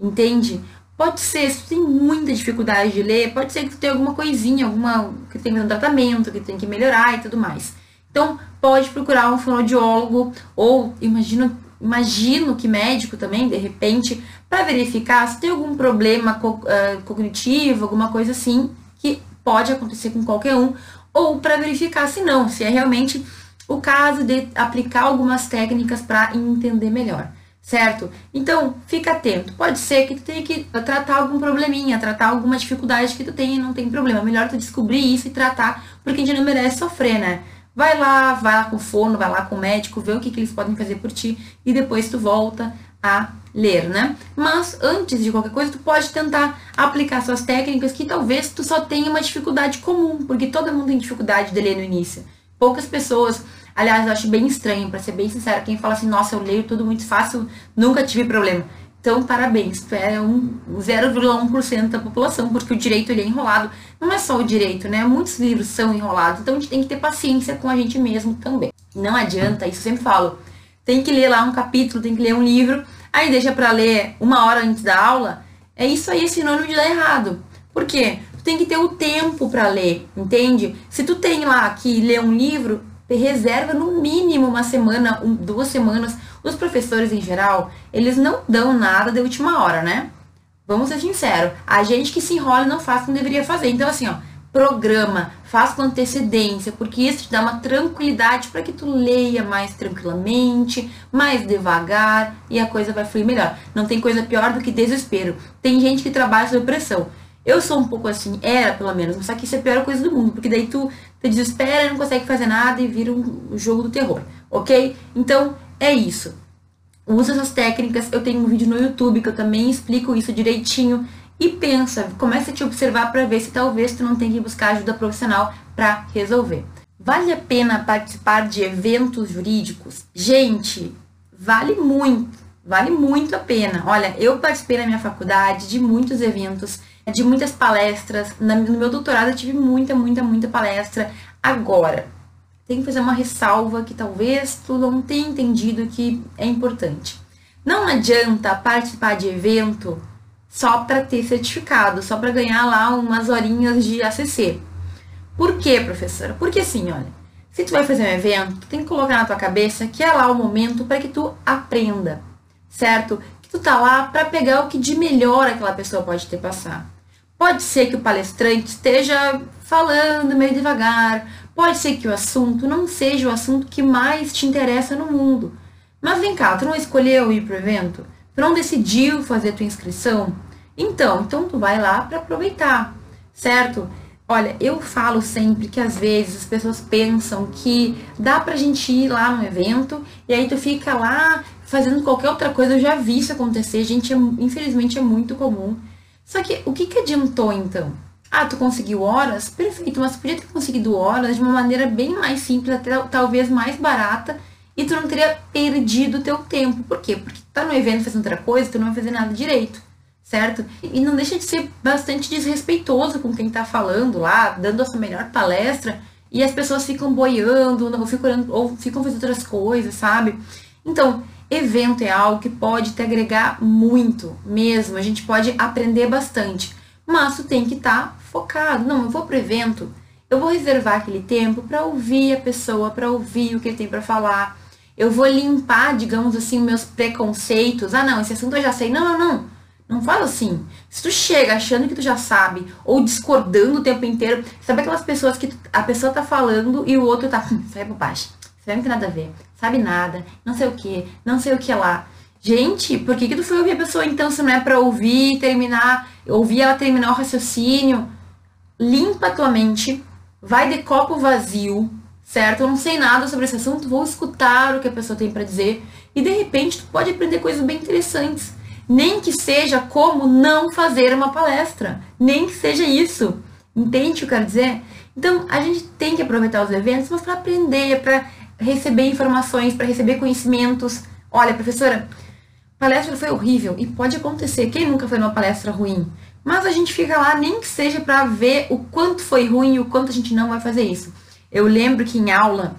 entende? 0.00 0.60
Pode 0.98 1.20
ser, 1.20 1.48
se 1.48 1.62
tu 1.62 1.68
tem 1.68 1.80
muita 1.80 2.34
dificuldade 2.34 2.90
de 2.90 3.04
ler, 3.04 3.32
pode 3.32 3.52
ser 3.52 3.62
que 3.62 3.70
tu 3.70 3.76
tenha 3.76 3.92
alguma 3.92 4.14
coisinha, 4.14 4.66
alguma 4.66 5.14
que 5.30 5.38
tenha 5.38 5.62
um 5.62 5.68
tratamento, 5.68 6.32
que 6.32 6.40
tem 6.40 6.58
que 6.58 6.66
melhorar 6.66 7.14
e 7.14 7.20
tudo 7.20 7.36
mais. 7.36 7.74
Então, 8.10 8.36
pode 8.60 8.88
procurar 8.88 9.32
um 9.32 9.38
fonoaudiólogo 9.38 10.32
ou 10.56 10.92
imagino, 11.00 11.56
imagino 11.80 12.56
que 12.56 12.66
médico 12.66 13.16
também, 13.16 13.48
de 13.48 13.56
repente, 13.56 14.20
para 14.50 14.64
verificar 14.64 15.24
se 15.28 15.38
tem 15.38 15.50
algum 15.50 15.76
problema 15.76 16.34
co 16.34 16.54
uh, 16.64 17.00
cognitivo, 17.04 17.84
alguma 17.84 18.10
coisa 18.10 18.32
assim, 18.32 18.68
que 18.98 19.22
pode 19.44 19.70
acontecer 19.70 20.10
com 20.10 20.24
qualquer 20.24 20.56
um, 20.56 20.74
ou 21.14 21.38
para 21.38 21.58
verificar 21.58 22.08
se 22.08 22.22
não, 22.22 22.48
se 22.48 22.64
é 22.64 22.70
realmente 22.70 23.24
o 23.68 23.80
caso 23.80 24.24
de 24.24 24.48
aplicar 24.52 25.02
algumas 25.02 25.46
técnicas 25.46 26.02
para 26.02 26.34
entender 26.34 26.90
melhor 26.90 27.30
certo? 27.68 28.10
Então, 28.32 28.76
fica 28.86 29.12
atento. 29.12 29.52
Pode 29.52 29.78
ser 29.78 30.06
que 30.06 30.14
tu 30.14 30.22
tenha 30.22 30.42
que 30.42 30.64
tratar 30.64 31.16
algum 31.16 31.38
probleminha, 31.38 31.98
tratar 31.98 32.28
alguma 32.28 32.56
dificuldade 32.56 33.14
que 33.14 33.22
tu 33.22 33.30
tenha 33.30 33.56
e 33.56 33.58
não 33.58 33.74
tem 33.74 33.90
problema. 33.90 34.22
Melhor 34.22 34.48
tu 34.48 34.56
descobrir 34.56 35.14
isso 35.14 35.28
e 35.28 35.30
tratar, 35.30 35.84
porque 36.02 36.22
a 36.22 36.26
gente 36.26 36.38
não 36.38 36.46
merece 36.46 36.78
sofrer, 36.78 37.18
né? 37.18 37.42
Vai 37.76 37.98
lá, 37.98 38.32
vai 38.32 38.54
lá 38.54 38.64
com 38.64 38.76
o 38.76 38.78
fono, 38.78 39.18
vai 39.18 39.28
lá 39.28 39.42
com 39.42 39.56
o 39.56 39.58
médico, 39.58 40.00
vê 40.00 40.12
o 40.12 40.20
que, 40.20 40.30
que 40.30 40.40
eles 40.40 40.50
podem 40.50 40.74
fazer 40.74 40.94
por 40.94 41.12
ti 41.12 41.36
e 41.64 41.74
depois 41.74 42.08
tu 42.08 42.18
volta 42.18 42.74
a 43.02 43.32
ler, 43.54 43.86
né? 43.90 44.16
Mas 44.34 44.78
antes 44.82 45.22
de 45.22 45.30
qualquer 45.30 45.52
coisa, 45.52 45.70
tu 45.70 45.78
pode 45.78 46.08
tentar 46.08 46.58
aplicar 46.74 47.20
suas 47.20 47.42
técnicas 47.42 47.92
que 47.92 48.06
talvez 48.06 48.48
tu 48.48 48.64
só 48.64 48.80
tenha 48.80 49.10
uma 49.10 49.20
dificuldade 49.20 49.76
comum, 49.78 50.24
porque 50.26 50.46
todo 50.46 50.72
mundo 50.72 50.86
tem 50.86 50.96
dificuldade 50.96 51.52
de 51.52 51.60
ler 51.60 51.76
no 51.76 51.82
início. 51.82 52.24
Poucas 52.58 52.86
pessoas 52.86 53.44
Aliás, 53.78 54.04
eu 54.04 54.12
acho 54.12 54.26
bem 54.26 54.44
estranho, 54.44 54.90
para 54.90 54.98
ser 54.98 55.12
bem 55.12 55.28
sincero, 55.28 55.64
quem 55.64 55.78
fala 55.78 55.94
assim, 55.94 56.08
nossa, 56.08 56.34
eu 56.34 56.42
leio 56.42 56.64
tudo 56.64 56.84
muito 56.84 57.06
fácil, 57.06 57.46
nunca 57.76 58.02
tive 58.02 58.24
problema. 58.24 58.64
Então, 59.00 59.22
parabéns, 59.22 59.82
tu 59.82 59.94
é 59.94 60.20
um 60.20 60.58
0,1% 60.80 61.86
da 61.86 62.00
população, 62.00 62.48
porque 62.48 62.74
o 62.74 62.76
direito 62.76 63.12
ele 63.12 63.20
é 63.20 63.24
enrolado. 63.24 63.70
Não 64.00 64.10
é 64.10 64.18
só 64.18 64.36
o 64.36 64.42
direito, 64.42 64.88
né? 64.88 65.04
Muitos 65.04 65.38
livros 65.38 65.68
são 65.68 65.94
enrolados, 65.94 66.40
então 66.40 66.56
a 66.56 66.58
gente 66.58 66.68
tem 66.68 66.82
que 66.82 66.88
ter 66.88 66.96
paciência 66.96 67.54
com 67.54 67.68
a 67.68 67.76
gente 67.76 68.00
mesmo 68.00 68.34
também. 68.34 68.72
Não 68.96 69.14
adianta, 69.14 69.64
isso 69.64 69.78
eu 69.78 69.82
sempre 69.92 70.02
falo. 70.02 70.40
Tem 70.84 71.00
que 71.00 71.12
ler 71.12 71.28
lá 71.28 71.44
um 71.44 71.52
capítulo, 71.52 72.02
tem 72.02 72.16
que 72.16 72.22
ler 72.22 72.34
um 72.34 72.42
livro, 72.42 72.82
aí 73.12 73.30
deixa 73.30 73.52
para 73.52 73.70
ler 73.70 74.16
uma 74.18 74.44
hora 74.46 74.64
antes 74.64 74.82
da 74.82 75.00
aula. 75.00 75.44
É 75.76 75.86
isso 75.86 76.10
aí, 76.10 76.24
é 76.24 76.26
sinônimo 76.26 76.66
de 76.66 76.74
dar 76.74 76.90
errado. 76.90 77.44
Por 77.72 77.84
quê? 77.84 78.18
Tu 78.38 78.42
tem 78.42 78.58
que 78.58 78.66
ter 78.66 78.76
o 78.76 78.88
tempo 78.88 79.48
para 79.48 79.68
ler, 79.68 80.08
entende? 80.16 80.74
Se 80.90 81.04
tu 81.04 81.14
tem 81.14 81.44
lá 81.44 81.70
que 81.70 82.00
ler 82.00 82.20
um 82.20 82.34
livro, 82.34 82.82
reserva 83.16 83.72
no 83.72 84.00
mínimo 84.00 84.46
uma 84.46 84.62
semana, 84.62 85.20
um, 85.22 85.34
duas 85.34 85.68
semanas. 85.68 86.16
Os 86.42 86.54
professores 86.54 87.12
em 87.12 87.20
geral, 87.20 87.70
eles 87.92 88.16
não 88.16 88.40
dão 88.48 88.72
nada 88.72 89.10
de 89.10 89.20
última 89.20 89.62
hora, 89.62 89.82
né? 89.82 90.10
Vamos 90.66 90.88
ser 90.88 91.00
sinceros. 91.00 91.52
A 91.66 91.82
gente 91.82 92.12
que 92.12 92.20
se 92.20 92.34
enrola 92.34 92.66
não 92.66 92.78
faz 92.78 93.06
como 93.06 93.16
deveria 93.16 93.42
fazer. 93.42 93.70
Então, 93.70 93.88
assim, 93.88 94.06
ó, 94.06 94.16
programa, 94.52 95.32
faz 95.44 95.72
com 95.72 95.82
antecedência, 95.82 96.72
porque 96.72 97.02
isso 97.02 97.24
te 97.24 97.30
dá 97.30 97.40
uma 97.40 97.58
tranquilidade 97.58 98.48
para 98.48 98.62
que 98.62 98.72
tu 98.72 98.86
leia 98.86 99.42
mais 99.42 99.74
tranquilamente, 99.74 100.90
mais 101.12 101.46
devagar 101.46 102.34
e 102.50 102.58
a 102.58 102.66
coisa 102.66 102.92
vai 102.92 103.04
fluir 103.04 103.26
melhor. 103.26 103.58
Não 103.74 103.86
tem 103.86 104.00
coisa 104.00 104.22
pior 104.22 104.52
do 104.52 104.60
que 104.60 104.70
desespero. 104.70 105.36
Tem 105.62 105.80
gente 105.80 106.02
que 106.02 106.10
trabalha 106.10 106.48
sob 106.48 106.66
pressão. 106.66 107.08
Eu 107.44 107.62
sou 107.62 107.78
um 107.78 107.88
pouco 107.88 108.08
assim, 108.08 108.38
era 108.42 108.74
pelo 108.74 108.94
menos, 108.94 109.24
só 109.24 109.34
que 109.34 109.46
isso 109.46 109.56
é 109.56 109.58
a 109.58 109.62
pior 109.62 109.84
coisa 109.84 110.02
do 110.02 110.14
mundo, 110.14 110.32
porque 110.32 110.50
daí 110.50 110.66
tu 110.66 110.90
te 111.22 111.28
desespera, 111.28 111.90
não 111.90 111.98
consegue 111.98 112.26
fazer 112.26 112.46
nada 112.46 112.80
e 112.80 112.86
vira 112.86 113.12
um 113.12 113.56
jogo 113.56 113.82
do 113.82 113.90
terror, 113.90 114.20
ok? 114.50 114.96
Então, 115.14 115.56
é 115.80 115.92
isso. 115.92 116.34
Usa 117.06 117.32
essas 117.32 117.50
técnicas, 117.50 118.08
eu 118.12 118.22
tenho 118.22 118.40
um 118.40 118.46
vídeo 118.46 118.68
no 118.68 118.76
YouTube 118.76 119.22
que 119.22 119.28
eu 119.28 119.34
também 119.34 119.70
explico 119.70 120.14
isso 120.14 120.32
direitinho. 120.32 121.08
E 121.40 121.48
pensa, 121.48 122.10
começa 122.18 122.50
a 122.50 122.54
te 122.54 122.64
observar 122.64 123.12
para 123.12 123.24
ver 123.24 123.40
se 123.40 123.50
talvez 123.50 123.92
tu 123.92 124.02
não 124.02 124.16
tenha 124.16 124.32
que 124.32 124.40
buscar 124.40 124.74
ajuda 124.74 124.92
profissional 124.92 125.54
para 125.74 126.06
resolver. 126.12 126.64
Vale 126.98 127.32
a 127.32 127.36
pena 127.36 127.78
participar 127.78 128.48
de 128.48 128.62
eventos 128.62 129.30
jurídicos? 129.30 130.04
Gente, 130.12 130.92
vale 131.32 131.76
muito, 131.76 132.36
vale 132.66 132.90
muito 132.90 133.36
a 133.36 133.38
pena. 133.38 133.84
Olha, 133.86 134.16
eu 134.18 134.38
participei 134.38 134.78
na 134.78 134.86
minha 134.86 134.98
faculdade 134.98 135.68
de 135.68 135.78
muitos 135.78 136.20
eventos 136.20 136.80
de 137.10 137.22
muitas 137.24 137.52
palestras. 137.52 138.34
No 138.40 138.78
meu 138.78 138.90
doutorado 138.90 139.30
eu 139.30 139.36
tive 139.36 139.52
muita, 139.52 139.94
muita, 139.94 140.22
muita 140.22 140.48
palestra. 140.48 141.10
Agora, 141.42 142.06
tem 142.66 142.80
que 142.80 142.84
fazer 142.84 143.00
uma 143.00 143.14
ressalva 143.14 143.82
que 143.82 143.94
talvez 143.94 144.60
tu 144.66 144.76
não 144.76 145.00
tenha 145.00 145.28
entendido 145.28 145.86
que 145.86 146.22
é 146.36 146.46
importante. 146.46 147.18
Não 147.64 147.86
adianta 147.86 148.54
participar 148.54 149.16
de 149.16 149.28
evento 149.28 150.00
só 150.48 150.84
para 150.84 151.02
ter 151.02 151.22
certificado, 151.22 152.02
só 152.02 152.16
para 152.16 152.30
ganhar 152.30 152.66
lá 152.66 152.90
umas 152.90 153.28
horinhas 153.28 153.84
de 153.84 154.02
ACC. 154.02 154.60
Por 155.36 155.58
quê, 155.58 155.80
professora? 155.80 156.34
Porque 156.38 156.60
assim, 156.60 156.90
olha, 156.90 157.06
Se 157.50 157.64
tu 157.64 157.72
vai 157.72 157.84
fazer 157.84 158.02
um 158.02 158.14
evento, 158.14 158.56
tu 158.60 158.66
tem 158.68 158.80
que 158.80 158.86
colocar 158.86 159.16
na 159.18 159.24
tua 159.24 159.36
cabeça 159.36 159.86
que 159.86 160.02
é 160.02 160.12
lá 160.12 160.30
o 160.30 160.34
momento 160.34 160.84
para 160.84 161.00
que 161.00 161.08
tu 161.08 161.34
aprenda, 161.44 162.20
certo? 162.68 163.20
Que 163.42 163.48
tu 163.48 163.58
tá 163.58 163.78
lá 163.80 164.04
para 164.04 164.26
pegar 164.26 164.64
o 164.64 164.68
que 164.68 164.78
de 164.78 164.94
melhor 164.96 165.46
aquela 165.48 165.72
pessoa 165.72 166.02
pode 166.02 166.26
ter 166.26 166.38
passar. 166.38 166.86
Pode 167.38 167.62
ser 167.62 167.86
que 167.86 167.94
o 167.94 168.00
palestrante 168.00 168.66
esteja 168.66 169.40
falando 169.60 170.34
meio 170.34 170.52
devagar, 170.52 171.30
pode 171.54 171.78
ser 171.78 171.96
que 171.96 172.08
o 172.08 172.12
assunto 172.12 172.66
não 172.66 172.88
seja 172.88 173.28
o 173.28 173.32
assunto 173.32 173.68
que 173.68 173.80
mais 173.80 174.32
te 174.32 174.44
interessa 174.44 174.96
no 174.96 175.06
mundo. 175.06 175.56
Mas 176.02 176.18
vem 176.18 176.34
cá, 176.34 176.56
tu 176.56 176.64
não 176.64 176.74
escolheu 176.74 177.30
ir 177.30 177.42
pro 177.42 177.54
evento? 177.54 178.04
Tu 178.34 178.40
não 178.40 178.54
decidiu 178.54 179.22
fazer 179.22 179.52
tua 179.52 179.66
inscrição? 179.66 180.34
Então, 180.76 181.22
então 181.22 181.48
tu 181.48 181.58
vai 181.58 181.80
lá 181.80 182.02
para 182.02 182.18
aproveitar, 182.18 182.96
certo? 183.32 183.88
Olha, 184.26 184.56
eu 184.60 184.80
falo 184.80 185.22
sempre 185.22 185.68
que 185.68 185.80
às 185.80 185.96
vezes 185.96 186.42
as 186.42 186.44
pessoas 186.44 186.80
pensam 186.80 187.46
que 187.46 187.96
dá 188.18 188.40
pra 188.40 188.56
gente 188.56 188.92
ir 188.92 189.08
lá 189.08 189.30
no 189.30 189.44
evento 189.44 190.04
e 190.28 190.34
aí 190.34 190.48
tu 190.48 190.56
fica 190.56 190.94
lá 190.94 191.42
fazendo 191.64 192.02
qualquer 192.02 192.30
outra 192.30 192.50
coisa. 192.50 192.74
Eu 192.74 192.80
já 192.80 192.94
vi 192.96 193.18
isso 193.18 193.32
acontecer, 193.32 193.84
gente, 193.84 194.12
é, 194.12 194.16
infelizmente 194.16 194.98
é 194.98 195.02
muito 195.02 195.34
comum. 195.34 195.76
Só 196.28 196.42
que 196.42 196.60
o 196.66 196.74
que, 196.74 196.84
que 196.84 196.98
adiantou 196.98 197.50
então? 197.50 197.90
Ah, 198.30 198.44
tu 198.44 198.58
conseguiu 198.58 199.00
horas? 199.00 199.48
Perfeito, 199.48 199.98
mas 199.98 200.14
podia 200.16 200.36
ter 200.36 200.46
conseguido 200.48 200.94
horas 200.94 201.36
de 201.36 201.42
uma 201.42 201.52
maneira 201.52 201.86
bem 201.86 202.10
mais 202.10 202.40
simples, 202.40 202.76
até 202.76 202.98
talvez 203.04 203.48
mais 203.48 203.76
barata, 203.76 204.38
e 204.76 204.84
tu 204.84 204.94
não 204.94 205.08
teria 205.08 205.38
perdido 205.50 206.18
o 206.18 206.22
teu 206.22 206.36
tempo. 206.36 206.82
Por 206.82 207.00
quê? 207.00 207.16
Porque 207.16 207.40
tu 207.40 207.46
tá 207.50 207.64
no 207.64 207.72
evento 207.72 208.04
fazendo 208.04 208.18
outra 208.26 208.36
coisa, 208.36 208.70
tu 208.70 208.78
não 208.78 208.88
vai 208.88 208.96
fazer 208.96 209.10
nada 209.10 209.32
direito 209.32 209.88
certo? 210.28 210.62
E 210.82 211.00
não 211.00 211.16
deixa 211.16 211.38
de 211.38 211.44
ser 211.44 211.70
bastante 211.82 212.28
desrespeitoso 212.28 213.18
com 213.18 213.34
quem 213.34 213.48
tá 213.48 213.64
falando 213.64 214.18
lá, 214.18 214.50
dando 214.50 214.82
a 214.82 214.84
sua 214.84 215.00
melhor 215.00 215.30
palestra, 215.30 216.02
e 216.30 216.44
as 216.44 216.52
pessoas 216.52 216.84
ficam 216.84 217.10
boiando, 217.14 217.86
ou 217.86 218.06
ficam, 218.06 218.44
ou 218.50 218.76
ficam 218.76 219.02
fazendo 219.02 219.24
outras 219.24 219.46
coisas, 219.46 219.94
sabe? 219.94 220.38
Então, 220.84 221.22
evento 221.50 222.02
é 222.02 222.10
algo 222.10 222.40
que 222.40 222.48
pode 222.48 222.92
te 222.92 223.02
agregar 223.02 223.62
muito 223.62 224.36
mesmo, 224.44 224.96
a 224.96 225.02
gente 225.02 225.22
pode 225.22 225.54
aprender 225.58 226.06
bastante, 226.06 226.74
mas 227.06 227.36
tu 227.36 227.44
tem 227.44 227.64
que 227.64 227.74
estar 227.74 228.08
tá 228.08 228.16
focado. 228.18 228.84
Não, 228.84 229.04
eu 229.04 229.10
vou 229.10 229.26
pro 229.26 229.36
evento, 229.36 229.92
eu 230.28 230.38
vou 230.38 230.50
reservar 230.50 230.96
aquele 230.96 231.22
tempo 231.22 231.62
para 231.62 231.82
ouvir 231.82 232.34
a 232.34 232.40
pessoa, 232.40 232.90
para 232.90 233.10
ouvir 233.10 233.56
o 233.56 233.60
que 233.60 233.68
ele 233.68 233.76
tem 233.76 233.88
para 233.88 234.02
falar. 234.02 234.58
Eu 234.96 235.10
vou 235.10 235.26
limpar, 235.26 235.96
digamos 235.96 236.36
assim, 236.36 236.60
meus 236.60 236.84
preconceitos. 236.84 237.94
Ah, 237.94 238.04
não, 238.04 238.20
esse 238.20 238.32
assunto 238.32 238.56
eu 238.56 238.62
já 238.62 238.72
sei. 238.72 238.90
Não, 238.90 239.04
não, 239.04 239.18
não. 239.18 239.58
Não 239.88 240.02
fala 240.02 240.24
assim. 240.24 240.66
Se 240.90 241.02
tu 241.02 241.10
chega 241.10 241.54
achando 241.54 241.88
que 241.88 241.94
tu 241.94 242.02
já 242.02 242.16
sabe, 242.16 242.66
ou 242.84 243.02
discordando 243.02 243.78
o 243.78 243.82
tempo 243.82 244.04
inteiro, 244.04 244.44
sabe 244.60 244.82
aquelas 244.82 245.02
pessoas 245.02 245.38
que 245.38 245.46
tu, 245.46 245.56
a 245.72 245.82
pessoa 245.82 246.12
tá 246.12 246.22
falando 246.22 246.84
e 246.86 246.98
o 246.98 247.04
outro 247.04 247.28
tá, 247.28 247.42
sai 247.72 247.86
bobagem, 247.86 248.28
isso 248.40 248.66
não 248.66 248.82
tem 248.82 248.88
nada 248.88 249.06
a 249.06 249.10
ver, 249.10 249.32
sabe 249.58 249.78
nada, 249.78 250.24
não 250.44 250.56
sei 250.56 250.68
o 250.68 250.72
que, 250.72 251.06
não 251.24 251.38
sei 251.38 251.52
o 251.52 251.58
que 251.58 251.74
lá. 251.74 252.06
Gente, 252.40 252.96
por 252.96 253.16
que, 253.16 253.26
que 253.26 253.36
tu 253.36 253.42
foi 253.42 253.58
ouvir 253.58 253.72
a 253.72 253.76
pessoa 253.76 254.06
então 254.06 254.30
se 254.30 254.42
não 254.42 254.52
é 254.52 254.60
pra 254.60 254.78
ouvir, 254.78 255.38
terminar, 255.38 256.08
ouvir 256.26 256.60
ela 256.60 256.74
terminar 256.74 257.10
o 257.10 257.14
raciocínio? 257.14 258.08
Limpa 258.78 259.26
a 259.26 259.34
tua 259.34 259.50
mente, 259.50 260.04
vai 260.40 260.68
de 260.68 260.84
copo 260.84 261.18
vazio, 261.18 261.90
certo? 262.22 262.60
Eu 262.60 262.68
não 262.68 262.76
sei 262.76 262.96
nada 262.96 263.26
sobre 263.26 263.44
esse 263.44 263.56
assunto, 263.56 263.88
vou 263.88 264.04
escutar 264.04 264.76
o 264.76 264.80
que 264.80 264.88
a 264.88 264.92
pessoa 264.92 265.18
tem 265.18 265.30
para 265.30 265.42
dizer 265.42 265.84
e 266.14 266.22
de 266.22 266.30
repente 266.30 266.78
tu 266.78 266.84
pode 266.92 267.10
aprender 267.10 267.40
coisas 267.40 267.64
bem 267.64 267.78
interessantes 267.78 268.56
nem 268.88 269.20
que 269.20 269.32
seja 269.32 269.80
como 269.80 270.26
não 270.26 270.72
fazer 270.72 271.12
uma 271.12 271.30
palestra, 271.30 272.00
nem 272.18 272.46
que 272.46 272.54
seja 272.54 272.84
isso. 272.84 273.38
Entende 273.76 274.10
o 274.10 274.14
que 274.16 274.24
eu 274.24 274.28
quero 274.28 274.46
dizer? 274.46 274.82
Então, 275.14 275.46
a 275.48 275.60
gente 275.60 275.82
tem 275.98 276.16
que 276.16 276.22
aproveitar 276.22 276.64
os 276.64 276.70
eventos, 276.70 277.10
mas 277.10 277.20
para 277.20 277.34
aprender, 277.34 278.00
para 278.00 278.26
receber 278.58 279.08
informações, 279.08 279.74
para 279.74 279.86
receber 279.86 280.16
conhecimentos. 280.16 281.04
Olha, 281.30 281.54
professora, 281.54 282.08
palestra 282.78 283.16
foi 283.16 283.30
horrível 283.30 283.74
e 283.78 283.86
pode 283.86 284.16
acontecer. 284.16 284.70
Quem 284.70 284.88
nunca 284.90 285.08
foi 285.08 285.18
numa 285.18 285.32
palestra 285.32 285.70
ruim? 285.70 286.10
Mas 286.44 286.66
a 286.66 286.70
gente 286.70 286.92
fica 286.92 287.18
lá 287.18 287.36
nem 287.36 287.60
que 287.60 287.66
seja 287.66 288.00
para 288.00 288.24
ver 288.24 288.66
o 288.70 288.78
quanto 288.78 289.22
foi 289.22 289.46
ruim 289.46 289.74
e 289.74 289.80
o 289.80 289.84
quanto 289.84 290.10
a 290.10 290.14
gente 290.14 290.34
não 290.34 290.48
vai 290.48 290.60
fazer 290.60 290.82
isso. 290.82 291.12
Eu 291.50 291.66
lembro 291.66 292.04
que 292.04 292.18
em 292.18 292.30
aula, 292.30 292.76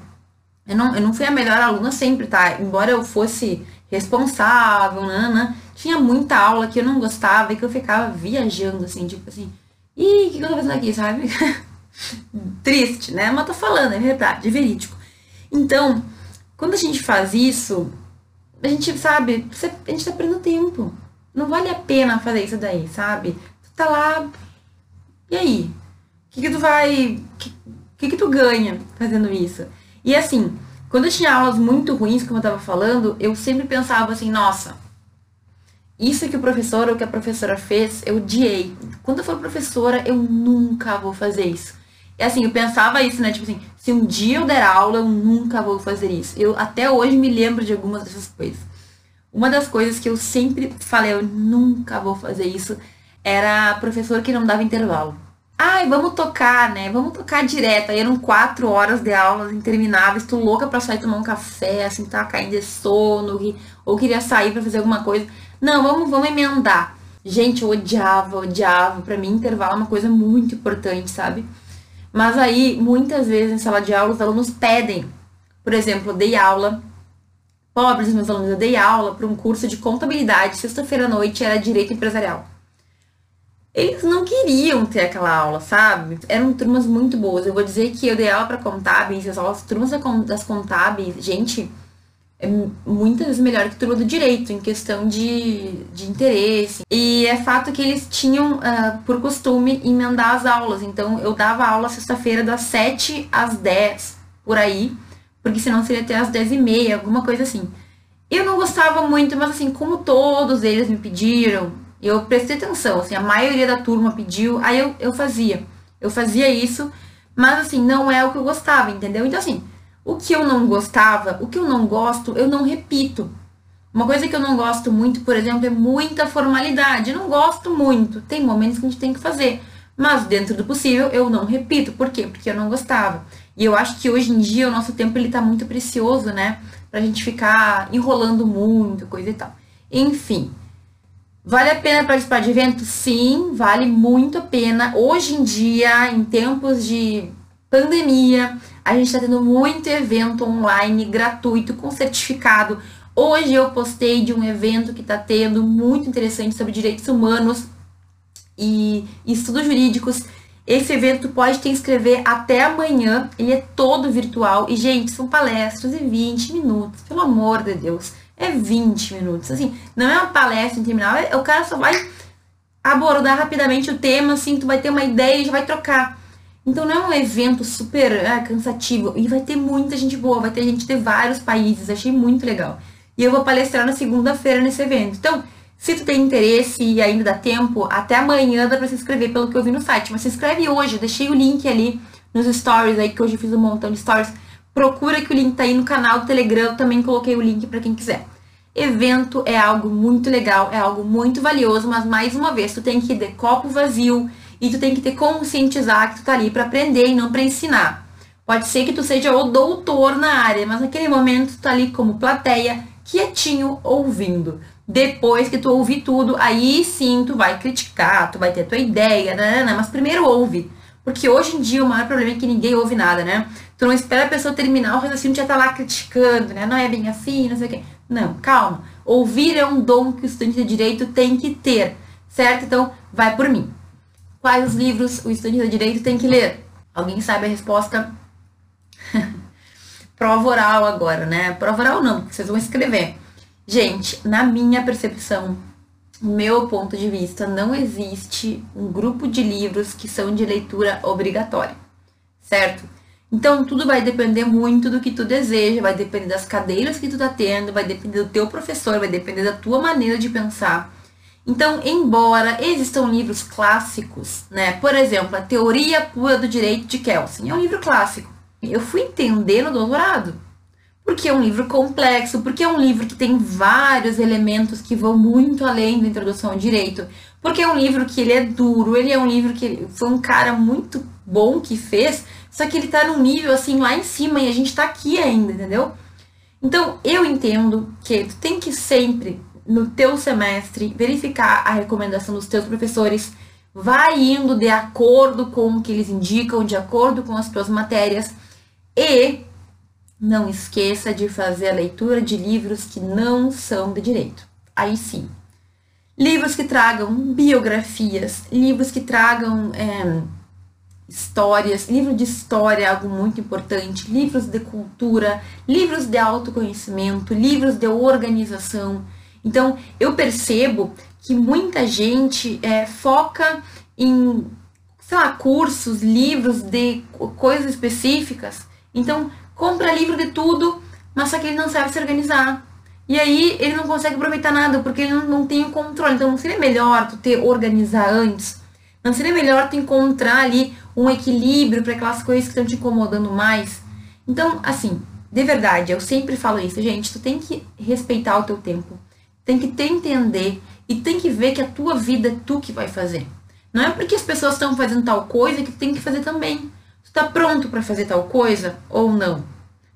eu 0.67 0.75
não, 0.75 0.95
eu 0.95 1.01
não 1.01 1.13
fui 1.13 1.25
a 1.25 1.31
melhor 1.31 1.57
aluna 1.57 1.91
sempre, 1.91 2.27
tá? 2.27 2.59
Embora 2.59 2.91
eu 2.91 3.03
fosse 3.03 3.65
responsável, 3.89 5.05
né? 5.05 5.55
tinha 5.79 5.97
muita 5.97 6.35
aula 6.35 6.67
que 6.67 6.79
eu 6.79 6.83
não 6.83 6.99
gostava 6.99 7.53
e 7.53 7.55
que 7.55 7.63
eu 7.63 7.69
ficava 7.69 8.11
viajando, 8.11 8.83
assim, 8.83 9.07
tipo 9.07 9.29
assim, 9.29 9.49
ih, 9.95 10.27
o 10.27 10.31
que, 10.31 10.37
que 10.37 10.43
eu 10.43 10.49
tô 10.49 10.55
fazendo 10.57 10.73
aqui, 10.73 10.93
sabe? 10.93 11.29
Triste, 12.61 13.13
né? 13.13 13.31
Mas 13.31 13.45
tô 13.45 13.53
falando, 13.53 13.93
é 13.93 13.99
verdade, 13.99 14.49
é 14.49 14.51
verídico. 14.51 14.98
Então, 15.51 16.03
quando 16.55 16.73
a 16.73 16.77
gente 16.77 17.01
faz 17.01 17.33
isso, 17.33 17.91
a 18.61 18.67
gente, 18.67 18.97
sabe, 18.97 19.47
a 19.87 19.91
gente 19.91 20.05
tá 20.05 20.11
perdendo 20.11 20.39
tempo. 20.39 20.93
Não 21.33 21.47
vale 21.47 21.69
a 21.69 21.75
pena 21.75 22.19
fazer 22.19 22.43
isso 22.43 22.57
daí, 22.57 22.87
sabe? 22.87 23.31
Tu 23.63 23.71
tá 23.75 23.89
lá, 23.89 24.29
e 25.31 25.37
aí? 25.37 25.71
O 26.27 26.31
que, 26.31 26.41
que 26.41 26.49
tu 26.49 26.59
vai. 26.59 27.15
O 27.15 27.37
que, 27.37 27.53
que, 27.97 28.09
que 28.09 28.17
tu 28.17 28.29
ganha 28.29 28.79
fazendo 28.97 29.31
isso? 29.31 29.65
E 30.03 30.15
assim, 30.15 30.57
quando 30.89 31.05
eu 31.05 31.11
tinha 31.11 31.33
aulas 31.33 31.57
muito 31.57 31.95
ruins, 31.95 32.23
como 32.23 32.39
eu 32.39 32.43
tava 32.43 32.59
falando, 32.59 33.15
eu 33.19 33.35
sempre 33.35 33.67
pensava 33.67 34.11
assim, 34.11 34.31
nossa, 34.31 34.75
isso 35.99 36.27
que 36.29 36.37
o 36.37 36.39
professor 36.39 36.89
ou 36.89 36.95
que 36.95 37.03
a 37.03 37.07
professora 37.07 37.57
fez, 37.57 38.01
eu 38.05 38.17
odiei. 38.17 38.75
Quando 39.03 39.19
eu 39.19 39.23
for 39.23 39.37
professora, 39.37 40.03
eu 40.07 40.15
nunca 40.15 40.97
vou 40.97 41.13
fazer 41.13 41.45
isso. 41.45 41.73
E 42.19 42.23
assim, 42.23 42.43
eu 42.43 42.51
pensava 42.51 43.01
isso, 43.01 43.21
né? 43.21 43.31
Tipo 43.31 43.43
assim, 43.43 43.61
se 43.77 43.93
um 43.93 44.05
dia 44.05 44.39
eu 44.39 44.45
der 44.45 44.61
aula, 44.61 44.97
eu 44.97 45.05
nunca 45.05 45.61
vou 45.61 45.79
fazer 45.79 46.11
isso. 46.11 46.37
Eu 46.37 46.53
até 46.59 46.91
hoje 46.91 47.15
me 47.15 47.29
lembro 47.29 47.63
de 47.63 47.71
algumas 47.71 48.03
dessas 48.03 48.27
coisas. 48.27 48.59
Uma 49.31 49.49
das 49.49 49.69
coisas 49.69 49.99
que 49.99 50.09
eu 50.09 50.17
sempre 50.17 50.73
falei, 50.79 51.13
eu 51.13 51.23
nunca 51.23 51.99
vou 52.01 52.15
fazer 52.15 52.45
isso, 52.45 52.75
era 53.23 53.71
a 53.71 53.75
professora 53.75 54.21
que 54.21 54.33
não 54.33 54.45
dava 54.45 54.61
intervalo. 54.61 55.15
Ai, 55.57 55.87
vamos 55.87 56.13
tocar, 56.13 56.73
né? 56.73 56.89
Vamos 56.91 57.13
tocar 57.13 57.45
direto. 57.45 57.91
Aí 57.91 57.99
eram 57.99 58.17
quatro 58.17 58.67
horas 58.69 59.01
de 59.01 59.13
aulas 59.13 59.53
intermináveis, 59.53 60.25
tô 60.25 60.37
louca 60.37 60.67
pra 60.67 60.81
sair 60.81 60.99
tomar 60.99 61.17
um 61.17 61.23
café, 61.23 61.85
assim, 61.85 62.03
tava 62.05 62.27
caindo 62.27 62.51
de 62.51 62.61
sono, 62.61 63.55
ou 63.85 63.97
queria 63.97 64.19
sair 64.19 64.51
para 64.51 64.61
fazer 64.61 64.79
alguma 64.79 65.03
coisa. 65.05 65.25
Não, 65.61 65.83
vamos, 65.83 66.09
vamos 66.09 66.27
emendar. 66.27 66.97
Gente, 67.23 67.63
eu 67.63 67.69
odiava, 67.69 68.37
odiava. 68.39 69.01
Para 69.01 69.17
mim, 69.17 69.29
intervalo 69.29 69.73
é 69.73 69.75
uma 69.77 69.85
coisa 69.85 70.09
muito 70.09 70.55
importante, 70.55 71.09
sabe? 71.09 71.45
Mas 72.11 72.37
aí, 72.37 72.77
muitas 72.81 73.27
vezes, 73.27 73.53
em 73.53 73.57
sala 73.57 73.79
de 73.79 73.93
aula, 73.93 74.13
os 74.13 74.21
alunos 74.21 74.49
pedem. 74.49 75.05
Por 75.63 75.73
exemplo, 75.73 76.11
eu 76.11 76.15
dei 76.15 76.35
aula. 76.35 76.81
Pobres 77.73 78.13
meus 78.13 78.29
alunos, 78.29 78.49
eu 78.49 78.57
dei 78.57 78.75
aula 78.75 79.15
para 79.15 79.27
um 79.27 79.35
curso 79.35 79.67
de 79.67 79.77
contabilidade. 79.77 80.57
Sexta-feira 80.57 81.05
à 81.05 81.07
noite 81.07 81.43
era 81.43 81.57
direito 81.57 81.93
empresarial. 81.93 82.45
Eles 83.73 84.03
não 84.03 84.25
queriam 84.25 84.85
ter 84.85 85.01
aquela 85.01 85.33
aula, 85.33 85.61
sabe? 85.61 86.19
Eram 86.27 86.51
turmas 86.53 86.85
muito 86.85 87.15
boas. 87.15 87.45
Eu 87.45 87.53
vou 87.53 87.63
dizer 87.63 87.91
que 87.91 88.07
eu 88.07 88.15
dei 88.15 88.29
aula 88.29 88.47
para 88.47 88.57
contábeis, 88.57 89.27
as 89.27 89.37
aulas, 89.37 89.61
turmas 89.61 89.91
das 90.25 90.43
contábeis, 90.43 91.23
gente, 91.23 91.71
é 92.41 92.47
muitas 92.85 93.27
vezes 93.27 93.41
melhor 93.41 93.69
que 93.69 93.75
turma 93.75 93.95
do 93.95 94.05
direito, 94.05 94.53
em 94.53 94.61
questão 94.61 95.09
de, 95.09 95.83
de 95.93 96.09
interesse. 96.09 96.83
E 96.89 97.25
é 97.25 97.35
fato 97.35 97.69
que 97.73 97.81
eles 97.81 98.07
tinham, 98.09 98.59
uh, 98.59 98.97
por 99.05 99.19
costume, 99.19 99.81
emendar 99.83 100.35
as 100.35 100.45
aulas. 100.45 100.81
Então, 100.81 101.19
eu 101.19 101.33
dava 101.33 101.65
aula 101.67 101.89
sexta-feira 101.89 102.41
das 102.41 102.61
7 102.61 103.27
às 103.29 103.57
10, 103.57 104.17
por 104.45 104.57
aí, 104.57 104.95
porque 105.43 105.59
senão 105.59 105.83
seria 105.83 106.01
até 106.01 106.15
às 106.15 106.29
10 106.29 106.53
e 106.53 106.57
meia, 106.57 106.95
alguma 106.95 107.25
coisa 107.25 107.43
assim. 107.43 107.69
Eu 108.31 108.45
não 108.45 108.55
gostava 108.55 109.05
muito, 109.05 109.35
mas 109.35 109.49
assim, 109.49 109.71
como 109.71 109.97
todos 109.97 110.63
eles 110.63 110.87
me 110.87 110.97
pediram, 110.97 111.73
eu 112.01 112.21
prestei 112.21 112.55
atenção, 112.55 113.01
assim, 113.01 113.15
a 113.15 113.21
maioria 113.21 113.67
da 113.67 113.77
turma 113.81 114.13
pediu, 114.13 114.59
aí 114.63 114.79
eu, 114.79 114.95
eu 114.97 115.11
fazia. 115.11 115.65
Eu 115.99 116.09
fazia 116.09 116.47
isso, 116.47 116.89
mas 117.35 117.59
assim, 117.59 117.81
não 117.83 118.09
é 118.09 118.23
o 118.23 118.31
que 118.31 118.37
eu 118.37 118.43
gostava, 118.45 118.91
entendeu? 118.91 119.25
Então, 119.25 119.39
assim, 119.39 119.61
o 120.09 120.15
que 120.15 120.33
eu 120.33 120.43
não 120.43 120.65
gostava, 120.65 121.37
o 121.39 121.47
que 121.47 121.59
eu 121.59 121.67
não 121.67 121.85
gosto, 121.85 122.35
eu 122.35 122.47
não 122.47 122.63
repito. 122.63 123.29
Uma 123.93 124.05
coisa 124.05 124.27
que 124.27 124.35
eu 124.35 124.39
não 124.39 124.57
gosto 124.57 124.91
muito, 124.91 125.21
por 125.21 125.35
exemplo, 125.35 125.65
é 125.65 125.69
muita 125.69 126.25
formalidade. 126.25 127.11
Eu 127.11 127.17
não 127.17 127.27
gosto 127.27 127.69
muito. 127.69 128.21
Tem 128.21 128.43
momentos 128.43 128.79
que 128.79 128.85
a 128.85 128.89
gente 128.89 128.99
tem 128.99 129.13
que 129.13 129.19
fazer. 129.19 129.61
Mas 129.95 130.23
dentro 130.25 130.55
do 130.55 130.63
possível, 130.63 131.07
eu 131.09 131.29
não 131.29 131.45
repito. 131.45 131.91
Por 131.91 132.09
quê? 132.09 132.25
Porque 132.25 132.49
eu 132.49 132.55
não 132.55 132.69
gostava. 132.69 133.23
E 133.55 133.65
eu 133.65 133.75
acho 133.75 133.99
que 133.99 134.09
hoje 134.09 134.31
em 134.31 134.39
dia 134.39 134.67
o 134.67 134.71
nosso 134.71 134.93
tempo 134.93 135.17
ele 135.17 135.29
tá 135.29 135.41
muito 135.41 135.65
precioso, 135.65 136.31
né? 136.31 136.59
Pra 136.89 137.01
gente 137.01 137.23
ficar 137.23 137.89
enrolando 137.91 138.47
muito, 138.47 139.05
coisa 139.05 139.29
e 139.29 139.33
tal. 139.33 139.55
Enfim. 139.91 140.51
Vale 141.43 141.69
a 141.69 141.75
pena 141.75 142.07
participar 142.07 142.41
de 142.41 142.49
evento? 142.49 142.83
Sim, 142.83 143.51
vale 143.53 143.85
muito 143.85 144.37
a 144.37 144.41
pena. 144.41 144.93
Hoje 144.95 145.35
em 145.35 145.43
dia, 145.43 146.11
em 146.11 146.23
tempos 146.23 146.85
de 146.85 147.31
pandemia, 147.69 148.57
a 148.89 148.95
gente 148.95 149.05
está 149.05 149.19
tendo 149.19 149.39
muito 149.39 149.87
evento 149.87 150.43
online 150.43 151.05
gratuito 151.05 151.75
com 151.75 151.91
certificado. 151.91 152.79
Hoje 153.15 153.53
eu 153.53 153.69
postei 153.69 154.25
de 154.25 154.33
um 154.33 154.43
evento 154.43 154.95
que 154.95 155.01
está 155.01 155.15
tendo 155.15 155.61
muito 155.61 156.09
interessante 156.09 156.55
sobre 156.55 156.73
direitos 156.73 157.07
humanos 157.07 157.65
e 158.57 159.07
estudos 159.27 159.65
jurídicos. 159.65 160.23
Esse 160.65 160.93
evento 160.93 161.29
pode 161.29 161.59
te 161.59 161.69
inscrever 161.69 162.23
até 162.25 162.63
amanhã, 162.63 163.29
ele 163.37 163.53
é 163.53 163.63
todo 163.75 164.11
virtual. 164.11 164.65
E, 164.67 164.75
gente, 164.75 165.11
são 165.11 165.27
palestras 165.27 165.91
de 165.91 166.03
20 166.03 166.53
minutos, 166.53 167.01
pelo 167.07 167.21
amor 167.21 167.61
de 167.61 167.75
Deus. 167.75 168.13
É 168.35 168.49
20 168.49 169.13
minutos. 169.13 169.51
Assim, 169.51 169.77
não 169.95 170.09
é 170.09 170.13
uma 170.13 170.27
palestra 170.27 170.79
interminável, 170.79 171.39
o 171.39 171.43
cara 171.43 171.63
só 171.63 171.77
vai 171.77 171.93
abordar 172.83 173.37
rapidamente 173.37 173.91
o 173.91 173.99
tema, 173.99 174.33
assim, 174.33 174.57
tu 174.57 174.65
vai 174.65 174.81
ter 174.81 174.89
uma 174.89 175.03
ideia 175.03 175.41
e 175.41 175.45
já 175.45 175.51
vai 175.51 175.63
trocar. 175.63 176.18
Então 176.69 176.85
não 176.85 176.95
é 176.95 177.07
um 177.07 177.13
evento 177.13 177.63
super 177.63 178.25
ah, 178.27 178.41
cansativo. 178.41 179.13
E 179.15 179.27
vai 179.27 179.41
ter 179.41 179.55
muita 179.55 179.97
gente 179.97 180.15
boa, 180.15 180.39
vai 180.39 180.51
ter 180.51 180.61
gente 180.61 180.85
de 180.85 180.95
vários 180.95 181.39
países. 181.39 181.89
Achei 181.89 182.11
muito 182.11 182.45
legal. 182.45 182.79
E 183.17 183.23
eu 183.23 183.31
vou 183.31 183.43
palestrar 183.43 183.87
na 183.87 183.93
segunda-feira 183.93 184.61
nesse 184.61 184.81
evento. 184.81 185.17
Então, 185.17 185.43
se 185.75 185.95
tu 185.95 186.05
tem 186.05 186.21
interesse 186.21 186.83
e 186.83 187.01
ainda 187.01 187.23
dá 187.23 187.33
tempo, 187.33 187.87
até 187.91 188.15
amanhã 188.15 188.67
dá 188.67 188.77
pra 188.77 188.87
se 188.87 188.93
inscrever 188.93 189.33
pelo 189.33 189.49
que 189.49 189.57
eu 189.57 189.63
vi 189.63 189.71
no 189.71 189.81
site. 189.81 190.11
Mas 190.11 190.21
se 190.21 190.27
inscreve 190.27 190.69
hoje, 190.69 190.99
deixei 190.99 191.27
o 191.27 191.33
link 191.33 191.67
ali 191.67 191.99
nos 192.31 192.45
stories 192.55 192.99
aí, 192.99 193.09
que 193.09 193.23
hoje 193.23 193.33
eu 193.33 193.39
fiz 193.39 193.51
um 193.51 193.57
montão 193.57 193.91
de 193.91 193.97
stories. 193.97 194.31
Procura 194.71 195.19
que 195.21 195.33
o 195.33 195.35
link 195.35 195.55
tá 195.55 195.63
aí 195.63 195.73
no 195.73 195.83
canal 195.83 196.19
do 196.19 196.27
Telegram, 196.27 196.75
também 196.75 197.01
coloquei 197.01 197.35
o 197.35 197.41
link 197.41 197.65
para 197.65 197.79
quem 197.79 197.95
quiser. 197.95 198.27
Evento 198.75 199.41
é 199.45 199.57
algo 199.57 199.89
muito 199.89 200.29
legal, 200.29 200.69
é 200.71 200.77
algo 200.77 201.03
muito 201.03 201.41
valioso, 201.41 201.87
mas 201.87 202.05
mais 202.05 202.35
uma 202.35 202.51
vez, 202.51 202.73
tu 202.73 202.81
tem 202.81 203.01
que 203.01 203.13
ir 203.13 203.17
de 203.17 203.29
copo 203.29 203.67
vazio 203.67 204.29
e 204.61 204.69
tu 204.69 204.79
tem 204.79 204.93
que 204.93 205.01
ter 205.01 205.11
conscientizar 205.11 206.09
que 206.09 206.19
tu 206.19 206.25
tá 206.25 206.33
ali 206.33 206.49
para 206.49 206.63
aprender 206.63 207.07
e 207.07 207.15
não 207.15 207.31
para 207.31 207.41
ensinar. 207.41 208.07
Pode 208.45 208.67
ser 208.67 208.83
que 208.83 208.93
tu 208.93 209.03
seja 209.03 209.35
o 209.35 209.43
doutor 209.43 210.17
na 210.17 210.43
área, 210.43 210.65
mas 210.65 210.81
naquele 210.81 211.07
momento 211.07 211.53
tu 211.53 211.61
tá 211.61 211.71
ali 211.71 211.91
como 211.91 212.15
plateia, 212.15 212.83
quietinho, 213.03 213.79
ouvindo. 213.83 214.59
Depois 214.87 215.49
que 215.49 215.59
tu 215.59 215.69
ouvir 215.69 216.01
tudo, 216.01 216.35
aí 216.39 216.83
sim 216.83 217.23
tu 217.25 217.35
vai 217.35 217.59
criticar, 217.59 218.31
tu 218.31 218.39
vai 218.39 218.51
ter 218.51 218.65
tua 218.65 218.77
ideia, 218.77 219.35
né, 219.35 219.63
né? 219.63 219.73
mas 219.77 219.87
primeiro 219.87 220.25
ouve. 220.25 220.71
Porque 221.03 221.29
hoje 221.29 221.55
em 221.55 221.61
dia 221.61 221.83
o 221.83 221.87
maior 221.87 222.07
problema 222.07 222.31
é 222.31 222.35
que 222.35 222.47
ninguém 222.47 222.75
ouve 222.75 222.95
nada, 222.95 223.23
né? 223.23 223.47
Tu 223.77 223.85
não 223.85 223.93
espera 223.93 224.25
a 224.25 224.29
pessoa 224.29 224.53
terminar 224.53 224.95
o 224.95 224.99
raciocínio 224.99 225.35
já 225.35 225.45
tá 225.45 225.55
lá 225.55 225.73
criticando, 225.73 226.53
né? 226.53 226.65
Não 226.65 226.75
é 226.75 226.87
bem 226.87 227.07
assim, 227.07 227.47
não 227.47 227.57
sei 227.57 227.67
o 227.67 227.69
quê. 227.69 227.83
Não, 228.09 228.33
calma. 228.35 228.83
Ouvir 229.05 229.57
é 229.57 229.65
um 229.65 229.79
dom 229.79 230.11
que 230.11 230.23
o 230.23 230.25
estudante 230.25 230.57
de 230.57 230.63
direito 230.63 231.05
tem 231.07 231.37
que 231.37 231.51
ter, 231.51 231.95
certo? 232.27 232.65
Então, 232.65 232.91
vai 233.13 233.35
por 233.35 233.47
mim. 233.47 233.71
Quais 234.41 234.69
os 234.69 234.75
livros 234.75 235.25
o 235.25 235.31
estudante 235.31 235.63
de 235.63 235.69
direito 235.69 236.03
tem 236.03 236.17
que 236.17 236.27
ler? 236.27 236.65
Alguém 236.93 237.19
sabe 237.21 237.45
a 237.45 237.49
resposta? 237.49 238.13
Prova 240.15 240.47
oral 240.47 240.85
agora, 240.85 241.25
né? 241.25 241.53
Prova 241.53 241.81
oral 241.81 242.03
não, 242.03 242.25
vocês 242.25 242.47
vão 242.47 242.57
escrever. 242.57 243.15
Gente, 243.67 244.27
na 244.27 244.43
minha 244.43 244.83
percepção, 244.83 245.57
meu 246.21 246.67
ponto 246.67 246.97
de 246.97 247.09
vista, 247.09 247.47
não 247.47 247.73
existe 247.73 248.63
um 248.75 248.91
grupo 248.91 249.27
de 249.27 249.43
livros 249.43 249.93
que 249.93 250.07
são 250.07 250.33
de 250.33 250.45
leitura 250.45 250.99
obrigatória, 251.03 251.75
certo? 252.41 252.83
Então, 253.31 253.63
tudo 253.63 253.85
vai 253.85 254.01
depender 254.01 254.43
muito 254.43 254.89
do 254.89 254.99
que 254.99 255.11
tu 255.11 255.23
deseja, 255.23 255.81
vai 255.81 255.93
depender 255.93 256.27
das 256.27 256.45
cadeiras 256.45 256.97
que 256.97 257.07
tu 257.07 257.17
tá 257.17 257.29
tendo, 257.29 257.71
vai 257.71 257.83
depender 257.83 258.23
do 258.23 258.29
teu 258.29 258.47
professor, 258.47 258.97
vai 258.99 259.07
depender 259.07 259.43
da 259.43 259.53
tua 259.53 259.79
maneira 259.79 260.17
de 260.17 260.29
pensar. 260.29 260.91
Então, 261.49 261.79
embora 261.83 262.63
existam 262.63 263.07
livros 263.07 263.41
clássicos, 263.41 264.43
né? 264.51 264.73
Por 264.73 264.93
exemplo, 264.93 265.35
a 265.35 265.41
Teoria 265.41 266.01
Pura 266.01 266.37
do 266.37 266.47
Direito 266.47 266.85
de 266.85 266.99
Kelsen 266.99 267.49
é 267.49 267.53
um 267.55 267.59
livro 267.59 267.79
clássico. 267.79 268.31
Eu 268.61 268.79
fui 268.79 269.01
entender 269.01 269.63
no 269.63 269.71
doutorado 269.71 270.35
porque 271.03 271.27
é 271.27 271.33
um 271.33 271.41
livro 271.41 271.65
complexo, 271.65 272.41
porque 272.41 272.61
é 272.61 272.67
um 272.67 272.79
livro 272.79 273.07
que 273.07 273.15
tem 273.15 273.35
vários 273.39 274.19
elementos 274.19 274.79
que 274.79 274.95
vão 274.95 275.17
muito 275.17 275.65
além 275.65 275.99
da 275.99 276.07
introdução 276.07 276.51
ao 276.51 276.57
direito, 276.57 277.07
porque 277.41 277.63
é 277.63 277.67
um 277.67 277.75
livro 277.75 278.05
que 278.05 278.21
ele 278.21 278.31
é 278.31 278.43
duro, 278.45 278.95
ele 278.95 279.11
é 279.11 279.17
um 279.17 279.25
livro 279.25 279.53
que 279.53 279.87
foi 279.89 280.07
um 280.07 280.21
cara 280.21 280.53
muito 280.53 281.03
bom 281.25 281.59
que 281.59 281.75
fez, 281.75 282.25
só 282.51 282.67
que 282.67 282.77
ele 282.77 282.89
tá 282.89 283.07
num 283.07 283.23
nível 283.23 283.51
assim 283.51 283.79
lá 283.79 283.97
em 283.97 284.03
cima 284.03 284.39
e 284.39 284.47
a 284.47 284.53
gente 284.53 284.75
tá 284.75 284.83
aqui 284.83 285.17
ainda, 285.17 285.51
entendeu? 285.51 285.93
Então, 286.61 286.99
eu 287.03 287.25
entendo 287.25 287.91
que 288.03 288.25
tu 288.25 288.35
tem 288.35 288.59
que 288.59 288.71
sempre 288.71 289.39
no 289.69 289.85
teu 289.85 290.17
semestre 290.17 290.93
verificar 290.97 291.61
a 291.63 291.73
recomendação 291.73 292.33
dos 292.33 292.47
teus 292.47 292.65
professores, 292.65 293.31
vai 293.71 294.19
indo 294.19 294.57
de 294.57 294.67
acordo 294.67 295.47
com 295.51 295.77
o 295.77 295.81
que 295.83 295.91
eles 295.91 296.09
indicam, 296.09 296.65
de 296.65 296.75
acordo 296.75 297.21
com 297.21 297.37
as 297.37 297.49
tuas 297.49 297.69
matérias 297.69 298.33
e 298.97 299.41
não 300.19 300.49
esqueça 300.49 301.13
de 301.13 301.29
fazer 301.29 301.69
a 301.69 301.73
leitura 301.73 302.19
de 302.19 302.35
livros 302.35 302.85
que 302.85 302.99
não 302.99 303.51
são 303.51 303.93
de 303.93 304.01
direito. 304.01 304.47
Aí 304.75 304.97
sim. 304.97 305.29
Livros 306.17 306.55
que 306.55 306.63
tragam 306.63 307.13
biografias, 307.33 308.43
livros 308.51 308.91
que 308.91 308.99
tragam 308.99 309.71
é, 309.73 310.21
histórias, 311.07 311.87
livro 311.87 312.13
de 312.13 312.23
história 312.23 312.85
é 312.85 312.87
algo 312.87 313.07
muito 313.07 313.39
importante, 313.39 314.11
livros 314.11 314.45
de 314.45 314.59
cultura, 314.59 315.41
livros 315.67 316.07
de 316.07 316.17
autoconhecimento, 316.17 317.33
livros 317.33 317.75
de 317.75 317.87
organização. 317.87 319.05
Então, 319.43 319.77
eu 319.99 320.13
percebo 320.13 320.93
que 321.21 321.33
muita 321.33 321.85
gente 321.87 322.59
é, 322.61 322.85
foca 322.85 323.61
em, 323.97 324.45
sei 324.99 325.17
lá, 325.17 325.31
cursos, 325.31 326.01
livros 326.01 326.61
de 326.61 327.03
coisas 327.37 327.69
específicas. 327.69 328.67
Então, 328.93 329.31
compra 329.55 329.93
livro 329.93 330.17
de 330.17 330.31
tudo, 330.31 330.81
mas 331.13 331.29
só 331.29 331.39
que 331.39 331.47
ele 331.47 331.57
não 331.57 331.69
sabe 331.69 331.91
se 331.91 331.99
organizar. 331.99 332.65
E 333.07 333.19
aí 333.19 333.57
ele 333.59 333.75
não 333.75 333.85
consegue 333.85 334.15
aproveitar 334.15 334.51
nada, 334.51 334.79
porque 334.79 335.01
ele 335.01 335.13
não, 335.13 335.25
não 335.25 335.45
tem 335.47 335.63
o 335.63 335.71
controle. 335.71 336.13
Então 336.13 336.29
não 336.29 336.37
seria 336.37 336.59
melhor 336.59 337.07
tu 337.07 337.17
ter 337.17 337.37
organizar 337.43 338.07
antes? 338.07 338.61
Não 339.03 339.13
seria 339.13 339.33
melhor 339.33 339.69
tu 339.69 339.75
encontrar 339.75 340.43
ali 340.43 340.73
um 340.95 341.09
equilíbrio 341.09 341.81
para 341.81 341.93
aquelas 341.93 342.21
coisas 342.21 342.45
que 342.45 342.49
estão 342.51 342.65
te 342.65 342.75
incomodando 342.75 343.31
mais? 343.31 343.81
Então, 344.27 344.59
assim, 344.61 345.01
de 345.31 345.43
verdade, 345.43 345.91
eu 345.91 345.99
sempre 345.99 346.37
falo 346.37 346.59
isso, 346.59 346.79
gente, 346.81 347.11
tu 347.11 347.19
tem 347.19 347.39
que 347.39 347.65
respeitar 347.79 348.37
o 348.37 348.43
teu 348.43 348.57
tempo. 348.57 348.99
Tem 349.49 349.57
que 349.57 349.69
te 349.69 349.81
entender 349.81 350.61
e 350.87 350.97
tem 350.97 351.19
que 351.19 351.27
ver 351.27 351.53
que 351.53 351.61
a 351.63 351.65
tua 351.65 351.95
vida 351.95 352.27
é 352.27 352.35
tu 352.45 352.59
que 352.59 352.71
vai 352.71 352.87
fazer. 352.87 353.25
Não 353.73 353.83
é 353.83 353.89
porque 353.89 354.13
as 354.13 354.21
pessoas 354.21 354.53
estão 354.53 354.77
fazendo 354.77 355.03
tal 355.03 355.23
coisa 355.23 355.63
que 355.63 355.71
tu 355.71 355.77
tem 355.79 355.91
que 355.91 355.99
fazer 355.99 356.19
também. 356.19 356.71
Tu 357.03 357.11
tá 357.11 357.23
pronto 357.23 357.67
para 357.67 357.81
fazer 357.81 358.05
tal 358.05 358.25
coisa 358.25 358.77
ou 358.87 359.11
não? 359.11 359.43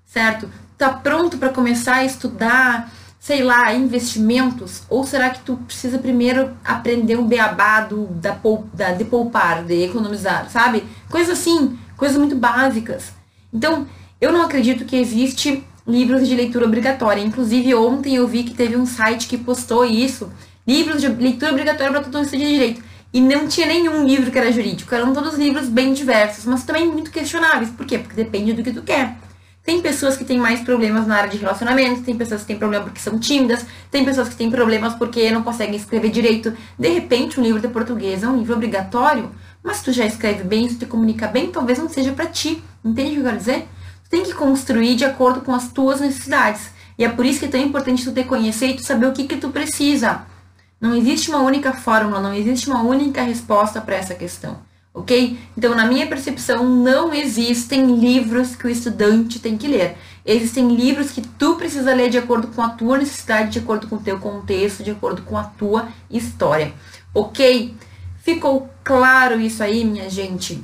Certo? 0.05 0.49
Tá 0.75 0.89
pronto 0.89 1.37
para 1.37 1.49
começar 1.49 1.97
a 1.97 2.03
estudar, 2.03 2.91
sei 3.19 3.43
lá, 3.43 3.71
investimentos? 3.75 4.81
Ou 4.89 5.05
será 5.05 5.29
que 5.29 5.41
tu 5.41 5.55
precisa 5.57 5.99
primeiro 5.99 6.57
aprender 6.65 7.19
um 7.19 7.27
beabado 7.27 8.07
da, 8.13 8.35
da, 8.73 8.91
de 8.93 9.05
poupar, 9.05 9.63
de 9.63 9.83
economizar, 9.83 10.49
sabe? 10.49 10.83
Coisas 11.11 11.37
assim, 11.37 11.77
coisas 11.95 12.17
muito 12.17 12.35
básicas. 12.35 13.13
Então, 13.53 13.85
eu 14.19 14.31
não 14.31 14.41
acredito 14.41 14.83
que 14.83 14.95
existe 14.95 15.63
livros 15.87 16.27
de 16.27 16.35
leitura 16.35 16.65
obrigatória. 16.65 17.21
Inclusive, 17.21 17.75
ontem 17.75 18.15
eu 18.15 18.27
vi 18.27 18.43
que 18.43 18.53
teve 18.53 18.75
um 18.75 18.85
site 18.85 19.27
que 19.27 19.37
postou 19.37 19.85
isso. 19.85 20.31
Livros 20.67 21.01
de 21.01 21.07
leitura 21.07 21.51
obrigatória 21.51 21.91
para 21.91 22.01
todo 22.03 22.17
mundo 22.17 22.29
de 22.29 22.37
direito. 22.37 22.83
E 23.13 23.21
não 23.21 23.47
tinha 23.47 23.67
nenhum 23.67 24.07
livro 24.07 24.31
que 24.31 24.39
era 24.39 24.51
jurídico, 24.51 24.93
eram 24.95 25.13
todos 25.13 25.35
livros 25.35 25.69
bem 25.69 25.93
diversos, 25.93 26.45
mas 26.45 26.63
também 26.63 26.87
muito 26.87 27.11
questionáveis. 27.11 27.69
Por 27.69 27.85
quê? 27.85 27.99
Porque 27.99 28.15
depende 28.15 28.53
do 28.53 28.63
que 28.63 28.71
tu 28.71 28.81
quer. 28.81 29.17
Tem 29.63 29.79
pessoas 29.81 30.17
que 30.17 30.25
têm 30.25 30.39
mais 30.39 30.61
problemas 30.61 31.05
na 31.05 31.15
área 31.15 31.29
de 31.29 31.37
relacionamento, 31.37 32.01
tem 32.01 32.17
pessoas 32.17 32.41
que 32.41 32.47
têm 32.47 32.57
problema 32.57 32.85
porque 32.85 32.99
são 32.99 33.19
tímidas, 33.19 33.65
tem 33.91 34.03
pessoas 34.03 34.29
que 34.29 34.35
têm 34.35 34.49
problemas 34.49 34.95
porque 34.95 35.29
não 35.31 35.43
conseguem 35.43 35.75
escrever 35.75 36.09
direito. 36.09 36.53
De 36.77 36.89
repente, 36.89 37.39
um 37.39 37.43
livro 37.43 37.61
de 37.61 37.67
português 37.67 38.23
é 38.23 38.27
um 38.27 38.35
livro 38.35 38.55
obrigatório, 38.55 39.31
mas 39.63 39.81
tu 39.81 39.93
já 39.93 40.05
escreve 40.05 40.43
bem, 40.43 40.67
se 40.67 40.75
tu 40.75 40.79
te 40.79 40.85
comunica 40.87 41.27
bem, 41.27 41.51
talvez 41.51 41.77
não 41.77 41.87
seja 41.87 42.11
para 42.11 42.25
ti. 42.25 42.61
Entende 42.83 43.11
o 43.11 43.13
que 43.13 43.19
eu 43.19 43.23
quero 43.23 43.37
dizer? 43.37 43.67
Tem 44.13 44.21
que 44.21 44.35
construir 44.35 44.93
de 44.93 45.03
acordo 45.03 45.41
com 45.41 45.51
as 45.55 45.71
tuas 45.71 45.99
necessidades. 45.99 46.69
E 46.99 47.03
é 47.03 47.09
por 47.09 47.25
isso 47.25 47.39
que 47.39 47.45
é 47.45 47.47
tão 47.47 47.59
importante 47.59 48.03
tu 48.03 48.11
te 48.11 48.23
conhecer 48.23 48.67
e 48.67 48.75
tu 48.75 48.83
saber 48.83 49.07
o 49.07 49.11
que 49.11 49.23
que 49.23 49.37
tu 49.37 49.49
precisa. 49.49 50.27
Não 50.79 50.95
existe 50.95 51.31
uma 51.31 51.39
única 51.39 51.73
fórmula, 51.73 52.21
não 52.21 52.31
existe 52.31 52.69
uma 52.69 52.83
única 52.83 53.23
resposta 53.23 53.81
para 53.81 53.95
essa 53.95 54.13
questão, 54.13 54.57
ok? 54.93 55.39
Então, 55.57 55.73
na 55.73 55.87
minha 55.87 56.05
percepção, 56.05 56.63
não 56.63 57.11
existem 57.11 57.95
livros 57.95 58.55
que 58.55 58.67
o 58.67 58.69
estudante 58.69 59.39
tem 59.39 59.57
que 59.57 59.67
ler. 59.67 59.97
Existem 60.23 60.75
livros 60.75 61.09
que 61.09 61.21
tu 61.21 61.55
precisa 61.55 61.91
ler 61.95 62.11
de 62.11 62.19
acordo 62.19 62.49
com 62.49 62.61
a 62.61 62.69
tua 62.69 62.99
necessidade, 62.99 63.49
de 63.49 63.59
acordo 63.61 63.87
com 63.87 63.95
o 63.95 63.99
teu 63.99 64.19
contexto, 64.19 64.83
de 64.83 64.91
acordo 64.91 65.23
com 65.23 65.35
a 65.35 65.43
tua 65.43 65.87
história, 66.07 66.71
ok? 67.15 67.75
Ficou 68.19 68.69
claro 68.83 69.41
isso 69.41 69.63
aí, 69.63 69.83
minha 69.83 70.07
gente? 70.07 70.63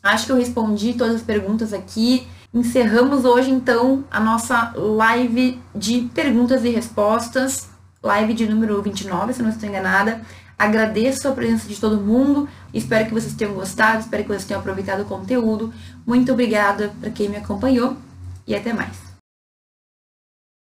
Acho 0.00 0.26
que 0.26 0.30
eu 0.30 0.36
respondi 0.36 0.94
todas 0.94 1.16
as 1.16 1.22
perguntas 1.22 1.72
aqui. 1.72 2.28
Encerramos 2.52 3.24
hoje, 3.24 3.50
então, 3.50 4.04
a 4.10 4.20
nossa 4.20 4.72
live 4.76 5.60
de 5.74 6.08
perguntas 6.14 6.64
e 6.64 6.70
respostas 6.70 7.68
live 8.06 8.34
de 8.34 8.46
número 8.46 8.80
29, 8.80 9.32
se 9.32 9.42
não 9.42 9.50
estou 9.50 9.68
enganada. 9.68 10.22
Agradeço 10.58 11.28
a 11.28 11.32
presença 11.32 11.68
de 11.68 11.78
todo 11.78 12.00
mundo, 12.00 12.48
espero 12.72 13.06
que 13.06 13.12
vocês 13.12 13.34
tenham 13.34 13.52
gostado, 13.52 14.00
espero 14.00 14.22
que 14.22 14.28
vocês 14.28 14.44
tenham 14.44 14.60
aproveitado 14.60 15.00
o 15.00 15.04
conteúdo. 15.04 15.72
Muito 16.06 16.32
obrigada 16.32 16.92
para 16.98 17.10
quem 17.10 17.28
me 17.28 17.36
acompanhou 17.36 17.96
e 18.46 18.54
até 18.54 18.72
mais. 18.72 19.05